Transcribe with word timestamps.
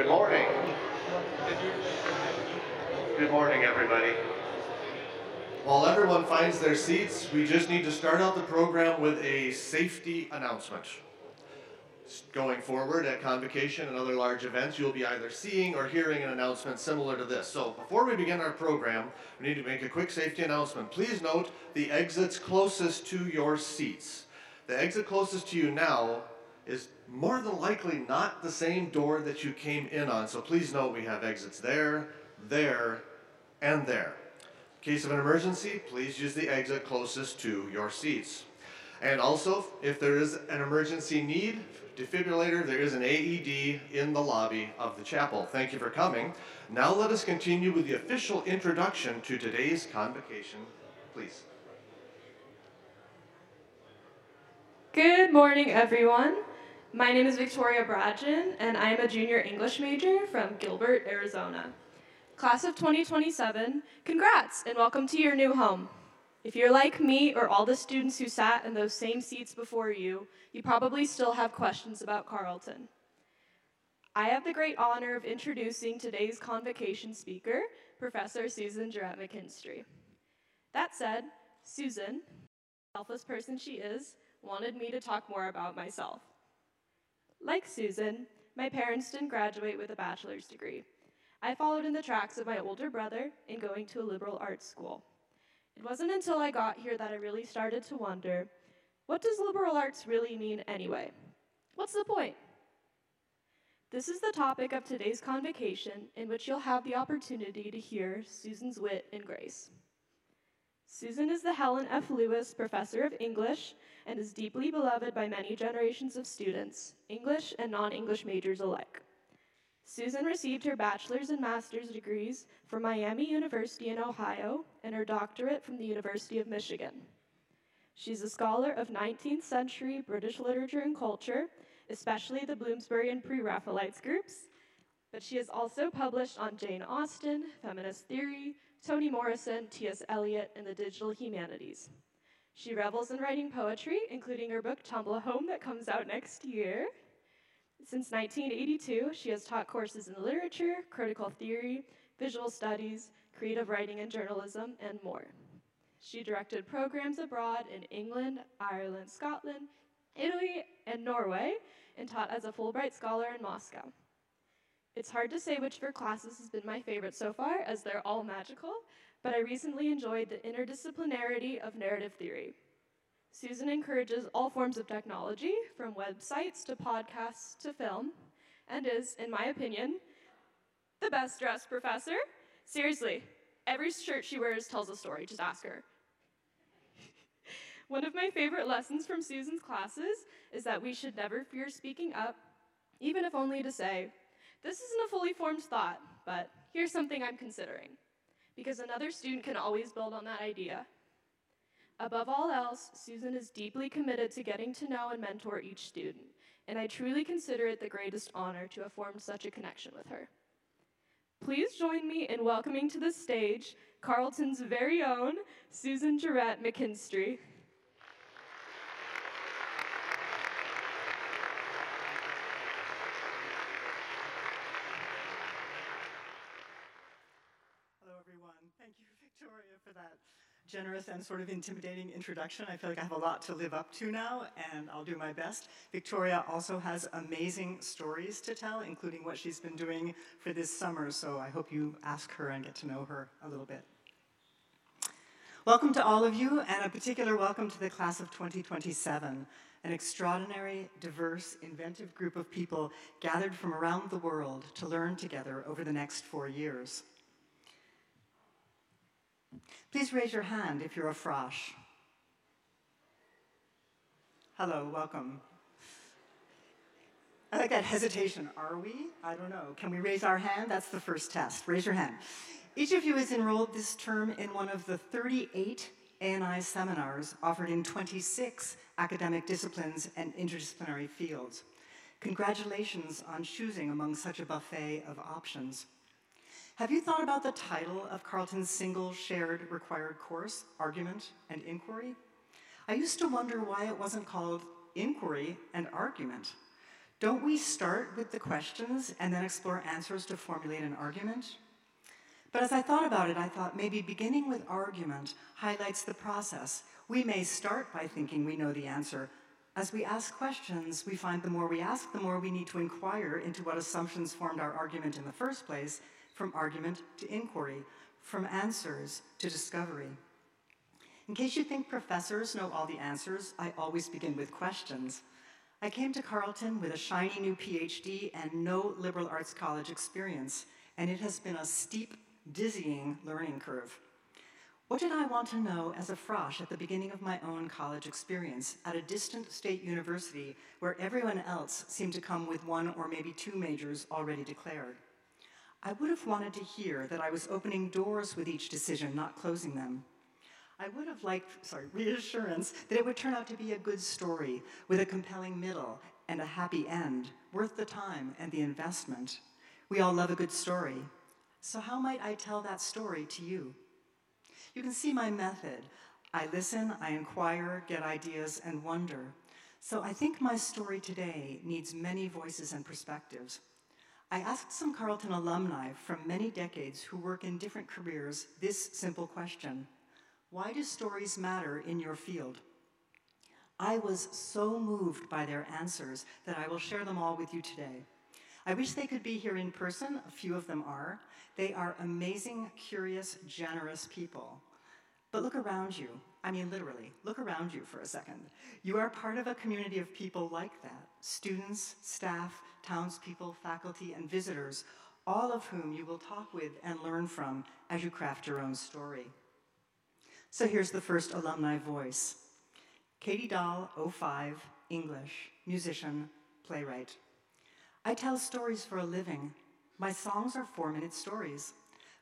Good 0.00 0.08
morning. 0.08 0.46
Good 3.18 3.30
morning, 3.30 3.64
everybody. 3.64 4.12
While 5.64 5.84
everyone 5.84 6.24
finds 6.24 6.58
their 6.58 6.74
seats, 6.74 7.30
we 7.34 7.44
just 7.44 7.68
need 7.68 7.84
to 7.84 7.92
start 7.92 8.22
out 8.22 8.34
the 8.34 8.40
program 8.44 9.02
with 9.02 9.22
a 9.22 9.50
safety 9.50 10.30
announcement. 10.32 10.86
Going 12.32 12.62
forward 12.62 13.04
at 13.04 13.20
Convocation 13.20 13.88
and 13.88 13.96
other 13.98 14.14
large 14.14 14.46
events, 14.46 14.78
you'll 14.78 14.90
be 14.90 15.04
either 15.04 15.28
seeing 15.28 15.74
or 15.74 15.86
hearing 15.86 16.22
an 16.22 16.30
announcement 16.30 16.80
similar 16.80 17.18
to 17.18 17.26
this. 17.26 17.46
So 17.46 17.72
before 17.72 18.06
we 18.06 18.16
begin 18.16 18.40
our 18.40 18.52
program, 18.52 19.10
we 19.38 19.48
need 19.48 19.56
to 19.56 19.64
make 19.64 19.82
a 19.82 19.88
quick 19.90 20.10
safety 20.10 20.42
announcement. 20.42 20.90
Please 20.90 21.20
note 21.20 21.50
the 21.74 21.90
exits 21.90 22.38
closest 22.38 23.06
to 23.08 23.26
your 23.26 23.58
seats. 23.58 24.24
The 24.66 24.82
exit 24.82 25.06
closest 25.06 25.48
to 25.48 25.58
you 25.58 25.70
now 25.70 26.22
is 26.66 26.88
more 27.10 27.40
than 27.40 27.60
likely 27.60 28.04
not 28.08 28.42
the 28.42 28.50
same 28.50 28.88
door 28.90 29.20
that 29.20 29.42
you 29.42 29.52
came 29.52 29.88
in 29.88 30.08
on. 30.08 30.28
So 30.28 30.40
please 30.40 30.72
note 30.72 30.92
we 30.92 31.04
have 31.04 31.24
exits 31.24 31.58
there, 31.58 32.08
there, 32.48 33.02
and 33.60 33.86
there. 33.86 34.14
In 34.82 34.92
case 34.92 35.04
of 35.04 35.10
an 35.10 35.20
emergency, 35.20 35.82
please 35.88 36.20
use 36.20 36.34
the 36.34 36.48
exit 36.48 36.86
closest 36.86 37.40
to 37.40 37.68
your 37.72 37.90
seats. 37.90 38.44
And 39.02 39.20
also, 39.20 39.66
if 39.82 39.98
there 39.98 40.16
is 40.16 40.38
an 40.48 40.62
emergency 40.62 41.22
need, 41.22 41.60
defibrillator, 41.96 42.64
there 42.64 42.78
is 42.78 42.94
an 42.94 43.02
AED 43.02 43.80
in 43.92 44.12
the 44.12 44.22
lobby 44.22 44.70
of 44.78 44.96
the 44.96 45.04
chapel. 45.04 45.46
Thank 45.50 45.72
you 45.72 45.78
for 45.78 45.90
coming. 45.90 46.32
Now 46.70 46.94
let 46.94 47.10
us 47.10 47.24
continue 47.24 47.72
with 47.72 47.86
the 47.86 47.94
official 47.94 48.42
introduction 48.44 49.20
to 49.22 49.36
today's 49.36 49.86
convocation. 49.90 50.60
Please. 51.12 51.42
Good 54.92 55.32
morning, 55.32 55.70
everyone. 55.70 56.36
My 56.92 57.12
name 57.12 57.28
is 57.28 57.36
Victoria 57.36 57.84
Bradgen, 57.84 58.54
and 58.58 58.76
I'm 58.76 58.98
a 58.98 59.06
junior 59.06 59.38
English 59.38 59.78
major 59.78 60.26
from 60.26 60.56
Gilbert, 60.58 61.06
Arizona. 61.06 61.72
Class 62.34 62.64
of 62.64 62.74
2027, 62.74 63.84
congrats 64.04 64.64
and 64.66 64.76
welcome 64.76 65.06
to 65.06 65.20
your 65.20 65.36
new 65.36 65.54
home. 65.54 65.88
If 66.42 66.56
you're 66.56 66.72
like 66.72 66.98
me 66.98 67.32
or 67.32 67.48
all 67.48 67.64
the 67.64 67.76
students 67.76 68.18
who 68.18 68.28
sat 68.28 68.64
in 68.64 68.74
those 68.74 68.92
same 68.92 69.20
seats 69.20 69.54
before 69.54 69.92
you, 69.92 70.26
you 70.52 70.64
probably 70.64 71.04
still 71.04 71.30
have 71.30 71.52
questions 71.52 72.02
about 72.02 72.26
Carleton. 72.26 72.88
I 74.16 74.24
have 74.24 74.42
the 74.42 74.52
great 74.52 74.76
honor 74.76 75.14
of 75.14 75.24
introducing 75.24 75.96
today's 75.96 76.40
convocation 76.40 77.14
speaker, 77.14 77.60
Professor 78.00 78.48
Susan 78.48 78.90
Jaret 78.90 79.16
McKinstry. 79.16 79.84
That 80.74 80.96
said, 80.96 81.22
Susan, 81.62 82.22
selfless 82.96 83.22
person 83.22 83.58
she 83.58 83.74
is, 83.74 84.16
wanted 84.42 84.74
me 84.74 84.90
to 84.90 85.00
talk 85.00 85.30
more 85.30 85.46
about 85.46 85.76
myself. 85.76 86.20
Like 87.42 87.66
Susan, 87.66 88.26
my 88.56 88.68
parents 88.68 89.10
didn't 89.10 89.28
graduate 89.28 89.78
with 89.78 89.90
a 89.90 89.96
bachelor's 89.96 90.46
degree, 90.46 90.84
I 91.42 91.54
followed 91.54 91.86
in 91.86 91.94
the 91.94 92.02
tracks 92.02 92.36
of 92.36 92.46
my 92.46 92.58
older 92.58 92.90
brother 92.90 93.30
in 93.48 93.60
going 93.60 93.86
to 93.86 94.00
a 94.00 94.02
liberal 94.02 94.36
arts 94.40 94.68
school. 94.68 95.02
It 95.74 95.82
wasn't 95.82 96.10
until 96.10 96.38
I 96.38 96.50
got 96.50 96.76
here 96.76 96.98
that 96.98 97.10
I 97.10 97.14
really 97.14 97.44
started 97.44 97.82
to 97.84 97.96
wonder 97.96 98.46
what 99.06 99.22
does 99.22 99.38
liberal 99.38 99.76
arts 99.76 100.06
really 100.06 100.36
mean 100.36 100.60
anyway? 100.68 101.10
What's 101.76 101.94
the 101.94 102.04
point? 102.04 102.36
This 103.90 104.08
is 104.08 104.20
the 104.20 104.32
topic 104.32 104.72
of 104.72 104.84
today's 104.84 105.20
convocation, 105.20 106.08
in 106.14 106.28
which 106.28 106.46
you'll 106.46 106.60
have 106.60 106.84
the 106.84 106.94
opportunity 106.94 107.70
to 107.70 107.80
hear 107.80 108.22
Susan's 108.24 108.78
wit 108.78 109.06
and 109.12 109.24
grace. 109.24 109.70
Susan 110.92 111.30
is 111.30 111.40
the 111.40 111.52
Helen 111.52 111.86
F. 111.88 112.10
Lewis 112.10 112.52
Professor 112.52 113.04
of 113.04 113.14
English 113.20 113.76
and 114.06 114.18
is 114.18 114.32
deeply 114.32 114.72
beloved 114.72 115.14
by 115.14 115.28
many 115.28 115.54
generations 115.54 116.16
of 116.16 116.26
students, 116.26 116.94
English 117.08 117.54
and 117.60 117.70
non 117.70 117.92
English 117.92 118.24
majors 118.24 118.58
alike. 118.58 119.00
Susan 119.84 120.24
received 120.24 120.64
her 120.64 120.74
bachelor's 120.74 121.30
and 121.30 121.40
master's 121.40 121.90
degrees 121.90 122.46
from 122.66 122.82
Miami 122.82 123.24
University 123.24 123.90
in 123.90 124.00
Ohio 124.00 124.64
and 124.82 124.92
her 124.92 125.04
doctorate 125.04 125.64
from 125.64 125.76
the 125.76 125.86
University 125.86 126.40
of 126.40 126.48
Michigan. 126.48 127.02
She's 127.94 128.22
a 128.22 128.28
scholar 128.28 128.72
of 128.72 128.88
19th 128.88 129.44
century 129.44 130.00
British 130.00 130.40
literature 130.40 130.80
and 130.80 130.98
culture, 130.98 131.46
especially 131.88 132.44
the 132.44 132.56
Bloomsbury 132.56 133.10
and 133.10 133.22
Pre-Raphaelites 133.22 134.00
groups, 134.00 134.48
but 135.12 135.22
she 135.22 135.36
has 135.36 135.48
also 135.48 135.88
published 135.88 136.36
on 136.38 136.56
Jane 136.56 136.82
Austen, 136.82 137.44
feminist 137.62 138.08
theory, 138.08 138.56
Toni 138.86 139.10
Morrison, 139.10 139.66
T.S. 139.68 140.02
Eliot, 140.08 140.50
and 140.56 140.66
the 140.66 140.74
digital 140.74 141.10
humanities. 141.10 141.90
She 142.54 142.74
revels 142.74 143.10
in 143.10 143.18
writing 143.18 143.50
poetry, 143.50 144.00
including 144.10 144.50
her 144.50 144.62
book 144.62 144.78
Tumble 144.82 145.20
Home 145.20 145.46
that 145.48 145.60
comes 145.60 145.88
out 145.88 146.06
next 146.06 146.44
year. 146.44 146.86
Since 147.84 148.10
1982, 148.10 149.10
she 149.12 149.30
has 149.30 149.44
taught 149.44 149.66
courses 149.66 150.08
in 150.08 150.22
literature, 150.22 150.76
critical 150.90 151.30
theory, 151.30 151.84
visual 152.18 152.50
studies, 152.50 153.10
creative 153.36 153.68
writing 153.68 154.00
and 154.00 154.10
journalism, 154.10 154.74
and 154.80 154.98
more. 155.02 155.26
She 156.00 156.22
directed 156.22 156.66
programs 156.66 157.18
abroad 157.18 157.64
in 157.74 157.82
England, 157.84 158.40
Ireland, 158.58 159.10
Scotland, 159.10 159.68
Italy, 160.16 160.64
and 160.86 161.04
Norway, 161.04 161.54
and 161.98 162.08
taught 162.08 162.30
as 162.30 162.44
a 162.44 162.52
Fulbright 162.52 162.94
Scholar 162.94 163.26
in 163.36 163.42
Moscow. 163.42 163.92
It's 164.96 165.10
hard 165.10 165.30
to 165.30 165.40
say 165.40 165.56
which 165.56 165.76
of 165.76 165.82
her 165.82 165.92
classes 165.92 166.38
has 166.38 166.50
been 166.50 166.66
my 166.66 166.80
favorite 166.80 167.14
so 167.14 167.32
far, 167.32 167.60
as 167.64 167.82
they're 167.82 168.06
all 168.06 168.24
magical, 168.24 168.72
but 169.22 169.34
I 169.34 169.40
recently 169.40 169.88
enjoyed 169.92 170.28
the 170.28 170.36
interdisciplinarity 170.48 171.60
of 171.60 171.76
narrative 171.76 172.12
theory. 172.14 172.54
Susan 173.32 173.68
encourages 173.68 174.26
all 174.34 174.50
forms 174.50 174.76
of 174.76 174.88
technology, 174.88 175.54
from 175.76 175.94
websites 175.94 176.64
to 176.66 176.74
podcasts 176.74 177.56
to 177.60 177.72
film, 177.72 178.12
and 178.66 178.86
is, 178.86 179.14
in 179.18 179.30
my 179.30 179.46
opinion, 179.46 180.00
the 181.00 181.10
best 181.10 181.38
dressed 181.38 181.68
professor. 181.68 182.16
Seriously, 182.64 183.22
every 183.66 183.92
shirt 183.92 184.24
she 184.24 184.40
wears 184.40 184.66
tells 184.66 184.88
a 184.88 184.96
story, 184.96 185.24
just 185.24 185.40
ask 185.40 185.62
her. 185.64 185.84
One 187.88 188.04
of 188.04 188.14
my 188.14 188.30
favorite 188.30 188.66
lessons 188.66 189.06
from 189.06 189.22
Susan's 189.22 189.60
classes 189.60 190.24
is 190.52 190.64
that 190.64 190.82
we 190.82 190.92
should 190.92 191.16
never 191.16 191.44
fear 191.44 191.68
speaking 191.68 192.12
up, 192.12 192.36
even 192.98 193.24
if 193.24 193.34
only 193.34 193.62
to 193.62 193.70
say, 193.70 194.10
This 194.62 194.80
isn't 194.80 195.06
a 195.06 195.08
fully 195.08 195.32
formed 195.32 195.62
thought, 195.62 196.00
but 196.26 196.50
here's 196.72 196.92
something 196.92 197.22
I'm 197.22 197.36
considering. 197.36 197.90
Because 198.56 198.78
another 198.78 199.10
student 199.10 199.44
can 199.44 199.56
always 199.56 199.92
build 199.92 200.12
on 200.12 200.24
that 200.24 200.40
idea. 200.40 200.86
Above 201.98 202.28
all 202.28 202.50
else, 202.50 202.90
Susan 202.94 203.34
is 203.34 203.50
deeply 203.50 203.88
committed 203.88 204.30
to 204.32 204.42
getting 204.42 204.72
to 204.74 204.88
know 204.88 205.10
and 205.10 205.20
mentor 205.20 205.60
each 205.60 205.86
student, 205.86 206.24
and 206.66 206.78
I 206.78 206.86
truly 206.86 207.24
consider 207.24 207.66
it 207.66 207.80
the 207.80 207.88
greatest 207.88 208.30
honor 208.34 208.66
to 208.68 208.82
have 208.82 208.92
formed 208.92 209.20
such 209.20 209.44
a 209.44 209.50
connection 209.50 209.92
with 209.96 210.06
her. 210.08 210.28
Please 211.44 211.74
join 211.74 212.06
me 212.06 212.26
in 212.28 212.44
welcoming 212.44 212.88
to 212.90 213.00
the 213.00 213.12
stage 213.12 213.76
Carleton's 214.02 214.60
very 214.60 215.02
own 215.02 215.34
Susan 215.70 216.18
Jaret 216.18 216.62
McKinstry. 216.64 217.38
Hello, 228.00 228.16
everyone. 228.20 228.56
Thank 228.78 228.94
you, 229.00 229.06
Victoria, 229.20 229.76
for 229.84 229.89
that 230.00 230.16
generous 230.66 231.08
and 231.08 231.22
sort 231.22 231.40
of 231.40 231.48
intimidating 231.48 232.10
introduction. 232.14 232.64
I 232.68 232.76
feel 232.76 232.90
like 232.90 232.98
I 232.98 233.02
have 233.02 233.12
a 233.12 233.18
lot 233.18 233.42
to 233.42 233.54
live 233.54 233.74
up 233.74 233.92
to 233.94 234.10
now, 234.12 234.46
and 234.72 234.88
I'll 234.90 235.04
do 235.04 235.16
my 235.16 235.32
best. 235.32 235.68
Victoria 235.92 236.44
also 236.48 236.78
has 236.78 237.08
amazing 237.12 237.78
stories 237.80 238.40
to 238.42 238.54
tell, 238.54 238.80
including 238.80 239.24
what 239.24 239.36
she's 239.36 239.58
been 239.58 239.74
doing 239.74 240.14
for 240.38 240.52
this 240.52 240.70
summer, 240.70 241.10
so 241.10 241.38
I 241.38 241.50
hope 241.50 241.72
you 241.72 241.96
ask 242.04 242.30
her 242.32 242.50
and 242.50 242.64
get 242.64 242.76
to 242.76 242.86
know 242.86 243.04
her 243.08 243.28
a 243.44 243.48
little 243.48 243.66
bit. 243.66 243.82
Welcome 245.66 245.92
to 245.94 246.04
all 246.04 246.24
of 246.24 246.34
you, 246.34 246.60
and 246.60 246.84
a 246.84 246.88
particular 246.88 247.36
welcome 247.36 247.68
to 247.68 247.80
the 247.80 247.90
class 247.90 248.20
of 248.20 248.30
2027, 248.30 249.46
an 249.82 249.92
extraordinary, 249.92 250.88
diverse, 251.00 251.56
inventive 251.62 252.14
group 252.14 252.36
of 252.36 252.50
people 252.50 252.92
gathered 253.20 253.54
from 253.54 253.74
around 253.74 254.08
the 254.08 254.18
world 254.18 254.64
to 254.76 254.86
learn 254.86 255.16
together 255.16 255.64
over 255.66 255.84
the 255.84 255.92
next 255.92 256.24
four 256.24 256.48
years. 256.48 257.02
Please 259.92 260.12
raise 260.12 260.32
your 260.32 260.42
hand 260.42 260.82
if 260.82 260.96
you're 260.96 261.08
a 261.08 261.14
frosh. 261.14 261.72
Hello, 264.56 264.88
welcome. 264.92 265.40
I 267.52 267.58
like 267.58 267.70
that 267.70 267.82
hesitation. 267.82 268.48
Are 268.56 268.78
we? 268.78 269.06
I 269.24 269.34
don't 269.34 269.50
know. 269.50 269.74
Can 269.76 269.90
we 269.90 269.98
raise 269.98 270.22
our 270.22 270.38
hand? 270.38 270.70
That's 270.70 270.88
the 270.88 271.00
first 271.00 271.32
test. 271.32 271.66
Raise 271.66 271.84
your 271.84 271.94
hand. 271.94 272.14
Each 272.76 272.92
of 272.92 273.02
you 273.02 273.16
is 273.16 273.32
enrolled 273.32 273.74
this 273.74 273.96
term 273.96 274.30
in 274.38 274.54
one 274.54 274.68
of 274.68 274.86
the 274.86 274.96
38 274.96 275.90
A&I 276.20 276.60
seminars 276.60 277.34
offered 277.42 277.70
in 277.70 277.82
26 277.82 278.76
academic 278.98 279.46
disciplines 279.46 280.10
and 280.16 280.32
interdisciplinary 280.36 281.08
fields. 281.08 281.64
Congratulations 282.20 283.24
on 283.26 283.42
choosing 283.42 283.90
among 283.90 284.14
such 284.14 284.38
a 284.38 284.46
buffet 284.46 285.02
of 285.08 285.18
options. 285.18 285.86
Have 286.80 286.90
you 286.90 287.02
thought 287.02 287.22
about 287.22 287.42
the 287.42 287.52
title 287.52 288.06
of 288.10 288.24
Carleton's 288.24 288.70
single 288.70 289.12
shared 289.12 289.70
required 289.70 290.18
course, 290.18 290.64
Argument 290.78 291.32
and 291.50 291.60
Inquiry? 291.64 292.14
I 292.88 292.94
used 292.94 293.18
to 293.18 293.28
wonder 293.28 293.60
why 293.60 293.84
it 293.84 293.98
wasn't 293.98 294.24
called 294.24 294.62
Inquiry 294.94 295.58
and 295.74 295.88
Argument. 295.92 296.54
Don't 297.20 297.44
we 297.44 297.58
start 297.58 298.12
with 298.16 298.32
the 298.32 298.40
questions 298.40 299.14
and 299.20 299.30
then 299.30 299.44
explore 299.44 299.82
answers 299.86 300.24
to 300.24 300.38
formulate 300.38 300.80
an 300.80 300.96
argument? 300.98 301.56
But 302.50 302.62
as 302.62 302.72
I 302.72 302.80
thought 302.80 303.06
about 303.06 303.28
it, 303.28 303.36
I 303.36 303.48
thought 303.48 303.76
maybe 303.76 304.00
beginning 304.00 304.48
with 304.48 304.62
argument 304.66 305.34
highlights 305.56 306.04
the 306.04 306.14
process. 306.14 306.84
We 307.08 307.24
may 307.24 307.44
start 307.44 307.92
by 307.92 308.06
thinking 308.06 308.46
we 308.46 308.56
know 308.56 308.72
the 308.72 308.86
answer. 308.86 309.28
As 309.76 309.92
we 309.92 310.02
ask 310.02 310.34
questions, 310.34 311.04
we 311.06 311.14
find 311.14 311.42
the 311.42 311.50
more 311.50 311.68
we 311.68 311.82
ask, 311.82 312.10
the 312.10 312.20
more 312.20 312.40
we 312.40 312.50
need 312.50 312.68
to 312.68 312.78
inquire 312.78 313.42
into 313.44 313.62
what 313.64 313.76
assumptions 313.76 314.32
formed 314.32 314.60
our 314.60 314.72
argument 314.72 315.18
in 315.18 315.26
the 315.26 315.30
first 315.32 315.66
place, 315.66 316.00
from 316.40 316.52
argument 316.54 317.02
to 317.18 317.30
inquiry, 317.30 317.82
from 318.22 318.46
answers 318.46 319.20
to 319.38 319.50
discovery. 319.50 320.08
In 321.28 321.34
case 321.34 321.54
you 321.54 321.62
think 321.62 321.90
professors 321.90 322.54
know 322.54 322.70
all 322.72 322.86
the 322.86 322.96
answers, 322.96 323.52
I 323.58 323.74
always 323.76 324.08
begin 324.08 324.34
with 324.36 324.50
questions. 324.50 325.20
I 325.82 325.90
came 325.90 326.14
to 326.14 326.22
Carleton 326.22 326.80
with 326.80 326.94
a 326.94 326.96
shiny 326.96 327.38
new 327.40 327.54
PhD 327.56 328.30
and 328.32 328.64
no 328.64 328.94
liberal 328.96 329.28
arts 329.28 329.52
college 329.52 329.90
experience, 329.90 330.64
and 330.96 331.10
it 331.10 331.20
has 331.20 331.38
been 331.38 331.56
a 331.56 331.64
steep 331.66 332.14
dizzying 332.52 333.18
learning 333.26 333.60
curve. 333.60 333.94
What 334.88 335.00
did 335.00 335.12
I 335.12 335.26
want 335.26 335.48
to 335.48 335.60
know 335.60 335.92
as 335.94 336.08
a 336.08 336.16
frosh 336.16 336.62
at 336.62 336.70
the 336.70 336.78
beginning 336.78 337.10
of 337.10 337.20
my 337.20 337.38
own 337.46 337.68
college 337.68 338.06
experience 338.06 338.78
at 338.86 338.96
a 338.96 339.02
distant 339.02 339.52
state 339.52 339.82
university 339.84 340.56
where 340.78 340.98
everyone 340.98 341.42
else 341.46 341.84
seemed 341.88 342.14
to 342.14 342.22
come 342.22 342.46
with 342.46 342.64
one 342.64 342.94
or 342.96 343.08
maybe 343.08 343.34
two 343.34 343.54
majors 343.54 344.06
already 344.10 344.42
declared? 344.42 344.96
I 345.82 345.92
would 345.94 346.10
have 346.10 346.26
wanted 346.26 346.52
to 346.54 346.64
hear 346.64 347.06
that 347.06 347.20
I 347.20 347.30
was 347.30 347.48
opening 347.50 347.88
doors 347.88 348.36
with 348.36 348.48
each 348.48 348.68
decision, 348.68 349.14
not 349.14 349.36
closing 349.36 349.74
them. 349.74 350.04
I 350.78 350.88
would 350.88 351.08
have 351.08 351.24
liked, 351.24 351.64
sorry, 351.64 351.86
reassurance 351.92 352.72
that 352.88 352.98
it 352.98 353.04
would 353.04 353.16
turn 353.16 353.34
out 353.34 353.46
to 353.48 353.56
be 353.56 353.72
a 353.72 353.78
good 353.78 354.00
story 354.00 354.62
with 354.88 355.00
a 355.00 355.06
compelling 355.06 355.58
middle 355.58 356.00
and 356.28 356.40
a 356.40 356.46
happy 356.46 356.86
end, 356.88 357.30
worth 357.52 357.76
the 357.76 357.84
time 357.84 358.34
and 358.38 358.52
the 358.52 358.60
investment. 358.60 359.40
We 359.88 360.00
all 360.00 360.12
love 360.12 360.30
a 360.30 360.36
good 360.36 360.52
story, 360.52 361.02
so, 361.62 361.78
how 361.78 362.00
might 362.00 362.22
I 362.22 362.34
tell 362.34 362.62
that 362.62 362.80
story 362.80 363.26
to 363.26 363.44
you? 363.44 363.74
You 364.74 364.82
can 364.82 364.92
see 364.92 365.12
my 365.12 365.30
method. 365.30 365.84
I 366.32 366.48
listen, 366.52 366.94
I 367.00 367.10
inquire, 367.10 367.84
get 367.86 368.02
ideas, 368.02 368.62
and 368.64 368.82
wonder. 368.82 369.34
So, 369.80 370.02
I 370.02 370.14
think 370.14 370.40
my 370.40 370.56
story 370.56 371.00
today 371.00 371.60
needs 371.62 371.92
many 371.92 372.28
voices 372.28 372.72
and 372.72 372.84
perspectives. 372.84 373.60
I 374.32 374.38
asked 374.40 374.70
some 374.70 374.94
Carleton 374.94 375.32
alumni 375.32 375.92
from 375.92 376.18
many 376.24 376.50
decades 376.50 377.02
who 377.02 377.16
work 377.16 377.42
in 377.42 377.58
different 377.58 377.88
careers 377.88 378.46
this 378.60 378.90
simple 378.92 379.26
question 379.26 379.88
Why 380.50 380.72
do 380.72 380.84
stories 380.84 381.36
matter 381.36 381.82
in 381.84 381.98
your 381.98 382.14
field? 382.14 382.58
I 383.80 383.98
was 383.98 384.28
so 384.30 384.78
moved 384.78 385.28
by 385.28 385.46
their 385.46 385.66
answers 385.80 386.26
that 386.46 386.58
I 386.58 386.68
will 386.68 386.78
share 386.78 387.04
them 387.04 387.18
all 387.18 387.36
with 387.36 387.52
you 387.52 387.60
today. 387.60 388.04
I 388.66 388.74
wish 388.74 388.92
they 388.92 389.08
could 389.08 389.24
be 389.24 389.36
here 389.36 389.56
in 389.56 389.72
person. 389.72 390.20
A 390.28 390.30
few 390.30 390.54
of 390.54 390.66
them 390.66 390.84
are. 390.86 391.18
They 391.56 391.72
are 391.72 391.96
amazing, 391.98 392.70
curious, 392.76 393.38
generous 393.48 394.06
people. 394.12 394.60
But 395.32 395.42
look 395.42 395.56
around 395.56 395.98
you. 395.98 396.08
I 396.44 396.52
mean, 396.52 396.70
literally, 396.70 397.10
look 397.24 397.38
around 397.40 397.72
you 397.72 397.80
for 397.84 397.98
a 397.98 398.06
second. 398.06 398.38
You 398.84 398.96
are 398.98 399.10
part 399.10 399.38
of 399.38 399.48
a 399.48 399.54
community 399.56 399.98
of 399.98 400.14
people 400.14 400.48
like 400.52 400.80
that 400.82 401.09
students, 401.20 401.96
staff, 402.02 402.60
townspeople, 402.82 403.56
faculty, 403.62 404.12
and 404.12 404.30
visitors, 404.30 404.84
all 405.26 405.52
of 405.52 405.64
whom 405.66 405.92
you 405.92 406.06
will 406.06 406.18
talk 406.18 406.52
with 406.54 406.72
and 406.82 407.00
learn 407.00 407.26
from 407.26 407.64
as 407.90 408.02
you 408.02 408.10
craft 408.10 408.46
your 408.46 408.60
own 408.60 408.74
story. 408.74 409.26
So 410.50 410.66
here's 410.66 410.90
the 410.90 411.00
first 411.00 411.34
alumni 411.34 411.78
voice 411.78 412.36
Katie 413.20 413.48
Dahl, 413.48 413.90
05, 414.12 414.60
English, 414.88 415.50
musician, 415.66 416.28
playwright. 416.66 417.14
I 418.04 418.14
tell 418.14 418.38
stories 418.38 418.84
for 418.84 418.98
a 418.98 419.04
living. 419.04 419.52
My 419.98 420.10
songs 420.10 420.56
are 420.56 420.64
four 420.64 420.90
minute 420.90 421.12
stories. 421.12 421.74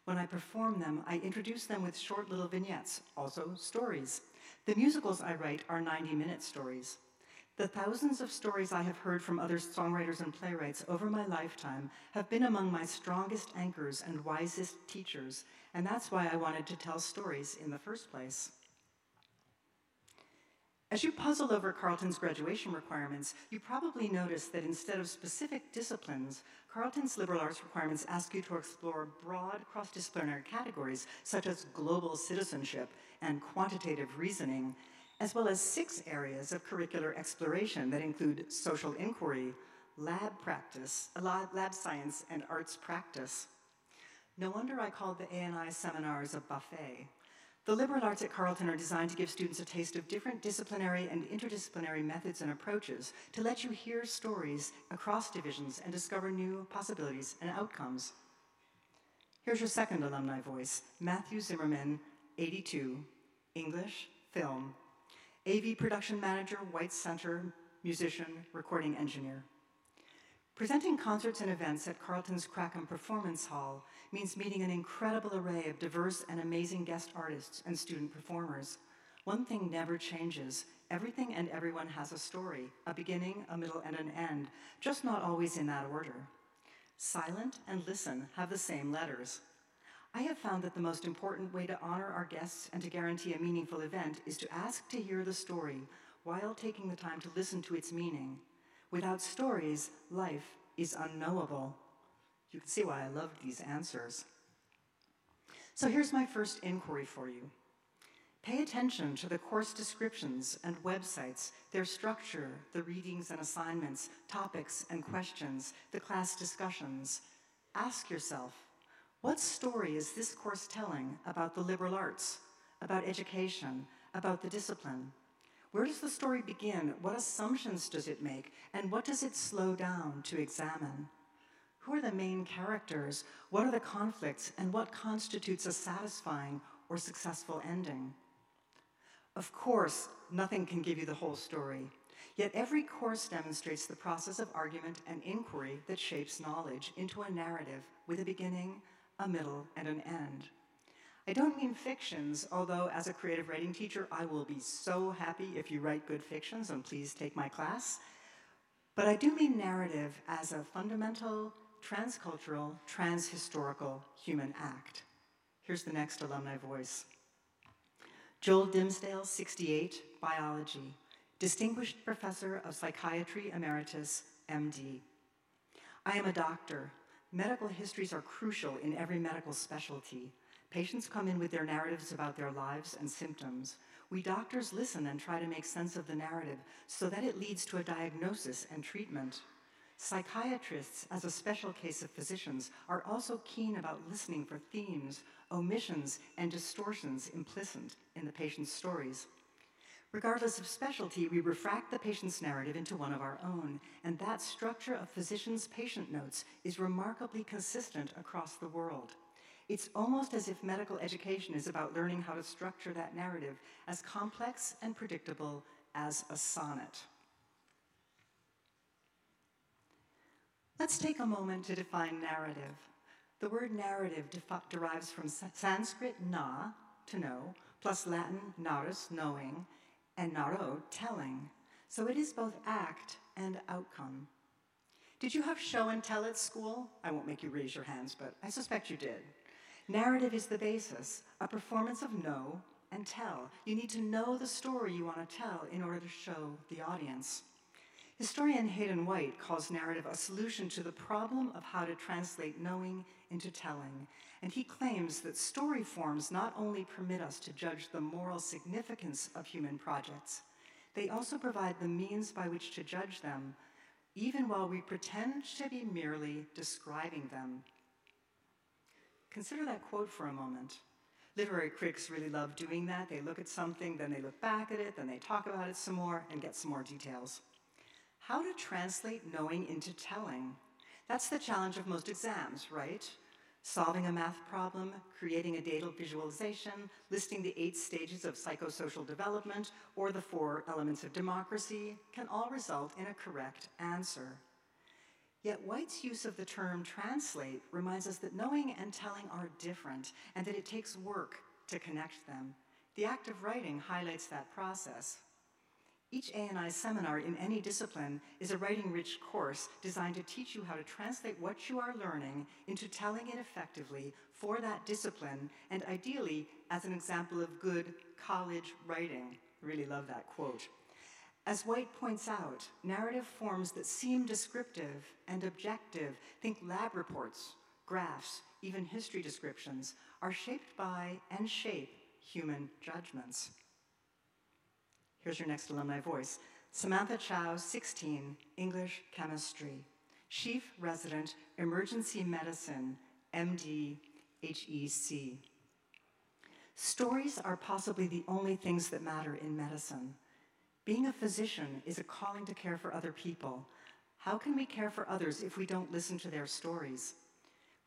When 0.05 0.19
I 0.19 0.27
perform 0.27 0.81
them, 0.81 1.05
I 1.07 1.19
introduce 1.19 1.67
them 1.67 1.83
with 1.83 1.97
short 1.97 2.31
little 2.31 2.49
vignettes, 2.49 3.03
also 3.17 3.53
stories. 3.55 4.23
The 4.67 4.75
musicals 4.75 5.21
I 5.21 5.35
write 5.37 5.63
are 5.69 5.81
90 5.81 6.15
minute 6.15 6.43
stories. 6.43 6.97
The 7.59 7.67
thousands 7.67 8.21
of 8.21 8.31
stories 8.31 8.71
I 8.71 8.83
have 8.83 8.99
heard 8.99 9.21
from 9.21 9.41
other 9.41 9.59
songwriters 9.59 10.21
and 10.21 10.33
playwrights 10.33 10.85
over 10.87 11.11
my 11.11 11.27
lifetime 11.27 11.91
have 12.13 12.31
been 12.31 12.45
among 12.45 12.71
my 12.71 12.85
strongest 12.85 13.49
anchors 13.57 14.05
and 14.07 14.25
wisest 14.25 14.77
teachers, 14.87 15.45
and 15.75 15.85
that's 15.85 16.13
why 16.13 16.31
I 16.33 16.37
wanted 16.37 16.67
to 16.69 16.77
tell 16.77 17.01
stories 17.01 17.59
in 17.63 17.73
the 17.73 17.79
first 17.79 18.13
place. 18.13 18.53
As 20.93 21.03
you 21.03 21.11
puzzle 21.11 21.53
over 21.53 21.73
Carleton's 21.73 22.17
graduation 22.17 22.73
requirements, 22.73 23.35
you 23.51 23.59
probably 23.59 24.07
notice 24.07 24.45
that 24.47 24.65
instead 24.65 25.01
of 25.01 25.09
specific 25.09 25.73
disciplines, 25.73 26.45
Carleton's 26.73 27.19
liberal 27.19 27.41
arts 27.41 27.61
requirements 27.65 28.07
ask 28.09 28.35
you 28.35 28.43
to 28.43 28.57
explore 28.57 29.09
broad 29.25 29.63
cross-disciplinary 29.71 30.45
categories 30.49 31.09
such 31.25 31.49
as 31.49 31.67
global 31.75 32.15
citizenship 32.15 32.89
and 33.21 33.43
quantitative 33.43 34.17
reasoning, 34.17 34.77
as 35.21 35.35
well 35.35 35.49
as 35.49 35.61
six 35.61 36.03
areas 36.07 36.53
of 36.53 36.67
curricular 36.69 37.17
exploration 37.17 37.91
that 37.91 38.03
include 38.03 38.53
social 38.53 38.93
inquiry, 38.95 39.53
lab 39.97 40.33
practice, 40.43 41.09
lab 41.21 41.75
science, 41.75 42.25
and 42.31 42.45
arts 42.49 42.77
practice. 42.81 43.49
No 44.37 44.51
wonder 44.51 44.81
I 44.81 44.91
called 44.91 45.19
the 45.19 45.35
A&I 45.35 45.71
seminars 45.71 46.35
a 46.35 46.41
buffet. 46.41 47.09
The 47.65 47.75
liberal 47.75 48.03
arts 48.03 48.23
at 48.23 48.33
Carleton 48.33 48.71
are 48.71 48.77
designed 48.77 49.11
to 49.11 49.17
give 49.17 49.29
students 49.29 49.61
a 49.61 49.65
taste 49.65 49.97
of 49.97 50.09
different 50.09 50.41
disciplinary 50.41 51.09
and 51.11 51.29
interdisciplinary 51.29 52.03
methods 52.03 52.41
and 52.41 52.53
approaches 52.53 53.13
to 53.33 53.43
let 53.43 53.63
you 53.63 53.71
hear 53.71 54.07
stories 54.07 54.73
across 54.91 55.31
divisions 55.31 55.83
and 55.85 55.93
discover 55.93 56.31
new 56.31 56.67
possibilities 56.71 57.35
and 57.43 57.51
outcomes. 57.51 58.13
Here's 59.45 59.61
your 59.61 59.69
second 59.69 60.03
alumni 60.05 60.41
voice, 60.41 60.83
Matthew 61.01 61.41
Zimmerman, 61.41 62.01
82, 62.39 62.97
English, 63.55 64.09
film, 64.33 64.73
AV 65.49 65.79
production 65.79 66.21
manager, 66.21 66.59
Weitz 66.75 66.93
Center, 66.93 67.43
musician, 67.83 68.45
recording 68.53 68.95
engineer. 68.97 69.43
Presenting 70.55 70.99
concerts 70.99 71.41
and 71.41 71.51
events 71.51 71.89
at 71.89 71.99
Carleton's 71.99 72.47
Kracum 72.47 72.87
Performance 72.87 73.47
Hall 73.47 73.83
means 74.13 74.37
meeting 74.37 74.61
an 74.61 74.71
incredible 74.71 75.31
array 75.35 75.71
of 75.71 75.79
diverse 75.79 76.23
and 76.29 76.41
amazing 76.41 76.85
guest 76.85 77.13
artists 77.17 77.63
and 77.65 77.79
student 77.79 78.13
performers. 78.13 78.77
One 79.25 79.47
thing 79.47 79.71
never 79.71 79.97
changes. 79.97 80.67
Everything 80.91 81.35
and 81.35 81.49
everyone 81.49 81.89
has 81.89 82.13
a 82.13 82.19
story, 82.19 82.67
a 82.87 82.93
beginning, 82.93 83.47
a 83.49 83.57
middle, 83.57 83.83
and 83.87 83.97
an 83.97 84.11
end, 84.11 84.49
just 84.83 85.03
not 85.03 85.23
always 85.23 85.57
in 85.57 85.67
that 85.69 85.87
order. 85.91 86.29
Silent 86.99 87.61
and 87.67 87.87
listen 87.87 88.29
have 88.37 88.51
the 88.51 88.59
same 88.59 88.93
letters. 88.93 89.41
I 90.19 90.23
have 90.23 90.37
found 90.37 90.65
that 90.65 90.75
the 90.75 90.81
most 90.81 91.05
important 91.05 91.55
way 91.55 91.65
to 91.69 91.79
honor 91.81 92.13
our 92.13 92.25
guests 92.25 92.69
and 92.73 92.83
to 92.83 92.91
guarantee 92.91 93.35
a 93.35 93.39
meaningful 93.39 93.83
event 93.83 94.21
is 94.27 94.37
to 94.39 94.53
ask 94.53 94.89
to 94.89 95.01
hear 95.01 95.23
the 95.23 95.33
story 95.33 95.83
while 96.25 96.55
taking 96.55 96.89
the 96.89 96.97
time 96.97 97.21
to 97.21 97.31
listen 97.37 97.63
to 97.63 97.77
its 97.77 97.93
meaning. 97.93 98.37
Without 98.91 99.23
stories, 99.23 99.91
life 100.11 100.57
is 100.77 100.97
unknowable. 100.99 101.73
You 102.51 102.59
can 102.59 102.69
see 102.69 102.83
why 102.83 103.05
I 103.05 103.17
loved 103.17 103.41
these 103.41 103.61
answers. 103.61 104.25
So 105.77 105.87
here's 105.87 106.13
my 106.13 106.27
first 106.27 106.65
inquiry 106.65 107.05
for 107.05 107.31
you. 107.31 107.49
Pay 108.43 108.65
attention 108.65 109.15
to 109.17 109.29
the 109.29 109.39
course 109.39 109.73
descriptions 109.73 110.59
and 110.65 110.83
websites, 110.83 111.53
their 111.71 111.85
structure, 111.85 112.51
the 112.73 112.83
readings 112.83 113.31
and 113.31 113.39
assignments, 113.39 114.11
topics 114.27 114.85
and 114.91 115.05
questions, 115.05 115.75
the 115.93 116.01
class 116.01 116.35
discussions. 116.35 117.21
Ask 117.77 118.11
yourself, 118.11 118.68
what 119.21 119.41
story 119.41 119.97
is 119.97 120.13
this 120.13 120.35
course 120.35 120.67
telling 120.67 121.19
about 121.27 121.55
the 121.55 121.61
liberal 121.61 121.95
arts, 121.95 122.39
about 122.83 123.07
education, 123.07 123.87
about 124.15 124.43
the 124.43 124.49
discipline? 124.49 125.13
Where 125.73 125.85
does 125.85 126.01
the 126.01 126.09
story 126.09 126.43
begin? 126.43 126.95
What 127.03 127.17
assumptions 127.17 127.89
does 127.89 128.09
it 128.09 128.23
make? 128.23 128.53
And 128.73 128.91
what 128.91 129.05
does 129.05 129.23
it 129.23 129.37
slow 129.37 129.75
down 129.75 130.23
to 130.25 130.41
examine? 130.41 131.09
Who 131.81 131.95
are 131.95 132.01
the 132.01 132.13
main 132.13 132.45
characters? 132.45 133.25
What 133.51 133.67
are 133.67 133.71
the 133.71 133.81
conflicts? 133.81 134.53
And 134.57 134.73
what 134.73 134.93
constitutes 134.93 135.67
a 135.67 135.73
satisfying 135.73 136.61
or 136.89 136.97
successful 136.97 137.61
ending? 137.69 138.15
Of 139.37 139.53
course, 139.53 140.09
nothing 140.33 140.65
can 140.65 140.81
give 140.81 140.99
you 140.99 141.07
the 141.07 141.15
whole 141.15 141.37
story. 141.37 141.91
Yet 142.37 142.51
every 142.55 142.85
course 142.85 143.29
demonstrates 143.29 143.87
the 143.87 143.97
process 143.97 144.39
of 144.39 144.49
argument 144.55 145.01
and 145.07 145.23
inquiry 145.23 145.81
that 145.87 145.99
shapes 145.99 146.41
knowledge 146.41 146.93
into 146.97 147.23
a 147.23 147.31
narrative 147.31 147.83
with 148.07 148.21
a 148.21 148.25
beginning, 148.25 148.81
a 149.19 149.29
middle, 149.29 149.67
and 149.77 149.89
an 149.89 150.01
end. 150.03 150.45
I 151.27 151.33
don't 151.33 151.57
mean 151.57 151.75
fictions, 151.75 152.49
although 152.51 152.89
as 152.93 153.07
a 153.07 153.13
creative 153.13 153.49
writing 153.49 153.75
teacher, 153.75 154.09
I 154.11 154.25
will 154.25 154.45
be 154.45 154.61
so 154.61 155.11
happy 155.11 155.53
if 155.57 155.71
you 155.71 155.81
write 155.81 156.07
good 156.07 156.23
fictions, 156.23 156.71
and 156.71 156.83
please 156.83 157.13
take 157.13 157.37
my 157.37 157.49
class. 157.49 157.99
But 158.95 159.09
I 159.09 159.17
do 159.17 159.35
mean 159.35 159.59
narrative 159.59 160.21
as 160.27 160.53
a 160.53 160.65
fundamental, 160.73 161.53
transcultural, 161.87 162.73
transhistorical 162.93 164.01
human 164.25 164.55
act. 164.59 165.03
Here's 165.63 165.83
the 165.83 165.93
next 165.93 166.23
alumni 166.23 166.57
voice. 166.57 167.05
Joel 168.41 168.67
Dimsdale, 168.67 169.25
68, 169.25 170.03
biology, 170.23 170.95
distinguished 171.39 172.05
professor 172.05 172.63
of 172.65 172.75
psychiatry 172.75 173.51
emeritus, 173.55 174.23
MD. 174.49 175.01
I 176.07 176.17
am 176.17 176.25
a 176.25 176.33
doctor. 176.33 176.91
Medical 177.33 177.69
histories 177.69 178.15
are 178.15 178.23
crucial 178.23 178.79
in 178.83 178.97
every 178.97 179.19
medical 179.19 179.53
specialty. 179.53 180.33
Patients 180.71 181.07
come 181.07 181.29
in 181.29 181.39
with 181.39 181.51
their 181.51 181.65
narratives 181.65 182.13
about 182.13 182.37
their 182.37 182.51
lives 182.51 182.97
and 182.99 183.11
symptoms. 183.11 183.77
We 184.11 184.23
doctors 184.23 184.73
listen 184.73 185.07
and 185.07 185.21
try 185.21 185.39
to 185.39 185.47
make 185.47 185.67
sense 185.67 185.97
of 185.97 186.07
the 186.07 186.15
narrative 186.15 186.59
so 186.87 187.11
that 187.11 187.25
it 187.25 187.39
leads 187.39 187.67
to 187.67 187.77
a 187.77 187.83
diagnosis 187.83 188.67
and 188.73 188.83
treatment. 188.83 189.41
Psychiatrists, 189.99 191.07
as 191.11 191.25
a 191.25 191.31
special 191.31 191.73
case 191.73 192.03
of 192.03 192.11
physicians, 192.11 192.71
are 192.89 193.03
also 193.05 193.43
keen 193.45 193.77
about 193.77 194.01
listening 194.09 194.45
for 194.47 194.59
themes, 194.73 195.23
omissions, 195.53 196.21
and 196.39 196.51
distortions 196.51 197.31
implicit 197.35 197.97
in 198.17 198.25
the 198.25 198.33
patient's 198.33 198.73
stories. 198.73 199.27
Regardless 200.13 200.59
of 200.59 200.67
specialty, 200.67 201.29
we 201.29 201.41
refract 201.41 201.91
the 201.91 201.99
patient's 201.99 202.41
narrative 202.41 202.77
into 202.77 202.97
one 202.97 203.13
of 203.13 203.21
our 203.21 203.39
own, 203.45 203.79
and 204.05 204.19
that 204.19 204.41
structure 204.41 204.95
of 204.95 205.09
physicians' 205.11 205.69
patient 205.69 206.11
notes 206.11 206.47
is 206.65 206.79
remarkably 206.79 207.45
consistent 207.45 208.13
across 208.19 208.55
the 208.55 208.69
world. 208.69 209.13
It's 209.69 209.91
almost 209.95 210.33
as 210.33 210.49
if 210.49 210.63
medical 210.65 210.99
education 210.99 211.55
is 211.55 211.67
about 211.67 211.95
learning 211.95 212.23
how 212.23 212.33
to 212.33 212.43
structure 212.43 212.95
that 212.95 213.15
narrative 213.15 213.61
as 213.87 214.01
complex 214.01 214.77
and 214.81 214.97
predictable 214.97 215.63
as 215.95 216.25
a 216.31 216.37
sonnet. 216.37 216.99
Let's 220.81 220.97
take 220.97 221.19
a 221.21 221.27
moment 221.27 221.67
to 221.67 221.75
define 221.75 222.21
narrative. 222.23 222.77
The 223.41 223.49
word 223.51 223.73
narrative 223.73 224.25
derives 224.71 225.11
from 225.11 225.29
Sanskrit 225.29 226.15
na, 226.31 226.69
to 227.09 227.19
know, 227.19 227.55
plus 227.83 228.07
Latin 228.07 228.41
narus, 228.61 229.11
knowing, 229.11 229.67
and 230.19 230.33
naro, 230.35 230.83
telling. 230.91 231.49
So 231.89 232.07
it 232.07 232.19
is 232.19 232.35
both 232.35 232.57
act 232.67 233.17
and 233.37 233.59
outcome. 233.69 234.27
Did 235.21 235.35
you 235.35 235.43
have 235.43 235.59
show 235.59 235.89
and 235.89 236.03
tell 236.05 236.25
at 236.25 236.37
school? 236.37 236.89
I 237.03 237.11
won't 237.11 237.27
make 237.27 237.43
you 237.43 237.49
raise 237.51 237.75
your 237.75 237.85
hands, 237.85 238.15
but 238.19 238.35
I 238.43 238.51
suspect 238.51 238.91
you 238.91 238.97
did. 238.97 239.23
Narrative 239.89 240.35
is 240.35 240.47
the 240.47 240.59
basis, 240.59 241.23
a 241.41 241.49
performance 241.49 242.03
of 242.03 242.13
know 242.23 242.61
and 242.93 243.07
tell. 243.07 243.51
You 243.65 243.75
need 243.75 243.91
to 243.91 244.01
know 244.01 244.37
the 244.37 244.47
story 244.47 244.93
you 244.93 245.07
want 245.07 245.27
to 245.27 245.37
tell 245.37 245.67
in 245.73 245.83
order 245.83 246.01
to 246.01 246.09
show 246.09 246.59
the 246.69 246.83
audience. 246.83 247.43
Historian 248.19 248.69
Hayden 248.69 249.07
White 249.07 249.39
calls 249.39 249.71
narrative 249.71 250.07
a 250.07 250.17
solution 250.17 250.69
to 250.71 250.83
the 250.83 250.91
problem 250.93 251.53
of 251.55 251.63
how 251.63 251.85
to 251.85 251.95
translate 251.95 252.61
knowing 252.61 253.05
into 253.31 253.51
telling, 253.51 254.07
and 254.43 254.53
he 254.53 254.65
claims 254.65 255.21
that 255.21 255.37
story 255.37 255.85
forms 255.85 256.31
not 256.31 256.53
only 256.59 256.85
permit 256.85 257.21
us 257.21 257.39
to 257.41 257.53
judge 257.53 257.89
the 257.93 258.01
moral 258.01 258.41
significance 258.41 259.31
of 259.37 259.47
human 259.47 259.79
projects, 259.79 260.43
they 260.95 261.09
also 261.09 261.39
provide 261.39 261.77
the 261.81 261.87
means 261.87 262.33
by 262.33 262.49
which 262.49 262.75
to 262.75 262.83
judge 262.83 263.21
them, 263.21 263.55
even 264.17 264.49
while 264.49 264.69
we 264.69 264.81
pretend 264.81 265.45
to 265.45 265.69
be 265.69 265.85
merely 265.85 266.45
describing 266.55 267.29
them 267.31 267.63
Consider 269.31 269.65
that 269.67 269.83
quote 269.89 270.09
for 270.09 270.27
a 270.27 270.33
moment. 270.33 270.79
Literary 271.37 271.71
critics 271.71 272.11
really 272.11 272.29
love 272.29 272.57
doing 272.57 272.87
that. 272.87 273.09
They 273.09 273.21
look 273.21 273.39
at 273.39 273.49
something, 273.49 273.97
then 273.97 274.11
they 274.11 274.21
look 274.21 274.41
back 274.41 274.73
at 274.73 274.81
it, 274.81 274.97
then 274.97 275.07
they 275.07 275.19
talk 275.19 275.47
about 275.47 275.69
it 275.69 275.77
some 275.77 275.95
more 275.95 276.25
and 276.33 276.43
get 276.43 276.57
some 276.57 276.71
more 276.73 276.83
details. 276.83 277.43
How 278.29 278.43
to 278.43 278.53
translate 278.59 279.23
knowing 279.33 279.67
into 279.69 279.95
telling? 279.95 280.55
That's 281.09 281.31
the 281.31 281.39
challenge 281.39 281.79
of 281.79 281.87
most 281.87 282.11
exams, 282.11 282.67
right? 282.71 283.11
Solving 283.63 284.05
a 284.05 284.13
math 284.13 284.37
problem, 284.51 284.93
creating 285.19 285.57
a 285.57 285.63
data 285.63 285.89
visualization, 285.97 286.91
listing 287.11 287.43
the 287.43 287.55
eight 287.57 287.75
stages 287.75 288.27
of 288.27 288.35
psychosocial 288.35 289.07
development, 289.07 289.71
or 289.97 290.13
the 290.13 290.21
four 290.21 290.63
elements 290.69 291.05
of 291.05 291.15
democracy 291.15 291.97
can 292.13 292.29
all 292.29 292.51
result 292.53 292.93
in 293.01 293.07
a 293.07 293.15
correct 293.15 293.71
answer. 293.79 294.37
Yet 295.43 295.67
White's 295.67 296.05
use 296.05 296.27
of 296.27 296.37
the 296.37 296.45
term 296.45 296.83
translate 296.85 297.63
reminds 297.73 298.07
us 298.07 298.19
that 298.19 298.37
knowing 298.37 298.77
and 298.79 298.93
telling 298.93 299.25
are 299.33 299.49
different 299.59 300.13
and 300.37 300.45
that 300.45 300.55
it 300.55 300.67
takes 300.67 300.99
work 300.99 301.37
to 301.69 301.79
connect 301.79 302.27
them. 302.27 302.55
The 302.95 303.07
act 303.07 303.29
of 303.29 303.43
writing 303.43 303.79
highlights 303.79 304.27
that 304.27 304.53
process. 304.55 305.17
Each 306.11 306.31
A&I 306.31 306.71
seminar 306.71 307.19
in 307.19 307.37
any 307.37 307.61
discipline 307.61 308.21
is 308.41 308.51
a 308.51 308.57
writing-rich 308.57 309.21
course 309.21 309.69
designed 309.83 310.15
to 310.15 310.23
teach 310.23 310.55
you 310.55 310.65
how 310.65 310.75
to 310.75 310.83
translate 310.83 311.39
what 311.39 311.69
you 311.69 311.81
are 311.81 311.95
learning 312.03 312.47
into 312.67 312.89
telling 312.89 313.29
it 313.29 313.39
effectively 313.39 314.15
for 314.33 314.59
that 314.61 314.87
discipline, 314.87 315.51
and 315.71 315.83
ideally 315.85 316.49
as 316.71 316.87
an 316.87 316.95
example 316.95 317.43
of 317.43 317.61
good 317.61 317.93
college 318.25 318.73
writing. 318.87 319.37
Really 319.61 319.85
love 319.85 320.07
that 320.07 320.27
quote. 320.29 320.63
As 321.47 321.67
White 321.67 321.89
points 322.01 322.27
out, 322.27 322.67
narrative 322.83 323.27
forms 323.27 323.73
that 323.73 323.87
seem 323.87 324.25
descriptive 324.25 325.05
and 325.27 325.45
objective, 325.45 326.17
think 326.41 326.59
lab 326.63 326.95
reports, 326.95 327.55
graphs, 327.85 328.43
even 328.63 328.85
history 328.85 329.23
descriptions, 329.23 329.95
are 330.23 330.33
shaped 330.33 330.77
by 330.77 331.19
and 331.37 331.49
shape 331.49 331.91
human 332.19 332.69
judgments. 332.81 333.51
Here's 335.21 335.39
your 335.39 335.49
next 335.49 335.71
alumni 335.71 336.01
voice. 336.01 336.39
Samantha 336.71 337.17
Chow, 337.17 337.57
16, 337.57 338.37
English 338.57 339.03
Chemistry. 339.13 339.85
Chief 340.31 340.73
Resident, 340.79 341.35
Emergency 341.57 342.23
Medicine, 342.23 342.97
MD, 343.35 343.97
HEC. 344.43 345.39
Stories 346.77 347.41
are 347.45 347.57
possibly 347.57 348.07
the 348.07 348.25
only 348.29 348.55
things 348.55 348.89
that 348.89 349.03
matter 349.03 349.39
in 349.41 349.57
medicine. 349.57 350.15
Being 350.85 351.07
a 351.07 351.13
physician 351.13 351.83
is 351.87 351.99
a 351.99 352.05
calling 352.05 352.47
to 352.47 352.55
care 352.55 352.79
for 352.79 352.95
other 352.95 353.13
people. 353.13 353.67
How 354.19 354.39
can 354.39 354.55
we 354.55 354.67
care 354.67 354.91
for 354.91 355.09
others 355.09 355.43
if 355.43 355.57
we 355.57 355.67
don't 355.67 355.93
listen 355.93 356.19
to 356.21 356.31
their 356.31 356.47
stories? 356.47 357.15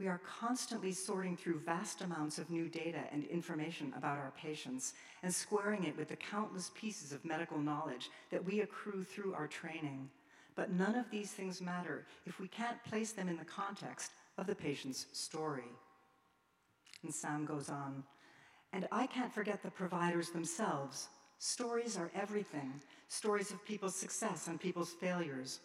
We 0.01 0.07
are 0.07 0.19
constantly 0.39 0.93
sorting 0.93 1.37
through 1.37 1.59
vast 1.59 2.01
amounts 2.01 2.39
of 2.39 2.49
new 2.49 2.67
data 2.67 3.03
and 3.11 3.23
information 3.25 3.93
about 3.95 4.17
our 4.17 4.33
patients 4.35 4.95
and 5.21 5.31
squaring 5.31 5.83
it 5.83 5.95
with 5.95 6.07
the 6.07 6.15
countless 6.15 6.71
pieces 6.73 7.11
of 7.11 7.23
medical 7.23 7.59
knowledge 7.59 8.09
that 8.31 8.43
we 8.43 8.61
accrue 8.61 9.03
through 9.03 9.35
our 9.35 9.45
training. 9.45 10.09
But 10.55 10.71
none 10.71 10.95
of 10.95 11.11
these 11.11 11.29
things 11.29 11.61
matter 11.61 12.07
if 12.25 12.39
we 12.39 12.47
can't 12.47 12.83
place 12.83 13.11
them 13.11 13.29
in 13.29 13.37
the 13.37 13.45
context 13.45 14.13
of 14.39 14.47
the 14.47 14.55
patient's 14.55 15.05
story. 15.13 15.69
And 17.03 17.13
Sam 17.13 17.45
goes 17.45 17.69
on, 17.69 18.03
and 18.73 18.87
I 18.91 19.05
can't 19.05 19.31
forget 19.31 19.61
the 19.61 19.69
providers 19.69 20.31
themselves 20.31 21.09
Stories 21.43 21.97
are 21.97 22.11
everything 22.13 22.71
stories 23.07 23.49
of 23.49 23.65
people's 23.65 23.95
success 23.95 24.47
and 24.47 24.59
people's 24.59 24.91
failures. 24.91 25.59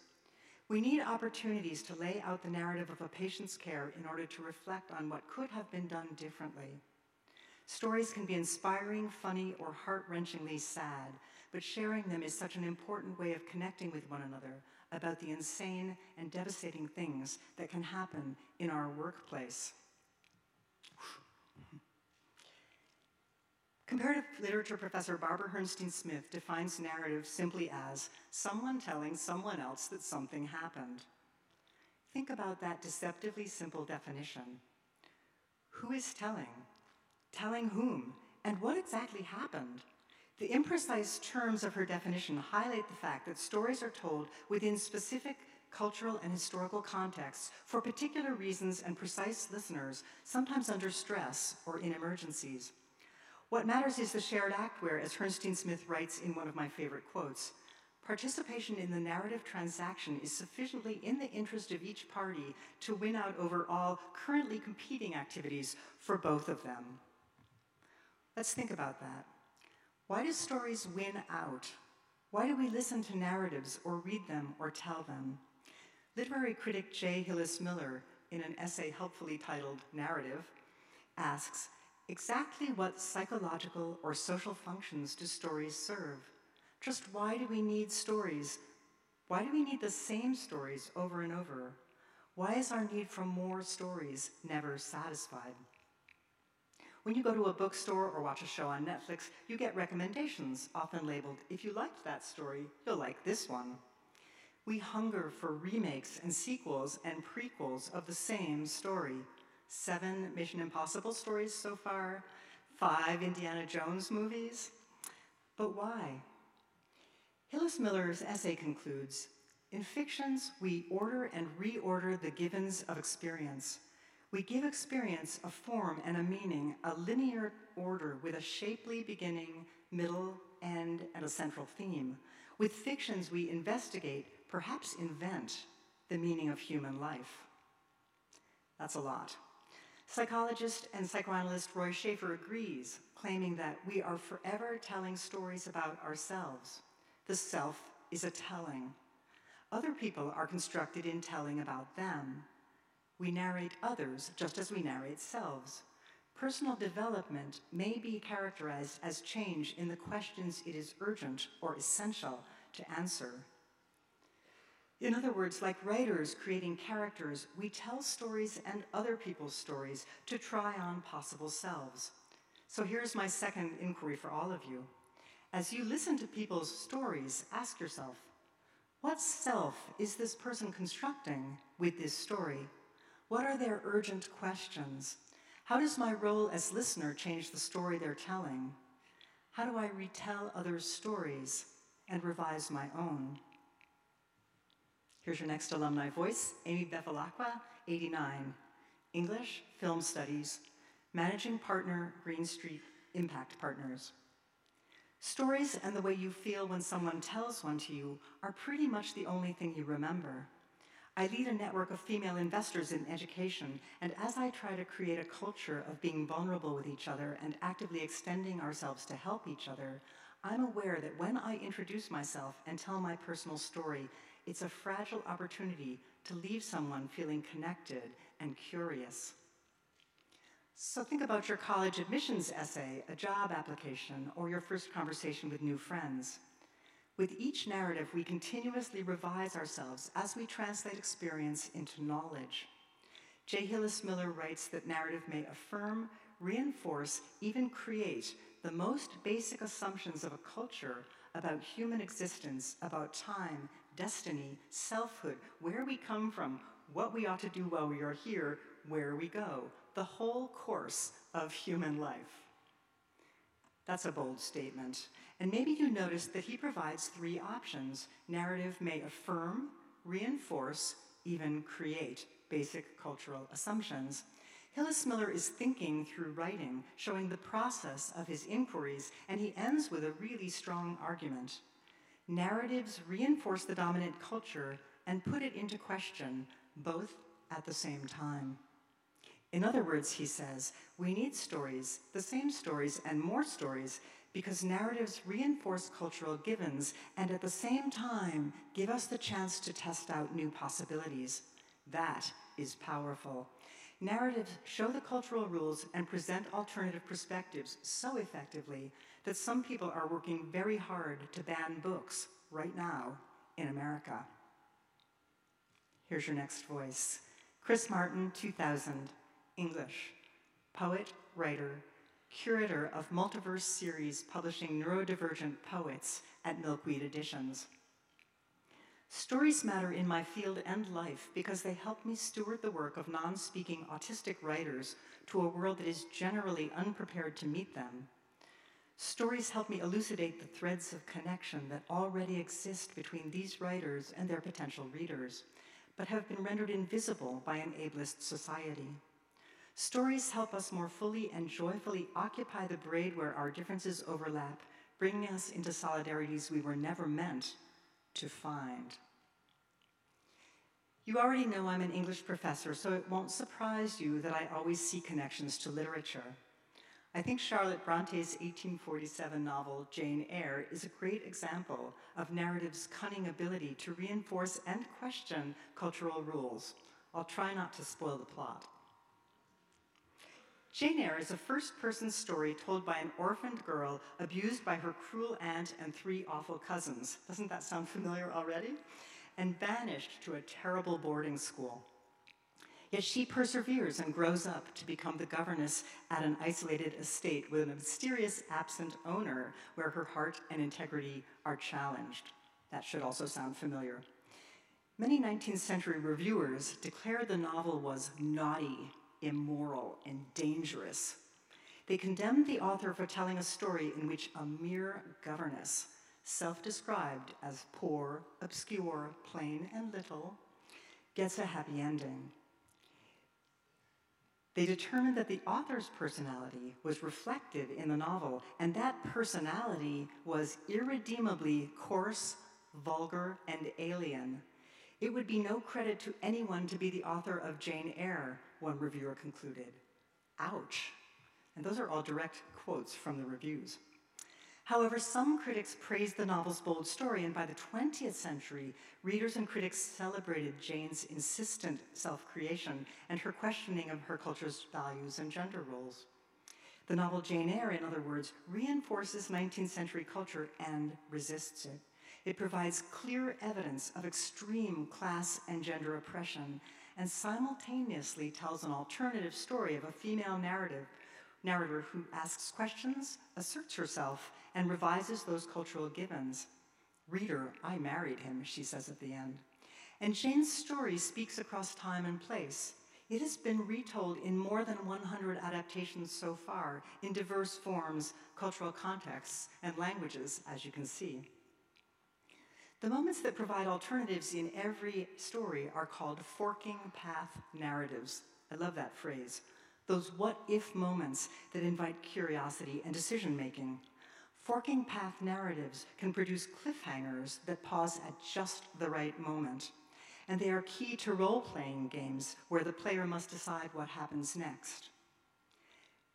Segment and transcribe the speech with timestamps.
[0.69, 4.41] We need opportunities to lay out the narrative of a patient's care in order to
[4.41, 6.81] reflect on what could have been done differently.
[7.67, 11.13] Stories can be inspiring, funny, or heart wrenchingly sad,
[11.53, 15.31] but sharing them is such an important way of connecting with one another about the
[15.31, 19.73] insane and devastating things that can happen in our workplace.
[23.87, 30.03] Comparative literature professor Barbara Herrnstein Smith defines narrative simply as someone telling someone else that
[30.03, 30.99] something happened.
[32.13, 34.59] Think about that deceptively simple definition.
[35.69, 36.47] Who is telling?
[37.31, 38.13] Telling whom?
[38.43, 39.79] And what exactly happened?
[40.37, 45.37] The imprecise terms of her definition highlight the fact that stories are told within specific
[45.71, 51.93] cultural and historical contexts for particular reasons and precise listeners, sometimes under stress or in
[51.93, 52.73] emergencies.
[53.49, 56.67] What matters is the shared act where, as Herrnstein Smith writes in one of my
[56.67, 57.53] favorite quotes,
[58.05, 63.15] participation in the narrative transaction is sufficiently in the interest of each party to win
[63.15, 66.99] out over all currently competing activities for both of them.
[68.35, 69.25] Let's think about that.
[70.07, 71.67] Why do stories win out?
[72.31, 75.37] Why do we listen to narratives or read them or tell them?
[76.17, 77.21] Literary critic J.
[77.21, 80.43] Hillis Miller, in an essay helpfully titled Narrative,
[81.17, 81.69] asks
[82.09, 86.19] Exactly what psychological or social functions do stories serve?
[86.81, 88.59] Just why do we need stories
[89.27, 91.73] Why do we need the same stories over and over?
[92.35, 95.55] Why is our need for more stories never satisfied?
[97.03, 100.69] When you go to a bookstore or watch a show on Netflix, you get recommendations,
[100.75, 103.79] often labeled, if you liked that story, you'll like this one.
[104.65, 109.17] We hunger for remakes and sequels and prequels of the same story.
[109.69, 112.23] Seven Mission Impossible stories so far,
[112.77, 114.71] five Indiana Jones movies.
[115.57, 116.21] But why?
[117.49, 119.27] Hillis Miller's essay concludes
[119.71, 123.79] In fictions, we order and reorder the givens of experience.
[124.31, 129.65] We give experience a form and a meaning, a linear order with a shapely beginning,
[129.91, 132.17] middle, end, and a central theme.
[132.57, 135.65] With fictions, we investigate, perhaps invent,
[136.09, 137.45] the meaning of human life.
[138.79, 139.35] That's a lot.
[140.09, 146.79] Psychologist and psychoanalyst Roy Schafer agrees, claiming that we are forever telling stories about ourselves.
[147.27, 148.93] The self is a telling.
[149.71, 152.43] Other people are constructed in telling about them.
[153.19, 155.83] We narrate others just as we narrate selves.
[156.35, 162.39] Personal development may be characterized as change in the questions it is urgent or essential
[162.73, 163.33] to answer.
[164.99, 170.39] In other words, like writers creating characters, we tell stories and other people's stories to
[170.39, 172.11] try on possible selves.
[172.67, 174.83] So here's my second inquiry for all of you.
[175.53, 178.17] As you listen to people's stories, ask yourself,
[179.01, 182.67] what self is this person constructing with this story?
[183.29, 185.17] What are their urgent questions?
[185.63, 188.71] How does my role as listener change the story they're telling?
[189.51, 191.65] How do I retell others' stories
[192.09, 193.37] and revise my own?
[195.27, 198.53] Here's your next alumni voice, Amy Bevilacqua, 89,
[199.11, 200.59] English, Film Studies,
[201.13, 202.79] Managing Partner, Green Street
[203.13, 204.13] Impact Partners.
[205.19, 209.15] Stories and the way you feel when someone tells one to you are pretty much
[209.15, 210.47] the only thing you remember.
[211.17, 215.19] I lead a network of female investors in education, and as I try to create
[215.19, 219.67] a culture of being vulnerable with each other and actively extending ourselves to help each
[219.67, 220.01] other,
[220.45, 224.07] I'm aware that when I introduce myself and tell my personal story,
[224.47, 228.03] it's a fragile opportunity to leave someone feeling connected
[228.39, 229.33] and curious.
[230.75, 235.61] So think about your college admissions essay, a job application, or your first conversation with
[235.61, 236.39] new friends.
[237.17, 242.67] With each narrative, we continuously revise ourselves as we translate experience into knowledge.
[243.47, 243.65] J.
[243.65, 250.33] Hillis Miller writes that narrative may affirm, reinforce, even create the most basic assumptions of
[250.33, 256.59] a culture about human existence, about time, destiny, selfhood, where we come from,
[256.93, 259.63] what we ought to do while we are here, where we go,
[259.95, 262.45] the whole course of human life.
[263.87, 265.07] That's a bold statement.
[265.39, 268.07] And maybe you noticed that he provides three options.
[268.27, 269.69] Narrative may affirm,
[270.05, 274.23] reinforce, even create basic cultural assumptions.
[274.73, 279.89] Hillis Miller is thinking through writing, showing the process of his inquiries, and he ends
[279.89, 281.59] with a really strong argument.
[282.27, 286.45] Narratives reinforce the dominant culture and put it into question,
[286.77, 287.13] both
[287.51, 288.57] at the same time.
[289.53, 294.01] In other words, he says, we need stories, the same stories and more stories,
[294.33, 299.73] because narratives reinforce cultural givens and at the same time give us the chance to
[299.73, 301.43] test out new possibilities.
[301.91, 303.47] That is powerful.
[303.99, 308.91] Narratives show the cultural rules and present alternative perspectives so effectively
[309.25, 313.17] that some people are working very hard to ban books right now
[313.57, 314.23] in America.
[316.09, 317.19] Here's your next voice
[317.61, 318.93] Chris Martin, 2000,
[319.57, 320.11] English,
[320.73, 321.81] poet, writer,
[322.29, 327.65] curator of Multiverse series publishing neurodivergent poets at Milkweed Editions.
[329.09, 333.07] Stories matter in my field and life because they help me steward the work of
[333.07, 338.07] non speaking autistic writers to a world that is generally unprepared to meet them.
[338.97, 344.29] Stories help me elucidate the threads of connection that already exist between these writers and
[344.29, 345.43] their potential readers,
[345.95, 348.89] but have been rendered invisible by an ableist society.
[349.75, 354.59] Stories help us more fully and joyfully occupy the braid where our differences overlap,
[354.99, 357.53] bringing us into solidarities we were never meant
[358.17, 358.97] to find.
[361.05, 364.79] You already know I'm an English professor, so it won't surprise you that I always
[364.79, 366.35] see connections to literature.
[367.15, 373.27] I think Charlotte Bronte's 1847 novel, Jane Eyre, is a great example of narrative's cunning
[373.27, 376.75] ability to reinforce and question cultural rules.
[377.15, 378.65] I'll try not to spoil the plot.
[380.77, 384.93] Jane Eyre is a first person story told by an orphaned girl abused by her
[385.09, 387.17] cruel aunt and three awful cousins.
[387.27, 388.75] Doesn't that sound familiar already?
[389.39, 391.83] and banished to a terrible boarding school.
[392.91, 397.63] Yet she perseveres and grows up to become the governess at an isolated estate with
[397.63, 402.31] a mysterious absent owner where her heart and integrity are challenged.
[402.71, 404.01] That should also sound familiar.
[404.97, 408.91] Many 19th century reviewers declared the novel was naughty,
[409.27, 411.15] immoral, and dangerous.
[411.87, 415.87] They condemned the author for telling a story in which a mere governess,
[416.23, 420.35] self described as poor, obscure, plain, and little,
[421.15, 422.29] gets a happy ending.
[424.57, 430.57] They determined that the author's personality was reflected in the novel, and that personality was
[430.67, 432.37] irredeemably coarse,
[432.83, 434.41] vulgar, and alien.
[434.99, 438.79] It would be no credit to anyone to be the author of Jane Eyre, one
[438.79, 439.73] reviewer concluded.
[440.39, 440.91] Ouch.
[441.55, 443.77] And those are all direct quotes from the reviews.
[444.63, 449.47] However, some critics praised the novel's bold story, and by the 20th century, readers and
[449.47, 455.63] critics celebrated Jane's insistent self creation and her questioning of her culture's values and gender
[455.71, 456.07] roles.
[456.87, 461.79] The novel Jane Eyre, in other words, reinforces 19th century culture and resists it.
[462.27, 466.59] It provides clear evidence of extreme class and gender oppression
[466.97, 470.85] and simultaneously tells an alternative story of a female narrative
[471.45, 476.47] narrator who asks questions, asserts herself, and revises those cultural givens.
[477.09, 479.37] Reader, I married him, she says at the end.
[480.01, 482.73] And Jane's story speaks across time and place.
[483.09, 488.73] It has been retold in more than 100 adaptations so far, in diverse forms, cultural
[488.73, 491.29] contexts, and languages, as you can see.
[492.79, 498.21] The moments that provide alternatives in every story are called forking path narratives.
[498.51, 499.41] I love that phrase.
[499.87, 503.79] Those what if moments that invite curiosity and decision making.
[504.43, 509.71] Forking path narratives can produce cliffhangers that pause at just the right moment.
[510.27, 514.35] And they are key to role playing games where the player must decide what happens
[514.35, 514.89] next.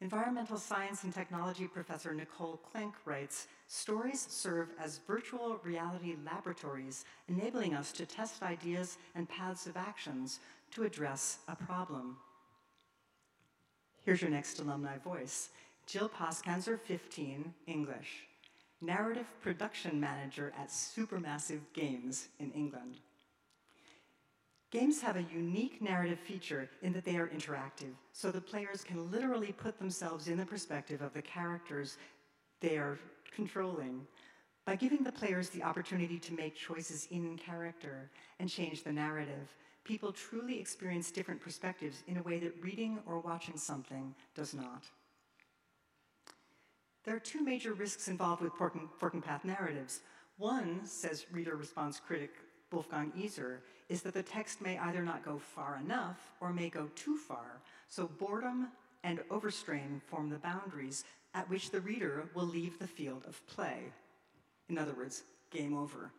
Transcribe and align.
Environmental 0.02 0.56
science 0.58 1.04
and 1.04 1.14
technology 1.14 1.68
professor 1.68 2.12
Nicole 2.12 2.58
Klenk 2.74 2.94
writes 3.04 3.46
Stories 3.68 4.26
serve 4.28 4.70
as 4.82 4.98
virtual 5.06 5.60
reality 5.62 6.16
laboratories, 6.26 7.04
enabling 7.28 7.72
us 7.74 7.92
to 7.92 8.04
test 8.04 8.42
ideas 8.42 8.98
and 9.14 9.28
paths 9.28 9.68
of 9.68 9.76
actions 9.76 10.40
to 10.72 10.82
address 10.82 11.38
a 11.46 11.54
problem. 11.54 12.16
Here's 14.04 14.20
your 14.20 14.32
next 14.32 14.58
alumni 14.58 14.98
voice. 14.98 15.50
Jill 15.86 16.08
Poskanzer, 16.08 16.80
15, 16.80 17.54
English. 17.68 18.26
Narrative 18.80 19.26
production 19.40 20.00
manager 20.00 20.52
at 20.58 20.68
Supermassive 20.68 21.60
Games 21.74 22.26
in 22.40 22.50
England. 22.50 22.96
Games 24.72 25.02
have 25.02 25.16
a 25.16 25.26
unique 25.30 25.82
narrative 25.82 26.18
feature 26.18 26.66
in 26.80 26.94
that 26.94 27.04
they 27.04 27.16
are 27.16 27.28
interactive, 27.28 27.92
so 28.14 28.30
the 28.30 28.40
players 28.40 28.82
can 28.82 29.10
literally 29.10 29.52
put 29.52 29.78
themselves 29.78 30.28
in 30.28 30.38
the 30.38 30.46
perspective 30.46 31.02
of 31.02 31.12
the 31.12 31.20
characters 31.20 31.98
they 32.60 32.78
are 32.78 32.98
controlling. 33.34 34.06
By 34.64 34.76
giving 34.76 35.04
the 35.04 35.12
players 35.12 35.50
the 35.50 35.62
opportunity 35.62 36.18
to 36.20 36.32
make 36.32 36.56
choices 36.56 37.06
in 37.10 37.36
character 37.36 38.10
and 38.40 38.48
change 38.48 38.82
the 38.82 38.92
narrative, 38.92 39.54
people 39.84 40.10
truly 40.10 40.58
experience 40.58 41.10
different 41.10 41.42
perspectives 41.42 42.02
in 42.06 42.16
a 42.16 42.22
way 42.22 42.38
that 42.38 42.54
reading 42.62 42.98
or 43.04 43.20
watching 43.20 43.58
something 43.58 44.14
does 44.34 44.54
not. 44.54 44.84
There 47.04 47.14
are 47.14 47.20
two 47.20 47.44
major 47.44 47.74
risks 47.74 48.08
involved 48.08 48.40
with 48.40 48.54
forking 48.54 49.20
path 49.20 49.44
narratives. 49.44 50.00
One, 50.38 50.86
says 50.86 51.26
reader 51.30 51.56
response 51.56 52.00
critic 52.00 52.30
Wolfgang 52.72 53.12
Iser, 53.16 53.62
is 53.88 54.02
that 54.02 54.14
the 54.14 54.22
text 54.22 54.60
may 54.60 54.78
either 54.78 55.02
not 55.02 55.24
go 55.24 55.38
far 55.38 55.80
enough 55.84 56.18
or 56.40 56.52
may 56.52 56.68
go 56.68 56.88
too 56.94 57.16
far, 57.16 57.60
so 57.88 58.08
boredom 58.18 58.68
and 59.04 59.20
overstrain 59.30 60.00
form 60.06 60.30
the 60.30 60.38
boundaries 60.38 61.04
at 61.34 61.48
which 61.50 61.70
the 61.70 61.80
reader 61.80 62.28
will 62.34 62.46
leave 62.46 62.78
the 62.78 62.86
field 62.86 63.24
of 63.26 63.44
play. 63.46 63.92
In 64.68 64.78
other 64.78 64.94
words, 64.94 65.24
game 65.50 65.76
over. 65.76 66.10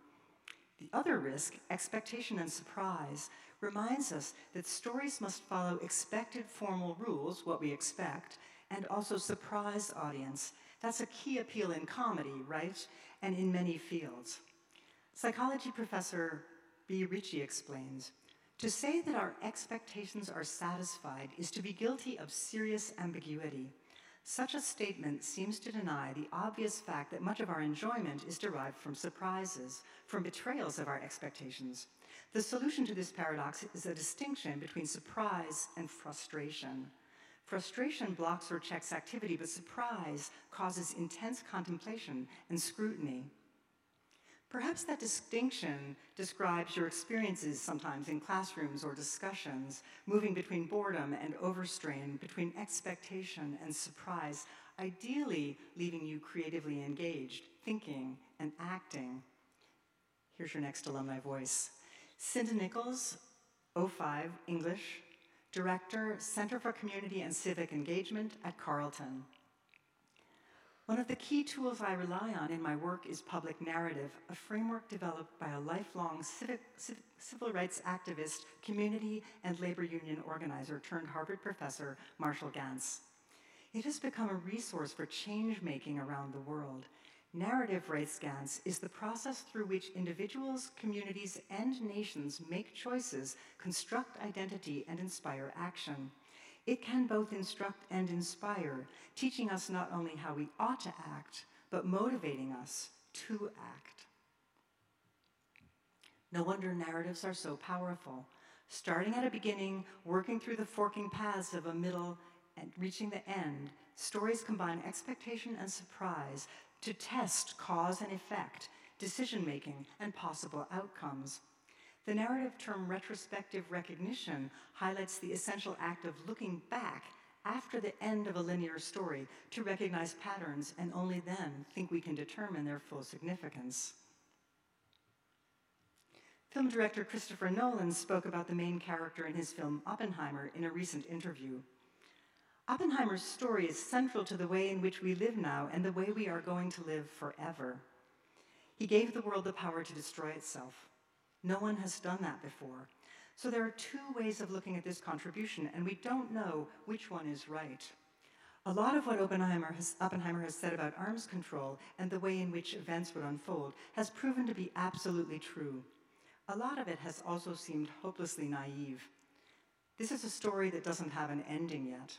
The 0.79 0.89
other 0.91 1.19
risk, 1.19 1.55
expectation 1.69 2.39
and 2.39 2.51
surprise, 2.51 3.29
reminds 3.61 4.11
us 4.11 4.33
that 4.53 4.67
stories 4.67 5.21
must 5.21 5.43
follow 5.43 5.79
expected 5.81 6.45
formal 6.45 6.97
rules, 6.99 7.45
what 7.45 7.61
we 7.61 7.71
expect, 7.71 8.37
and 8.69 8.85
also 8.87 9.17
surprise 9.17 9.93
audience 9.95 10.53
that's 10.83 10.99
a 10.99 11.05
key 11.05 11.37
appeal 11.37 11.71
in 11.71 11.85
comedy, 11.85 12.43
right? 12.45 12.85
And 13.21 13.37
in 13.37 13.51
many 13.51 13.77
fields. 13.77 14.41
Psychology 15.15 15.69
professor 15.69 16.43
B. 16.88 17.06
Ritchie 17.06 17.41
explains 17.41 18.12
To 18.58 18.69
say 18.69 19.02
that 19.02 19.15
our 19.15 19.36
expectations 19.43 20.28
are 20.28 20.43
satisfied 20.43 21.30
is 21.38 21.52
to 21.52 21.62
be 21.62 21.71
guilty 21.71 22.17
of 22.17 22.32
serious 22.32 22.93
ambiguity. 22.97 23.69
Such 24.23 24.56
a 24.56 24.60
statement 24.60 25.23
seems 25.23 25.60
to 25.60 25.71
deny 25.71 26.13
the 26.13 26.28
obvious 26.34 26.80
fact 26.80 27.12
that 27.12 27.21
much 27.21 27.41
of 27.41 27.49
our 27.49 27.62
enjoyment 27.62 28.23
is 28.28 28.39
derived 28.39 28.78
from 28.78 28.95
surprises, 28.95 29.84
from 30.08 30.23
betrayals 30.23 30.80
of 30.80 30.88
our 30.88 30.99
expectations. 30.99 31.88
The 32.34 32.41
solution 32.41 32.86
to 32.88 32.95
this 32.95 33.12
paradox 33.12 33.65
is 33.76 33.86
a 33.86 33.93
distinction 33.93 34.60
between 34.60 34.88
surprise 34.88 35.67
and 35.78 35.91
frustration. 35.91 36.88
Frustration 37.45 38.13
blocks 38.13 38.52
or 38.52 38.60
checks 38.60 38.91
activity, 38.91 39.38
but 39.38 39.49
surprise 39.49 40.32
causes 40.49 40.95
intense 40.97 41.43
contemplation 41.49 42.28
and 42.49 42.60
scrutiny. 42.60 43.26
Perhaps 44.53 44.83
that 44.83 44.99
distinction 44.99 45.95
describes 46.15 46.77
your 46.77 46.85
experiences 46.85 47.59
sometimes 47.59 48.07
in 48.07 48.19
classrooms 48.19 48.83
or 48.83 48.93
discussions, 48.93 49.81
moving 50.05 50.35
between 50.35 50.67
boredom 50.67 51.17
and 51.23 51.33
overstrain, 51.41 52.17
between 52.21 52.53
expectation 52.55 53.57
and 53.63 53.75
surprise, 53.75 54.45
ideally 54.79 55.57
leaving 55.75 56.05
you 56.05 56.19
creatively 56.19 56.83
engaged, 56.83 57.45
thinking 57.65 58.15
and 58.39 58.51
acting. 58.59 59.23
Here's 60.37 60.53
your 60.53 60.61
next 60.61 60.85
alumni 60.85 61.19
voice. 61.19 61.71
Cinda 62.19 62.53
Nichols, 62.53 63.17
05, 63.75 64.29
English, 64.45 65.01
Director, 65.51 66.15
Center 66.19 66.59
for 66.59 66.71
Community 66.71 67.21
and 67.21 67.35
Civic 67.35 67.71
Engagement 67.71 68.33
at 68.45 68.55
Carleton. 68.59 69.23
One 70.93 71.01
of 71.01 71.08
the 71.08 71.15
key 71.15 71.43
tools 71.43 71.82
I 71.82 71.93
rely 71.93 72.36
on 72.39 72.51
in 72.51 72.62
my 72.62 72.75
work 72.75 73.08
is 73.08 73.19
public 73.19 73.60
narrative, 73.60 74.12
a 74.29 74.36
framework 74.36 74.88
developed 74.89 75.39
by 75.39 75.49
a 75.49 75.60
lifelong 75.60 76.21
civic, 76.21 76.62
civil 77.17 77.51
rights 77.51 77.82
activist, 77.84 78.45
community, 78.62 79.23
and 79.43 79.60
labor 79.60 79.84
union 79.84 80.21
organizer 80.27 80.79
turned 80.88 81.08
Harvard 81.08 81.41
professor, 81.41 81.97
Marshall 82.19 82.51
Ganz. 82.51 82.99
It 83.73 83.86
has 83.86 83.97
become 83.97 84.29
a 84.29 84.36
resource 84.36 84.93
for 84.93 85.08
change 85.08 85.63
making 85.63 85.97
around 85.97 86.32
the 86.32 86.41
world, 86.41 86.86
Narrative, 87.36 87.89
writes 87.89 88.19
Ganz, 88.19 88.62
is 88.63 88.77
the 88.77 88.88
process 88.88 89.41
through 89.41 89.65
which 89.65 89.89
individuals, 89.95 90.69
communities, 90.79 91.41
and 91.49 91.82
nations 91.82 92.39
make 92.47 92.75
choices, 92.75 93.38
construct 93.58 94.23
identity, 94.23 94.86
and 94.88 94.99
inspire 94.99 95.51
action. 95.58 96.12
It 96.65 96.82
can 96.82 97.08
both 97.08 97.34
instruct 97.34 97.84
and 97.91 98.10
inspire, 98.10 98.88
teaching 99.15 99.49
us 99.49 99.69
not 99.69 99.91
only 99.93 100.15
how 100.15 100.34
we 100.34 100.49
ought 100.60 100.80
to 100.82 100.93
act, 101.08 101.45
but 101.69 101.86
motivating 101.86 102.52
us 102.54 102.89
to 103.28 103.52
act. 103.62 104.06
No 106.32 106.43
wonder 106.43 106.73
narratives 106.73 107.23
are 107.26 107.34
so 107.34 107.58
powerful. 107.58 108.26
Starting 108.69 109.13
at 109.13 109.26
a 109.26 109.30
beginning, 109.30 109.86
working 110.06 110.39
through 110.39 110.56
the 110.56 110.65
forking 110.65 111.10
paths 111.10 111.54
of 111.54 111.67
a 111.67 111.73
middle, 111.73 112.17
and 112.58 112.71
reaching 112.78 113.10
the 113.10 113.28
end, 113.30 113.69
stories 113.95 114.41
combine 114.41 114.82
expectation 114.88 115.58
and 115.60 115.69
surprise 115.69 116.47
to 116.82 116.93
test 116.93 117.58
cause 117.58 118.02
and 118.02 118.12
effect, 118.12 118.69
decision 118.99 119.45
making, 119.45 119.86
and 119.99 120.15
possible 120.15 120.67
outcomes. 120.71 121.41
The 122.05 122.13
narrative 122.13 122.57
term 122.57 122.87
retrospective 122.87 123.63
recognition 123.69 124.51
highlights 124.73 125.19
the 125.19 125.31
essential 125.31 125.77
act 125.79 126.05
of 126.05 126.13
looking 126.27 126.61
back 126.69 127.03
after 127.45 127.79
the 127.79 127.93
end 128.03 128.27
of 128.27 128.35
a 128.35 128.41
linear 128.41 128.77
story 128.79 129.27
to 129.51 129.63
recognize 129.63 130.15
patterns 130.15 130.73
and 130.77 130.91
only 130.93 131.21
then 131.25 131.65
think 131.73 131.91
we 131.91 132.01
can 132.01 132.15
determine 132.15 132.65
their 132.65 132.79
full 132.79 133.03
significance. 133.03 133.93
Film 136.49 136.69
director 136.69 137.03
Christopher 137.03 137.49
Nolan 137.49 137.91
spoke 137.91 138.25
about 138.25 138.47
the 138.47 138.55
main 138.55 138.79
character 138.79 139.25
in 139.25 139.33
his 139.33 139.51
film 139.51 139.81
Oppenheimer 139.87 140.51
in 140.55 140.65
a 140.65 140.71
recent 140.71 141.05
interview. 141.09 141.59
Oppenheimer's 142.67 143.23
story 143.23 143.67
is 143.67 143.81
central 143.81 144.23
to 144.25 144.37
the 144.37 144.47
way 144.47 144.69
in 144.69 144.81
which 144.81 145.01
we 145.01 145.15
live 145.15 145.37
now 145.37 145.69
and 145.73 145.83
the 145.83 145.91
way 145.91 146.11
we 146.15 146.27
are 146.27 146.41
going 146.41 146.69
to 146.71 146.83
live 146.83 147.09
forever. 147.09 147.77
He 148.75 148.87
gave 148.87 149.13
the 149.13 149.21
world 149.21 149.45
the 149.45 149.53
power 149.53 149.83
to 149.83 149.93
destroy 149.93 150.29
itself. 150.29 150.89
No 151.43 151.56
one 151.56 151.75
has 151.77 151.99
done 151.99 152.19
that 152.21 152.41
before. 152.41 152.88
So 153.36 153.49
there 153.49 153.63
are 153.63 153.71
two 153.71 153.99
ways 154.15 154.41
of 154.41 154.51
looking 154.51 154.77
at 154.77 154.84
this 154.84 155.01
contribution, 155.01 155.69
and 155.73 155.84
we 155.84 155.99
don't 156.03 156.32
know 156.32 156.67
which 156.86 157.12
one 157.12 157.27
is 157.27 157.49
right. 157.49 157.82
A 158.65 158.71
lot 158.71 158.95
of 158.95 159.06
what 159.06 159.19
Oppenheimer 159.19 159.73
has, 159.73 159.95
Oppenheimer 159.99 160.41
has 160.41 160.56
said 160.56 160.71
about 160.71 160.93
arms 160.97 161.25
control 161.25 161.77
and 161.99 162.10
the 162.10 162.19
way 162.19 162.39
in 162.39 162.49
which 162.49 162.75
events 162.75 163.13
would 163.13 163.25
unfold 163.25 163.73
has 163.91 164.10
proven 164.10 164.47
to 164.47 164.53
be 164.53 164.71
absolutely 164.77 165.38
true. 165.38 165.84
A 166.47 166.56
lot 166.56 166.79
of 166.79 166.88
it 166.88 166.99
has 166.99 167.21
also 167.27 167.56
seemed 167.56 167.89
hopelessly 168.01 168.47
naive. 168.47 169.03
This 169.97 170.13
is 170.13 170.23
a 170.23 170.29
story 170.29 170.69
that 170.69 170.84
doesn't 170.86 171.12
have 171.12 171.29
an 171.29 171.43
ending 171.49 171.88
yet. 171.88 172.17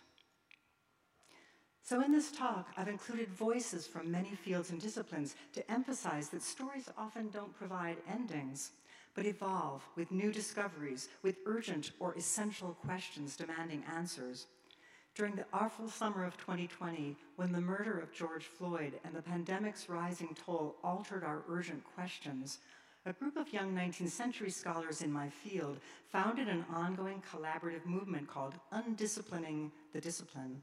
So 1.82 2.02
in 2.02 2.12
this 2.12 2.30
talk, 2.30 2.68
I've 2.76 2.88
included 2.88 3.28
voices 3.28 3.87
from 3.87 4.10
many 4.10 4.34
fields 4.34 4.70
and 4.70 4.80
disciplines 4.80 5.37
to 5.54 5.70
emphasize 5.70 6.28
that 6.30 6.42
stories 6.42 6.90
often 6.96 7.30
don't 7.30 7.56
provide 7.56 7.96
endings 8.10 8.72
but 9.14 9.27
evolve 9.27 9.83
with 9.96 10.11
new 10.11 10.33
discoveries, 10.33 11.09
with 11.22 11.37
urgent 11.46 11.92
or 12.00 12.14
essential 12.14 12.77
questions 12.85 13.37
demanding 13.37 13.85
answers. 13.94 14.46
During 15.14 15.37
the 15.37 15.46
awful 15.53 15.88
summer 15.88 16.24
of 16.24 16.37
2020, 16.38 17.16
when 17.37 17.53
the 17.53 17.61
murder 17.61 18.00
of 18.00 18.12
George 18.12 18.46
Floyd 18.46 18.94
and 19.05 19.14
the 19.14 19.22
pandemic's 19.22 19.88
rising 19.88 20.37
toll 20.44 20.74
altered 20.83 21.22
our 21.22 21.44
urgent 21.48 21.85
questions, 21.94 22.59
a 23.07 23.12
group 23.12 23.37
of 23.37 23.53
young 23.53 23.72
19th 23.74 24.09
century 24.09 24.50
scholars 24.50 25.03
in 25.03 25.12
my 25.12 25.29
field 25.29 25.79
founded 26.11 26.48
an 26.48 26.64
ongoing 26.72 27.22
collaborative 27.31 27.85
movement 27.85 28.27
called 28.27 28.55
Undisciplining 28.72 29.70
the 29.92 30.00
Discipline. 30.00 30.62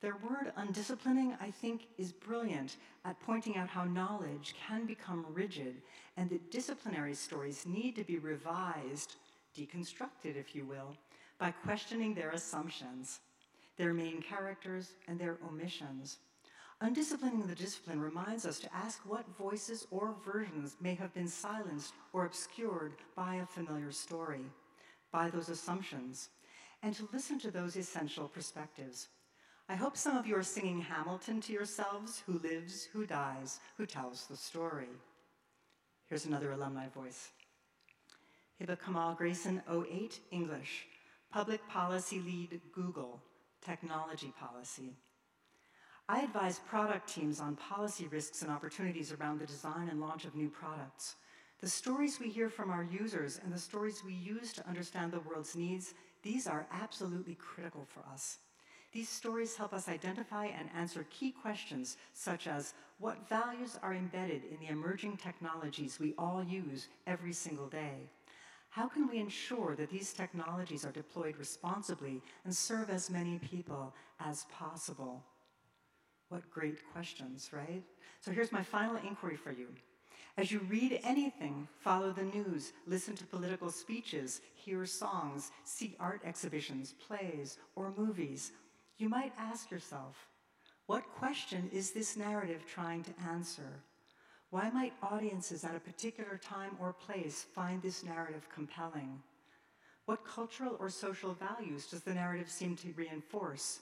Their 0.00 0.16
word 0.16 0.52
undisciplining, 0.56 1.36
I 1.40 1.50
think, 1.50 1.88
is 1.98 2.12
brilliant 2.12 2.76
at 3.04 3.18
pointing 3.20 3.56
out 3.56 3.68
how 3.68 3.82
knowledge 3.82 4.54
can 4.68 4.86
become 4.86 5.26
rigid 5.28 5.82
and 6.16 6.30
that 6.30 6.52
disciplinary 6.52 7.14
stories 7.14 7.66
need 7.66 7.96
to 7.96 8.04
be 8.04 8.18
revised, 8.18 9.16
deconstructed, 9.56 10.36
if 10.36 10.54
you 10.54 10.64
will, 10.64 10.96
by 11.38 11.50
questioning 11.50 12.14
their 12.14 12.30
assumptions, 12.30 13.20
their 13.76 13.92
main 13.92 14.22
characters, 14.22 14.92
and 15.08 15.18
their 15.18 15.38
omissions. 15.48 16.18
Undisciplining 16.80 17.48
the 17.48 17.56
discipline 17.56 18.00
reminds 18.00 18.46
us 18.46 18.60
to 18.60 18.72
ask 18.72 19.00
what 19.04 19.26
voices 19.36 19.88
or 19.90 20.14
versions 20.24 20.76
may 20.80 20.94
have 20.94 21.12
been 21.12 21.26
silenced 21.26 21.92
or 22.12 22.24
obscured 22.24 22.92
by 23.16 23.36
a 23.36 23.46
familiar 23.46 23.90
story, 23.90 24.44
by 25.10 25.28
those 25.28 25.48
assumptions, 25.48 26.28
and 26.84 26.94
to 26.94 27.08
listen 27.12 27.40
to 27.40 27.50
those 27.50 27.74
essential 27.74 28.28
perspectives. 28.28 29.08
I 29.70 29.74
hope 29.74 29.98
some 29.98 30.16
of 30.16 30.26
you 30.26 30.34
are 30.34 30.42
singing 30.42 30.80
Hamilton 30.80 31.42
to 31.42 31.52
yourselves 31.52 32.22
who 32.24 32.38
lives, 32.38 32.88
who 32.90 33.04
dies, 33.04 33.60
who 33.76 33.84
tells 33.84 34.24
the 34.26 34.36
story. 34.36 34.88
Here's 36.06 36.24
another 36.24 36.52
alumni 36.52 36.88
voice. 36.88 37.28
Hiba 38.58 38.82
Kamal 38.82 39.14
Grayson, 39.14 39.62
08, 39.70 40.20
English, 40.30 40.86
Public 41.30 41.60
Policy 41.68 42.20
Lead, 42.20 42.62
Google, 42.72 43.20
Technology 43.62 44.32
Policy. 44.40 44.96
I 46.08 46.22
advise 46.22 46.60
product 46.60 47.06
teams 47.06 47.38
on 47.38 47.54
policy 47.56 48.08
risks 48.08 48.40
and 48.40 48.50
opportunities 48.50 49.12
around 49.12 49.38
the 49.38 49.46
design 49.46 49.90
and 49.90 50.00
launch 50.00 50.24
of 50.24 50.34
new 50.34 50.48
products. 50.48 51.16
The 51.60 51.68
stories 51.68 52.18
we 52.18 52.30
hear 52.30 52.48
from 52.48 52.70
our 52.70 52.84
users 52.84 53.38
and 53.44 53.52
the 53.52 53.58
stories 53.58 54.02
we 54.02 54.14
use 54.14 54.54
to 54.54 54.66
understand 54.66 55.12
the 55.12 55.20
world's 55.20 55.54
needs, 55.54 55.92
these 56.22 56.46
are 56.46 56.66
absolutely 56.72 57.34
critical 57.34 57.84
for 57.84 58.00
us. 58.10 58.38
These 58.90 59.08
stories 59.08 59.56
help 59.56 59.74
us 59.74 59.88
identify 59.88 60.46
and 60.46 60.70
answer 60.74 61.06
key 61.10 61.30
questions 61.30 61.98
such 62.14 62.46
as 62.46 62.74
what 62.98 63.28
values 63.28 63.78
are 63.82 63.94
embedded 63.94 64.42
in 64.50 64.58
the 64.60 64.72
emerging 64.72 65.18
technologies 65.18 65.98
we 66.00 66.14
all 66.16 66.42
use 66.42 66.88
every 67.06 67.32
single 67.32 67.68
day? 67.68 68.08
How 68.70 68.88
can 68.88 69.08
we 69.08 69.18
ensure 69.18 69.76
that 69.76 69.90
these 69.90 70.12
technologies 70.12 70.84
are 70.84 70.92
deployed 70.92 71.36
responsibly 71.36 72.22
and 72.44 72.54
serve 72.54 72.90
as 72.90 73.10
many 73.10 73.38
people 73.38 73.94
as 74.20 74.46
possible? 74.52 75.22
What 76.28 76.50
great 76.50 76.78
questions, 76.92 77.50
right? 77.52 77.82
So 78.20 78.30
here's 78.30 78.52
my 78.52 78.62
final 78.62 78.96
inquiry 78.96 79.36
for 79.36 79.52
you. 79.52 79.68
As 80.36 80.52
you 80.52 80.60
read 80.68 81.00
anything, 81.02 81.66
follow 81.80 82.12
the 82.12 82.24
news, 82.24 82.72
listen 82.86 83.16
to 83.16 83.24
political 83.24 83.70
speeches, 83.70 84.40
hear 84.54 84.86
songs, 84.86 85.50
see 85.64 85.96
art 85.98 86.20
exhibitions, 86.24 86.92
plays, 86.92 87.58
or 87.74 87.92
movies, 87.96 88.52
you 88.98 89.08
might 89.08 89.32
ask 89.38 89.70
yourself, 89.70 90.16
what 90.86 91.12
question 91.12 91.70
is 91.72 91.92
this 91.92 92.16
narrative 92.16 92.64
trying 92.66 93.04
to 93.04 93.10
answer? 93.30 93.82
Why 94.50 94.70
might 94.70 94.94
audiences 95.02 95.64
at 95.64 95.76
a 95.76 95.80
particular 95.80 96.38
time 96.38 96.76
or 96.80 96.92
place 96.92 97.46
find 97.54 97.80
this 97.82 98.02
narrative 98.02 98.48
compelling? 98.52 99.22
What 100.06 100.24
cultural 100.24 100.76
or 100.80 100.88
social 100.88 101.34
values 101.34 101.86
does 101.86 102.00
the 102.00 102.14
narrative 102.14 102.50
seem 102.50 102.74
to 102.76 102.94
reinforce? 102.96 103.80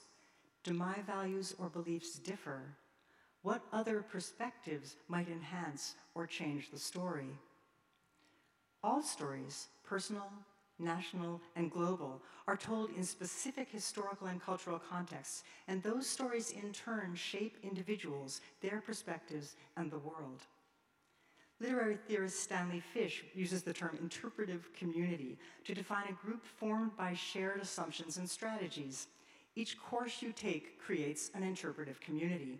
Do 0.63 0.73
my 0.73 0.95
values 1.07 1.55
or 1.57 1.69
beliefs 1.69 2.19
differ? 2.19 2.75
What 3.43 3.61
other 3.71 4.01
perspectives 4.01 4.97
might 5.07 5.29
enhance 5.29 5.95
or 6.15 6.27
change 6.27 6.69
the 6.69 6.79
story? 6.79 7.39
All 8.83 9.01
stories, 9.01 9.69
personal, 9.85 10.29
national, 10.79 11.41
and 11.55 11.71
global, 11.71 12.21
are 12.47 12.57
told 12.57 12.89
in 12.95 13.03
specific 13.03 13.69
historical 13.69 14.27
and 14.27 14.41
cultural 14.41 14.79
contexts, 14.79 15.43
and 15.67 15.81
those 15.81 16.07
stories 16.07 16.51
in 16.51 16.71
turn 16.71 17.15
shape 17.15 17.57
individuals, 17.63 18.41
their 18.61 18.81
perspectives, 18.81 19.55
and 19.75 19.91
the 19.91 19.99
world. 19.99 20.43
Literary 21.59 21.97
theorist 22.07 22.39
Stanley 22.39 22.79
Fish 22.79 23.23
uses 23.33 23.63
the 23.63 23.73
term 23.73 23.97
interpretive 23.99 24.71
community 24.73 25.37
to 25.65 25.73
define 25.73 26.05
a 26.07 26.25
group 26.25 26.45
formed 26.45 26.95
by 26.95 27.13
shared 27.15 27.59
assumptions 27.61 28.17
and 28.17 28.29
strategies. 28.29 29.07
Each 29.55 29.79
course 29.79 30.21
you 30.21 30.31
take 30.31 30.79
creates 30.79 31.31
an 31.33 31.41
interpretive 31.41 31.99
community. 31.99 32.59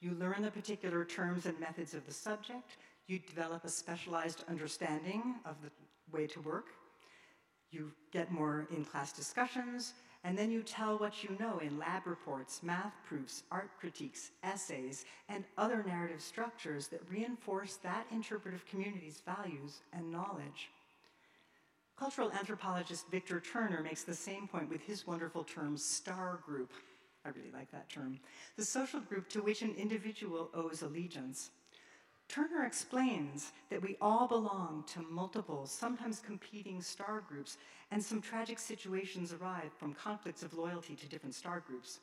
You 0.00 0.12
learn 0.12 0.42
the 0.42 0.50
particular 0.50 1.06
terms 1.06 1.46
and 1.46 1.58
methods 1.58 1.94
of 1.94 2.04
the 2.04 2.12
subject, 2.12 2.76
you 3.06 3.18
develop 3.18 3.64
a 3.64 3.68
specialized 3.68 4.44
understanding 4.48 5.36
of 5.46 5.56
the 5.62 5.70
way 6.14 6.26
to 6.26 6.40
work, 6.40 6.66
you 7.74 7.92
get 8.12 8.30
more 8.30 8.66
in-class 8.74 9.12
discussions, 9.12 9.94
and 10.22 10.38
then 10.38 10.50
you 10.50 10.62
tell 10.62 10.96
what 10.96 11.22
you 11.22 11.36
know 11.38 11.58
in 11.58 11.78
lab 11.78 12.06
reports, 12.06 12.62
math 12.62 12.94
proofs, 13.06 13.42
art 13.50 13.70
critiques, 13.78 14.30
essays, 14.42 15.04
and 15.28 15.44
other 15.58 15.84
narrative 15.86 16.22
structures 16.22 16.88
that 16.88 17.02
reinforce 17.10 17.76
that 17.76 18.06
interpretive 18.10 18.64
community's 18.64 19.20
values 19.26 19.80
and 19.92 20.10
knowledge. 20.10 20.70
Cultural 21.98 22.32
anthropologist 22.32 23.08
Victor 23.10 23.38
Turner 23.40 23.82
makes 23.82 24.02
the 24.02 24.14
same 24.14 24.48
point 24.48 24.68
with 24.70 24.80
his 24.80 25.06
wonderful 25.06 25.44
term 25.44 25.76
star 25.76 26.40
group. 26.44 26.72
I 27.24 27.28
really 27.28 27.52
like 27.52 27.70
that 27.70 27.88
term. 27.88 28.18
The 28.56 28.64
social 28.64 29.00
group 29.00 29.28
to 29.30 29.42
which 29.42 29.62
an 29.62 29.74
individual 29.76 30.50
owes 30.54 30.82
allegiance. 30.82 31.50
Turner 32.28 32.64
explains 32.64 33.52
that 33.70 33.82
we 33.82 33.96
all 34.00 34.26
belong 34.26 34.84
to 34.88 35.02
multiple, 35.02 35.66
sometimes 35.66 36.18
competing 36.18 36.82
star 36.82 37.22
groups, 37.28 37.58
and 37.90 38.02
some 38.02 38.20
tragic 38.20 38.58
situations 38.58 39.32
arise 39.32 39.70
from 39.78 39.94
conflicts 39.94 40.42
of 40.42 40.54
loyalty 40.54 40.96
to 40.96 41.08
different 41.08 41.34
star 41.34 41.62
groups. 41.64 42.00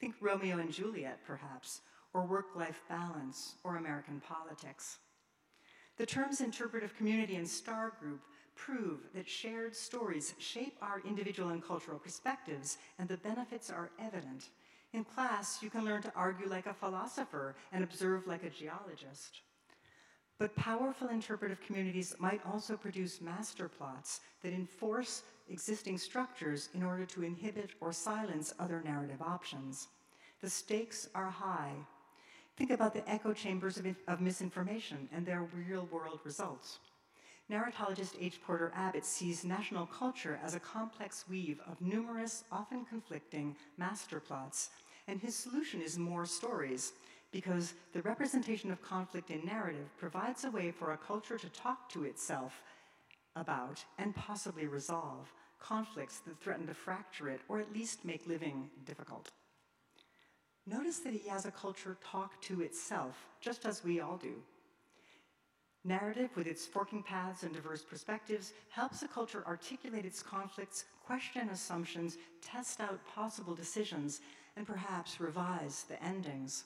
Think 0.00 0.14
Romeo 0.20 0.58
and 0.58 0.72
Juliet, 0.72 1.18
perhaps, 1.26 1.82
or 2.14 2.24
work-life 2.24 2.80
balance, 2.88 3.56
or 3.64 3.76
American 3.76 4.20
politics. 4.20 4.98
The 5.98 6.06
terms 6.06 6.40
interpretive 6.40 6.96
community 6.96 7.36
and 7.36 7.46
star 7.46 7.92
group 8.00 8.20
prove 8.54 9.00
that 9.14 9.28
shared 9.28 9.74
stories 9.74 10.34
shape 10.38 10.76
our 10.80 11.02
individual 11.06 11.50
and 11.50 11.62
cultural 11.62 11.98
perspectives, 11.98 12.78
and 12.98 13.08
the 13.08 13.16
benefits 13.18 13.68
are 13.68 13.90
evident. 14.00 14.48
In 14.92 15.04
class, 15.04 15.62
you 15.62 15.68
can 15.68 15.84
learn 15.84 16.02
to 16.02 16.12
argue 16.14 16.48
like 16.48 16.66
a 16.66 16.72
philosopher 16.72 17.54
and 17.72 17.84
observe 17.84 18.26
like 18.26 18.44
a 18.44 18.50
geologist. 18.50 19.42
But 20.38 20.54
powerful 20.54 21.08
interpretive 21.08 21.60
communities 21.60 22.14
might 22.18 22.40
also 22.46 22.76
produce 22.76 23.20
master 23.20 23.68
plots 23.68 24.20
that 24.42 24.52
enforce 24.52 25.22
existing 25.50 25.98
structures 25.98 26.68
in 26.74 26.82
order 26.82 27.04
to 27.06 27.24
inhibit 27.24 27.70
or 27.80 27.92
silence 27.92 28.54
other 28.60 28.80
narrative 28.84 29.20
options. 29.20 29.88
The 30.40 30.50
stakes 30.50 31.08
are 31.14 31.30
high. 31.30 31.72
Think 32.56 32.70
about 32.70 32.94
the 32.94 33.08
echo 33.10 33.32
chambers 33.32 33.78
of, 33.78 33.86
of 34.06 34.20
misinformation 34.20 35.08
and 35.12 35.26
their 35.26 35.42
real 35.42 35.88
world 35.90 36.20
results. 36.24 36.78
Narratologist 37.50 38.14
H. 38.20 38.40
Porter 38.42 38.70
Abbott 38.76 39.06
sees 39.06 39.44
national 39.44 39.86
culture 39.86 40.38
as 40.44 40.54
a 40.54 40.60
complex 40.60 41.24
weave 41.28 41.60
of 41.66 41.80
numerous, 41.80 42.44
often 42.52 42.84
conflicting 42.84 43.56
master 43.78 44.20
plots, 44.20 44.70
and 45.08 45.18
his 45.18 45.34
solution 45.34 45.80
is 45.80 45.98
more 45.98 46.26
stories, 46.26 46.92
because 47.30 47.74
the 47.92 48.02
representation 48.02 48.70
of 48.70 48.82
conflict 48.82 49.30
in 49.30 49.44
narrative 49.44 49.88
provides 49.98 50.44
a 50.44 50.50
way 50.50 50.70
for 50.70 50.92
a 50.92 50.96
culture 50.96 51.38
to 51.38 51.48
talk 51.50 51.88
to 51.90 52.04
itself 52.04 52.62
about 53.36 53.84
and 53.98 54.14
possibly 54.14 54.66
resolve 54.66 55.32
conflicts 55.60 56.20
that 56.20 56.40
threaten 56.40 56.66
to 56.66 56.74
fracture 56.74 57.28
it 57.28 57.40
or 57.48 57.58
at 57.58 57.72
least 57.72 58.04
make 58.04 58.26
living 58.26 58.70
difficult. 58.84 59.28
Notice 60.66 60.98
that 61.00 61.14
he 61.14 61.28
has 61.28 61.46
a 61.46 61.50
culture 61.50 61.96
talk 62.04 62.40
to 62.42 62.60
itself, 62.60 63.26
just 63.40 63.64
as 63.64 63.82
we 63.82 64.00
all 64.00 64.16
do. 64.16 64.34
Narrative, 65.84 66.28
with 66.36 66.46
its 66.46 66.66
forking 66.66 67.02
paths 67.02 67.44
and 67.44 67.54
diverse 67.54 67.82
perspectives, 67.82 68.52
helps 68.68 69.02
a 69.02 69.08
culture 69.08 69.42
articulate 69.46 70.04
its 70.04 70.22
conflicts, 70.22 70.84
question 71.06 71.48
assumptions, 71.48 72.18
test 72.42 72.80
out 72.80 73.00
possible 73.06 73.54
decisions, 73.54 74.20
and 74.56 74.66
perhaps 74.66 75.20
revise 75.20 75.84
the 75.88 76.02
endings. 76.02 76.64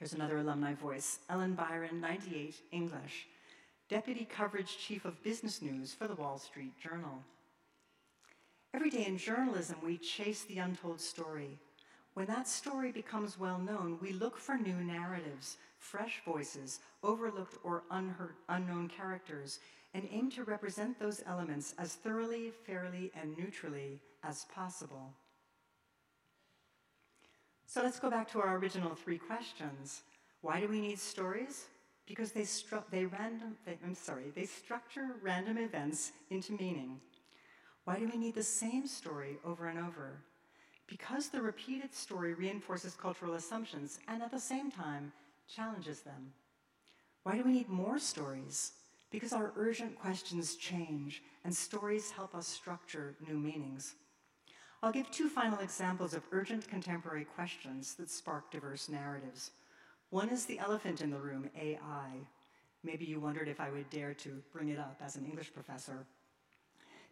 Here's 0.00 0.14
another 0.14 0.38
alumni 0.38 0.72
voice 0.72 1.18
Ellen 1.28 1.52
Byron, 1.52 2.00
98, 2.00 2.54
English, 2.72 3.28
Deputy 3.90 4.24
Coverage 4.24 4.78
Chief 4.78 5.04
of 5.04 5.22
Business 5.22 5.60
News 5.60 5.92
for 5.92 6.08
the 6.08 6.14
Wall 6.14 6.38
Street 6.38 6.72
Journal. 6.80 7.22
Every 8.72 8.88
day 8.88 9.04
in 9.04 9.18
journalism, 9.18 9.76
we 9.84 9.98
chase 9.98 10.44
the 10.44 10.56
untold 10.56 11.02
story. 11.02 11.58
When 12.14 12.24
that 12.28 12.48
story 12.48 12.92
becomes 12.92 13.38
well 13.38 13.58
known, 13.58 13.98
we 14.00 14.12
look 14.14 14.38
for 14.38 14.56
new 14.56 14.82
narratives, 14.82 15.58
fresh 15.78 16.22
voices, 16.24 16.80
overlooked 17.02 17.58
or 17.62 17.82
unheard, 17.90 18.36
unknown 18.48 18.88
characters, 18.88 19.58
and 19.92 20.08
aim 20.10 20.30
to 20.30 20.44
represent 20.44 20.98
those 20.98 21.22
elements 21.26 21.74
as 21.76 21.92
thoroughly, 21.92 22.52
fairly, 22.64 23.12
and 23.20 23.36
neutrally 23.36 24.00
as 24.24 24.46
possible. 24.54 25.12
So 27.70 27.84
let's 27.84 28.00
go 28.00 28.10
back 28.10 28.28
to 28.32 28.40
our 28.40 28.56
original 28.56 28.96
three 28.96 29.16
questions. 29.16 30.02
Why 30.40 30.58
do 30.60 30.66
we 30.66 30.80
need 30.80 30.98
stories? 30.98 31.66
Because 32.04 32.32
they, 32.32 32.44
they 32.90 33.04
random, 33.04 33.56
they, 33.64 33.78
I'm 33.84 33.94
sorry, 33.94 34.32
they 34.34 34.44
structure 34.46 35.14
random 35.22 35.56
events 35.56 36.10
into 36.30 36.54
meaning. 36.54 36.98
Why 37.84 38.00
do 38.00 38.10
we 38.12 38.18
need 38.18 38.34
the 38.34 38.42
same 38.42 38.88
story 38.88 39.36
over 39.44 39.68
and 39.68 39.78
over? 39.78 40.18
Because 40.88 41.28
the 41.28 41.40
repeated 41.40 41.94
story 41.94 42.34
reinforces 42.34 42.96
cultural 42.96 43.34
assumptions 43.34 44.00
and 44.08 44.20
at 44.20 44.32
the 44.32 44.40
same 44.40 44.72
time 44.72 45.12
challenges 45.46 46.00
them. 46.00 46.32
Why 47.22 47.36
do 47.36 47.44
we 47.44 47.52
need 47.52 47.68
more 47.68 48.00
stories? 48.00 48.72
Because 49.12 49.32
our 49.32 49.52
urgent 49.54 49.96
questions 49.96 50.56
change 50.56 51.22
and 51.44 51.54
stories 51.54 52.10
help 52.10 52.34
us 52.34 52.48
structure 52.48 53.14
new 53.28 53.38
meanings. 53.38 53.94
I'll 54.82 54.92
give 54.92 55.10
two 55.10 55.28
final 55.28 55.58
examples 55.58 56.14
of 56.14 56.22
urgent 56.32 56.66
contemporary 56.66 57.26
questions 57.26 57.94
that 57.94 58.08
spark 58.08 58.50
diverse 58.50 58.88
narratives. 58.88 59.50
One 60.08 60.30
is 60.30 60.46
the 60.46 60.58
elephant 60.58 61.02
in 61.02 61.10
the 61.10 61.18
room, 61.18 61.50
AI. 61.54 62.08
Maybe 62.82 63.04
you 63.04 63.20
wondered 63.20 63.46
if 63.46 63.60
I 63.60 63.70
would 63.70 63.90
dare 63.90 64.14
to 64.14 64.42
bring 64.54 64.70
it 64.70 64.78
up 64.78 64.98
as 65.04 65.16
an 65.16 65.26
English 65.26 65.52
professor. 65.52 66.06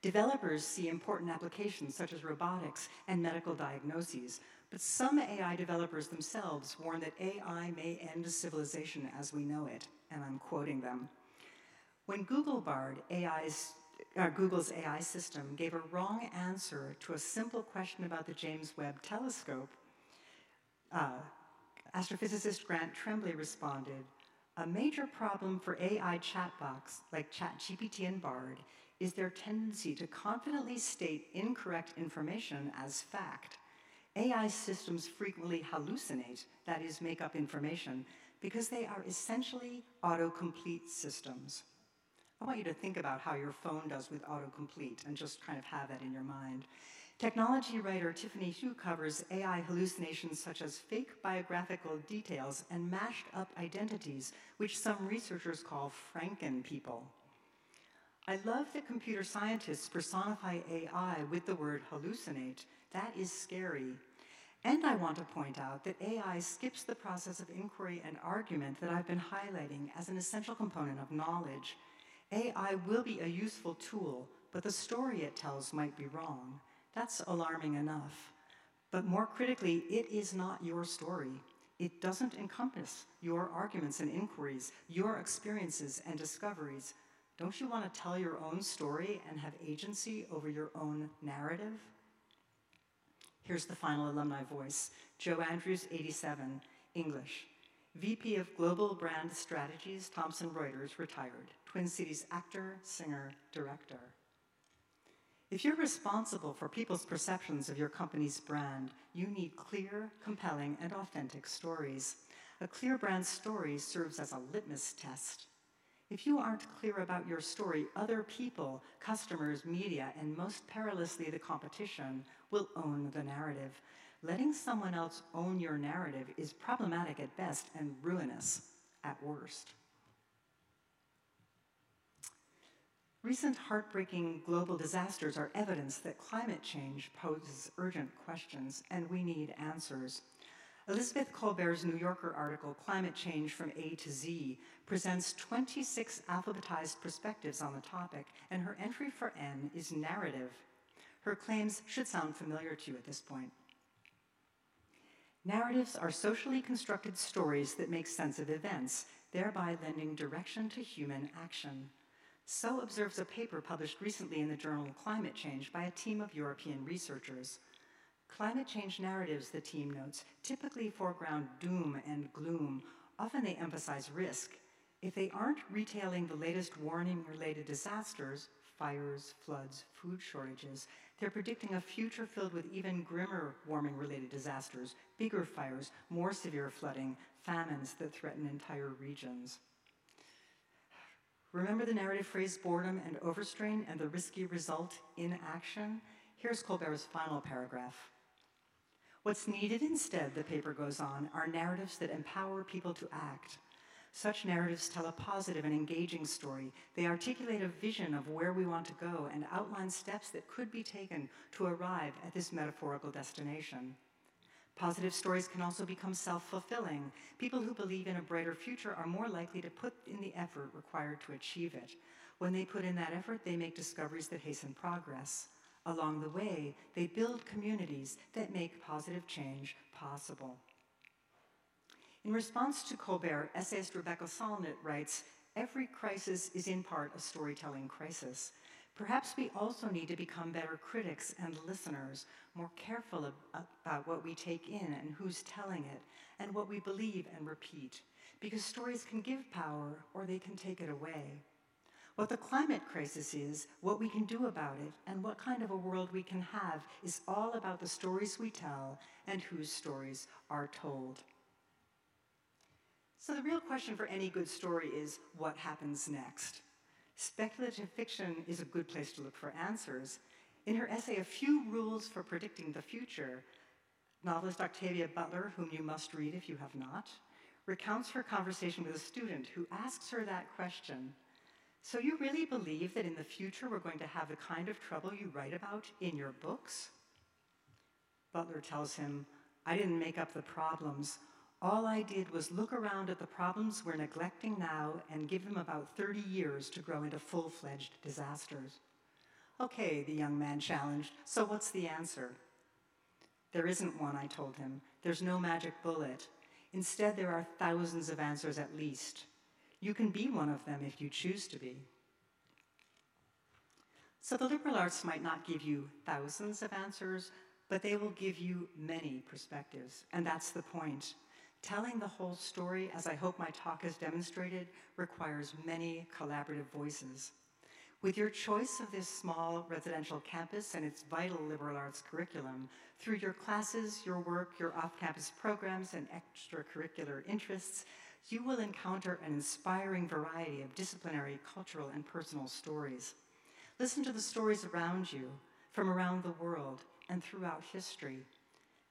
Developers 0.01 0.65
see 0.65 0.89
important 0.89 1.31
applications 1.31 1.95
such 1.95 2.15
as 2.15 2.25
robotics 2.25 2.89
and 3.07 3.23
medical 3.23 3.55
diagnoses, 3.55 4.41
but 4.71 4.81
some 4.81 5.19
AI 5.19 5.55
developers 5.55 6.09
themselves 6.09 6.77
warn 6.83 7.01
that 7.01 7.13
AI 7.21 7.73
may 7.77 8.09
end 8.15 8.31
civilization 8.31 9.11
as 9.19 9.35
we 9.35 9.45
know 9.45 9.67
it, 9.67 9.89
and 10.11 10.23
I'm 10.25 10.39
quoting 10.39 10.81
them. 10.81 11.09
When 12.07 12.23
Google 12.23 12.63
Bard, 12.63 12.97
AI's, 13.11 13.73
uh, 14.17 14.29
Google's 14.31 14.73
AI 14.73 15.01
system, 15.01 15.55
gave 15.57 15.75
a 15.75 15.83
wrong 15.91 16.29
answer 16.35 16.97
to 17.01 17.15
a 17.15 17.19
simple 17.19 17.63
question 17.63 18.05
about 18.05 18.27
the 18.27 18.35
James 18.35 18.73
Webb 18.77 19.01
Telescope, 19.03 19.71
uh, 20.93 21.11
astrophysicist 21.95 22.65
Grant 22.65 22.93
Tremblay 22.95 23.35
responded, 23.35 24.05
a 24.57 24.67
major 24.67 25.07
problem 25.07 25.61
for 25.61 25.79
AI 25.81 26.19
chatbots 26.19 27.01
like 27.13 27.33
ChatGPT 27.33 28.09
and 28.09 28.21
Bard 28.21 28.59
is 28.99 29.13
their 29.13 29.31
tendency 29.31 29.95
to 29.95 30.07
confidently 30.09 30.79
state 30.79 31.29
incorrect 31.33 31.95
information 31.97 32.73
as 32.77 33.01
fact. 33.01 33.59
AI 34.17 34.49
systems 34.49 35.07
frequently 35.07 35.65
hallucinate, 35.73 36.45
that 36.67 36.83
is, 36.83 37.01
make 37.01 37.21
up 37.21 37.37
information, 37.37 38.05
because 38.41 38.69
they 38.69 38.85
are 38.87 39.05
essentially 39.07 39.85
autocomplete 40.03 40.89
systems. 40.89 41.63
I 42.41 42.45
want 42.45 42.59
you 42.59 42.65
to 42.65 42.75
think 42.75 42.97
about 42.97 43.21
how 43.21 43.35
your 43.35 43.53
phone 43.53 43.89
does 43.89 44.11
with 44.11 44.23
autocomplete 44.25 45.07
and 45.07 45.17
just 45.17 45.45
kind 45.45 45.59
of 45.59 45.65
have 45.65 45.89
that 45.89 46.03
in 46.03 46.13
your 46.13 46.23
mind. 46.23 46.65
Technology 47.19 47.81
writer 47.81 48.13
Tiffany 48.13 48.53
Hsu 48.53 48.75
covers 48.75 49.25
AI 49.33 49.61
hallucinations 49.63 50.41
such 50.41 50.63
as 50.63 50.79
fake 50.79 51.21
biographical 51.21 51.97
details 52.09 52.65
and 52.71 52.89
mashed 52.89 53.27
up 53.35 53.51
identities, 53.61 54.33
which 54.59 54.79
some 54.79 55.05
researchers 55.05 55.65
call 55.65 55.93
Franken 56.15 56.63
people. 56.63 57.03
I 58.29 58.39
love 58.45 58.67
that 58.73 58.87
computer 58.87 59.25
scientists 59.25 59.89
personify 59.89 60.59
AI 60.71 61.17
with 61.31 61.45
the 61.45 61.57
word 61.57 61.83
hallucinate. 61.91 62.67
That 62.93 63.13
is 63.19 63.33
scary. 63.33 63.95
And 64.65 64.85
I 64.85 64.95
want 64.95 65.17
to 65.17 65.23
point 65.23 65.59
out 65.59 65.83
that 65.85 66.01
AI 66.01 66.39
skips 66.39 66.85
the 66.85 66.95
process 66.95 67.41
of 67.41 67.49
inquiry 67.51 68.01
and 68.07 68.17
argument 68.23 68.81
that 68.81 68.91
I've 68.91 69.09
been 69.09 69.21
highlighting 69.21 69.91
as 69.99 70.09
an 70.09 70.19
essential 70.19 70.55
component 70.55 71.01
of 71.01 71.11
knowledge. 71.11 71.77
AI 72.33 72.77
will 72.87 73.03
be 73.03 73.21
a 73.21 73.27
useful 73.27 73.75
tool, 73.75 74.29
but 74.53 74.63
the 74.63 74.71
story 74.71 75.23
it 75.23 75.37
tells 75.37 75.73
might 75.73 75.97
be 75.97 76.07
wrong. 76.07 76.61
That's 76.95 77.23
alarming 77.27 77.75
enough. 77.75 78.33
But 78.91 79.05
more 79.05 79.27
critically, 79.27 79.85
it 79.91 80.07
is 80.11 80.35
not 80.35 80.65
your 80.65 80.85
story. 80.85 81.41
It 81.79 82.01
doesn't 82.01 82.35
encompass 82.35 83.05
your 83.23 83.51
arguments 83.55 84.01
and 84.01 84.11
inquiries, 84.11 84.73
your 84.89 85.17
experiences 85.17 86.03
and 86.07 86.19
discoveries. 86.19 86.95
Don't 87.39 87.61
you 87.61 87.69
want 87.69 87.93
to 87.93 88.01
tell 88.01 88.19
your 88.19 88.39
own 88.39 88.63
story 88.63 89.21
and 89.31 89.39
have 89.39 89.53
agency 89.65 90.27
over 90.33 90.51
your 90.51 90.71
own 90.75 91.09
narrative? 91.23 91.75
Here's 93.43 93.65
the 93.65 93.77
final 93.77 94.11
alumni 94.11 94.43
voice 94.43 94.91
Joe 95.19 95.41
Andrews, 95.49 95.87
87, 95.91 96.61
English. 96.95 97.47
VP 97.95 98.37
of 98.37 98.55
Global 98.57 98.95
Brand 98.95 99.33
Strategies, 99.33 100.09
Thomson 100.09 100.51
Reuters, 100.51 100.99
retired. 100.99 101.51
Twin 101.71 101.87
Cities 101.87 102.27
actor, 102.31 102.77
singer, 102.83 103.33
director. 103.53 104.01
If 105.51 105.65
you're 105.65 105.77
responsible 105.77 106.53
for 106.53 106.69
people's 106.69 107.05
perceptions 107.05 107.69
of 107.69 107.79
your 107.79 107.89
company's 107.89 108.41
brand, 108.41 108.91
you 109.15 109.27
need 109.27 109.57
clear, 109.57 110.11
compelling, 110.23 110.77
and 110.83 110.93
authentic 110.93 111.47
stories. 111.47 112.17
A 112.61 112.69
clear 112.69 112.99
brand 112.99 113.25
story 113.25 113.79
serves 113.79 114.19
as 114.19 114.33
a 114.33 114.41
litmus 114.53 114.95
test 114.95 115.47
if 116.11 116.27
you 116.27 116.39
aren't 116.39 116.63
clear 116.81 116.99
about 116.99 117.29
your 117.29 117.41
story, 117.41 117.85
other 117.95 118.23
people, 118.23 118.83
customers, 118.99 119.65
media, 119.67 120.13
and 120.19 120.37
most 120.37 120.67
perilously 120.67 121.29
the 121.31 121.39
competition 121.39 122.25
will 122.51 122.69
own 122.77 123.11
the 123.15 123.23
narrative. 123.23 123.83
Letting 124.23 124.55
someone 124.55 124.95
else 124.95 125.23
own 125.35 125.61
your 125.61 125.77
narrative 125.77 126.29
is 126.39 126.53
problematic 126.53 127.21
at 127.21 127.37
best 127.37 127.67
and 127.79 127.95
ruinous 128.01 128.63
at 129.05 129.23
worst. 129.23 129.75
Recent 133.29 133.59
heartbreaking 133.59 134.41
global 134.47 134.79
disasters 134.79 135.37
are 135.37 135.51
evidence 135.55 135.99
that 135.99 136.17
climate 136.17 136.63
change 136.63 137.11
poses 137.13 137.71
urgent 137.77 138.09
questions 138.25 138.83
and 138.91 139.07
we 139.11 139.23
need 139.23 139.55
answers. 139.59 140.23
Elizabeth 140.89 141.31
Kolbert's 141.35 141.85
New 141.85 141.99
Yorker 141.99 142.33
article, 142.35 142.75
Climate 142.87 143.15
Change 143.15 143.53
from 143.53 143.71
A 143.77 143.97
to 143.97 144.11
Z, 144.11 144.59
presents 144.87 145.35
26 145.35 146.23
alphabetized 146.31 147.03
perspectives 147.03 147.61
on 147.61 147.75
the 147.75 147.83
topic, 147.83 148.29
and 148.51 148.63
her 148.63 148.79
entry 148.83 149.11
for 149.11 149.35
N 149.39 149.71
is 149.75 149.93
narrative. 149.93 150.51
Her 151.21 151.37
claims 151.37 151.83
should 151.85 152.09
sound 152.09 152.35
familiar 152.35 152.75
to 152.77 152.91
you 152.91 152.97
at 152.97 153.05
this 153.05 153.21
point. 153.21 153.53
Narratives 155.45 155.97
are 155.97 156.11
socially 156.11 156.63
constructed 156.63 157.19
stories 157.19 157.75
that 157.75 157.91
make 157.91 158.07
sense 158.07 158.39
of 158.39 158.49
events, 158.49 159.05
thereby 159.33 159.77
lending 159.83 160.15
direction 160.15 160.71
to 160.71 160.81
human 160.81 161.29
action. 161.39 161.91
So 162.51 162.81
observes 162.81 163.19
a 163.19 163.27
paper 163.27 163.61
published 163.61 164.01
recently 164.01 164.41
in 164.41 164.49
the 164.49 164.57
journal 164.57 164.87
Climate 165.05 165.35
Change 165.35 165.71
by 165.71 165.83
a 165.83 165.91
team 165.91 166.23
of 166.23 166.35
European 166.35 166.83
researchers. 166.83 167.59
Climate 168.35 168.67
change 168.67 169.01
narratives, 169.01 169.51
the 169.51 169.61
team 169.61 169.91
notes, 169.91 170.25
typically 170.43 170.89
foreground 170.89 171.47
doom 171.61 172.01
and 172.09 172.33
gloom. 172.33 172.83
Often 173.19 173.45
they 173.45 173.59
emphasize 173.61 174.11
risk. 174.15 174.53
If 175.03 175.15
they 175.15 175.31
aren't 175.35 175.59
retailing 175.71 176.27
the 176.27 176.37
latest 176.37 176.81
warning 176.81 177.23
related 177.31 177.67
disasters, 177.67 178.49
fires, 178.79 179.35
floods, 179.45 179.85
food 179.93 180.19
shortages, 180.19 180.89
they're 181.21 181.29
predicting 181.29 181.75
a 181.75 181.81
future 181.83 182.25
filled 182.25 182.55
with 182.55 182.73
even 182.73 183.03
grimmer 183.03 183.57
warming 183.67 183.99
related 183.99 184.31
disasters, 184.31 184.95
bigger 185.19 185.45
fires, 185.45 185.91
more 186.09 186.33
severe 186.33 186.71
flooding, 186.71 187.15
famines 187.43 187.93
that 187.99 188.15
threaten 188.15 188.47
entire 188.47 188.95
regions. 188.99 189.59
Remember 191.53 191.87
the 191.87 191.95
narrative 191.95 192.27
phrase 192.27 192.59
boredom 192.59 193.01
and 193.07 193.19
overstrain 193.23 193.87
and 193.89 193.99
the 193.99 194.09
risky 194.09 194.45
result 194.47 194.95
inaction? 195.17 196.01
Here's 196.37 196.63
Kolbert's 196.63 197.05
final 197.05 197.41
paragraph. 197.41 198.11
What's 199.23 199.49
needed 199.49 199.83
instead, 199.83 200.35
the 200.35 200.45
paper 200.45 200.73
goes 200.73 201.01
on, 201.01 201.31
are 201.35 201.47
narratives 201.47 201.99
that 201.99 202.11
empower 202.11 202.65
people 202.65 202.93
to 202.95 203.09
act. 203.13 203.59
Such 204.13 204.45
narratives 204.45 204.89
tell 204.89 205.07
a 205.07 205.13
positive 205.13 205.65
and 205.65 205.73
engaging 205.73 206.27
story. 206.27 206.73
They 206.95 207.07
articulate 207.07 207.63
a 207.63 207.69
vision 207.69 208.15
of 208.15 208.29
where 208.29 208.53
we 208.53 208.67
want 208.67 208.87
to 208.87 208.95
go 209.01 209.29
and 209.33 209.45
outline 209.53 209.91
steps 209.91 210.31
that 210.31 210.49
could 210.49 210.71
be 210.71 210.83
taken 210.83 211.29
to 211.53 211.67
arrive 211.67 212.15
at 212.27 212.35
this 212.35 212.53
metaphorical 212.53 213.11
destination. 213.11 213.95
Positive 214.79 215.13
stories 215.13 215.49
can 215.49 215.61
also 215.61 215.85
become 215.85 216.15
self-fulfilling. 216.15 217.11
People 217.37 217.61
who 217.61 217.75
believe 217.75 218.07
in 218.07 218.17
a 218.17 218.23
brighter 218.23 218.55
future 218.55 218.95
are 218.97 219.07
more 219.07 219.29
likely 219.29 219.61
to 219.61 219.71
put 219.71 219.93
in 220.07 220.21
the 220.21 220.33
effort 220.37 220.71
required 220.73 221.19
to 221.27 221.33
achieve 221.33 221.75
it. 221.75 221.97
When 222.39 222.53
they 222.53 222.65
put 222.65 222.85
in 222.85 222.95
that 222.95 223.13
effort, 223.13 223.41
they 223.45 223.57
make 223.57 223.75
discoveries 223.75 224.29
that 224.29 224.41
hasten 224.41 224.77
progress. 224.81 225.49
Along 225.85 226.21
the 226.21 226.29
way, 226.29 226.75
they 226.95 227.09
build 227.09 227.45
communities 227.45 228.19
that 228.35 228.55
make 228.55 228.81
positive 228.87 229.27
change 229.27 229.75
possible. 229.93 230.57
In 232.25 232.33
response 232.33 232.85
to 232.85 232.97
Kolbert, 232.97 233.49
essayist 233.57 233.97
Rebecca 233.97 234.25
Solnit 234.25 234.77
writes, 234.85 235.25
every 235.57 235.87
crisis 235.87 236.51
is 236.55 236.69
in 236.69 236.85
part 236.85 237.11
a 237.17 237.21
storytelling 237.21 237.89
crisis. 237.89 238.53
Perhaps 238.99 239.35
we 239.39 239.49
also 239.55 239.89
need 239.89 240.09
to 240.09 240.17
become 240.17 240.51
better 240.51 240.77
critics 240.83 241.33
and 241.41 241.57
listeners, 241.69 242.27
more 242.57 242.71
careful 242.75 243.33
about 243.55 244.07
what 244.09 244.25
we 244.25 244.35
take 244.35 244.69
in 244.69 244.93
and 245.01 245.15
who's 245.17 245.45
telling 245.45 245.85
it, 245.85 246.03
and 246.41 246.53
what 246.53 246.69
we 246.69 246.81
believe 246.81 247.27
and 247.37 247.47
repeat, 247.47 248.01
because 248.41 248.65
stories 248.65 249.07
can 249.09 249.21
give 249.21 249.49
power 249.53 249.95
or 250.15 250.27
they 250.27 250.41
can 250.41 250.57
take 250.57 250.81
it 250.81 250.91
away. 250.91 251.39
What 252.17 252.29
the 252.29 252.37
climate 252.37 252.83
crisis 252.91 253.35
is, 253.35 253.69
what 253.83 254.01
we 254.01 254.09
can 254.09 254.25
do 254.25 254.47
about 254.47 254.75
it, 254.85 254.93
and 255.07 255.23
what 255.23 255.39
kind 255.39 255.63
of 255.63 255.71
a 255.71 255.77
world 255.77 256.09
we 256.13 256.25
can 256.25 256.43
have 256.43 256.81
is 257.05 257.21
all 257.29 257.53
about 257.53 257.79
the 257.79 257.87
stories 257.87 258.41
we 258.41 258.51
tell 258.51 258.99
and 259.29 259.41
whose 259.41 259.73
stories 259.73 260.27
are 260.51 260.69
told. 260.83 261.21
So 263.21 263.33
the 263.33 263.43
real 263.43 263.61
question 263.61 263.95
for 263.95 264.07
any 264.07 264.29
good 264.29 264.49
story 264.49 264.89
is, 264.89 265.21
what 265.37 265.57
happens 265.57 266.09
next? 266.09 266.63
Speculative 267.21 267.91
fiction 267.91 268.37
is 268.47 268.61
a 268.61 268.65
good 268.65 268.87
place 268.87 269.13
to 269.13 269.23
look 269.23 269.37
for 269.37 269.53
answers. 269.61 270.21
In 270.67 270.77
her 270.77 270.89
essay, 270.89 271.17
A 271.17 271.25
Few 271.25 271.69
Rules 271.69 272.07
for 272.07 272.23
Predicting 272.23 272.73
the 272.73 272.81
Future, 272.81 273.43
novelist 274.23 274.61
Octavia 274.61 275.09
Butler, 275.13 275.53
whom 275.57 275.69
you 275.73 275.83
must 275.83 276.15
read 276.15 276.35
if 276.35 276.49
you 276.49 276.57
have 276.57 276.75
not, 276.75 277.09
recounts 277.67 278.09
her 278.11 278.23
conversation 278.23 278.85
with 278.85 278.95
a 278.95 279.01
student 279.01 279.49
who 279.49 279.67
asks 279.71 280.09
her 280.11 280.25
that 280.25 280.47
question 280.55 281.13
so 281.83 281.99
you 281.99 282.19
really 282.19 282.45
believe 282.45 282.95
that 282.95 283.07
in 283.07 283.15
the 283.15 283.25
future 283.25 283.71
we're 283.71 283.79
going 283.79 283.99
to 283.99 284.07
have 284.07 284.29
the 284.29 284.37
kind 284.37 284.69
of 284.69 284.79
trouble 284.81 285.13
you 285.15 285.31
write 285.33 285.55
about 285.55 285.87
in 286.01 286.17
your 286.17 286.33
books? 286.33 286.91
Butler 288.33 288.61
tells 288.61 288.95
him, 288.95 289.25
I 289.65 289.77
didn't 289.77 289.99
make 289.99 290.19
up 290.19 290.35
the 290.35 290.43
problems. 290.43 291.19
All 291.61 291.87
I 291.87 292.03
did 292.03 292.31
was 292.31 292.53
look 292.53 292.73
around 292.73 293.11
at 293.11 293.19
the 293.19 293.27
problems 293.27 293.83
we're 293.85 293.97
neglecting 293.97 294.57
now 294.59 294.93
and 295.13 295.29
give 295.29 295.45
them 295.45 295.57
about 295.57 295.97
30 295.97 296.21
years 296.21 296.71
to 296.71 296.81
grow 296.81 297.03
into 297.03 297.19
full-fledged 297.19 298.01
disasters. 298.01 298.79
Okay, 299.61 300.05
the 300.05 300.13
young 300.13 300.39
man 300.39 300.61
challenged, 300.61 301.11
so 301.25 301.45
what's 301.45 301.73
the 301.73 301.89
answer? 301.89 302.31
There 303.53 303.67
isn't 303.67 304.01
one, 304.01 304.17
I 304.17 304.27
told 304.27 304.55
him. 304.55 304.81
There's 305.03 305.21
no 305.21 305.41
magic 305.41 305.73
bullet. 305.83 306.29
Instead, 306.75 307.17
there 307.17 307.33
are 307.33 307.47
thousands 307.59 308.09
of 308.09 308.21
answers 308.21 308.59
at 308.59 308.77
least. 308.77 309.25
You 309.81 309.95
can 309.95 310.11
be 310.11 310.29
one 310.29 310.51
of 310.51 310.65
them 310.65 310.81
if 310.87 311.01
you 311.01 311.09
choose 311.09 311.49
to 311.49 311.59
be. 311.59 311.79
So 314.21 314.37
the 314.37 314.49
liberal 314.49 314.77
arts 314.77 315.05
might 315.05 315.23
not 315.25 315.47
give 315.47 315.63
you 315.63 315.89
thousands 316.07 316.63
of 316.63 316.73
answers, 316.73 317.33
but 317.69 317.83
they 317.83 317.97
will 317.97 318.11
give 318.11 318.39
you 318.39 318.69
many 318.77 319.25
perspectives, 319.29 320.05
and 320.13 320.25
that's 320.25 320.51
the 320.51 320.63
point. 320.63 321.15
Telling 321.63 321.99
the 321.99 322.09
whole 322.09 322.35
story, 322.35 322.91
as 322.95 323.07
I 323.07 323.15
hope 323.15 323.39
my 323.39 323.51
talk 323.53 323.83
has 323.83 323.97
demonstrated, 323.97 324.69
requires 324.97 325.55
many 325.67 326.07
collaborative 326.19 326.67
voices. 326.73 327.33
With 328.01 328.17
your 328.17 328.31
choice 328.31 328.79
of 328.81 328.91
this 328.93 329.09
small 329.09 329.67
residential 329.69 330.21
campus 330.21 330.75
and 330.75 330.85
its 330.85 331.03
vital 331.03 331.41
liberal 331.43 331.77
arts 331.77 332.03
curriculum, 332.09 332.69
through 333.01 333.17
your 333.17 333.33
classes, 333.33 334.03
your 334.07 334.21
work, 334.21 334.53
your 334.59 334.73
off-campus 334.77 335.33
programs, 335.41 335.95
and 335.95 336.07
extracurricular 336.11 337.23
interests, 337.29 337.87
you 338.29 338.45
will 338.45 338.59
encounter 338.59 339.19
an 339.27 339.33
inspiring 339.33 340.07
variety 340.07 340.63
of 340.63 340.75
disciplinary, 340.75 341.39
cultural, 341.55 341.91
and 341.93 342.07
personal 342.07 342.47
stories. 342.47 343.15
Listen 343.81 344.05
to 344.05 344.13
the 344.13 344.21
stories 344.21 344.65
around 344.65 345.13
you, 345.13 345.29
from 345.73 345.91
around 345.91 346.23
the 346.23 346.43
world, 346.43 346.83
and 347.09 347.23
throughout 347.23 347.63
history. 347.73 348.21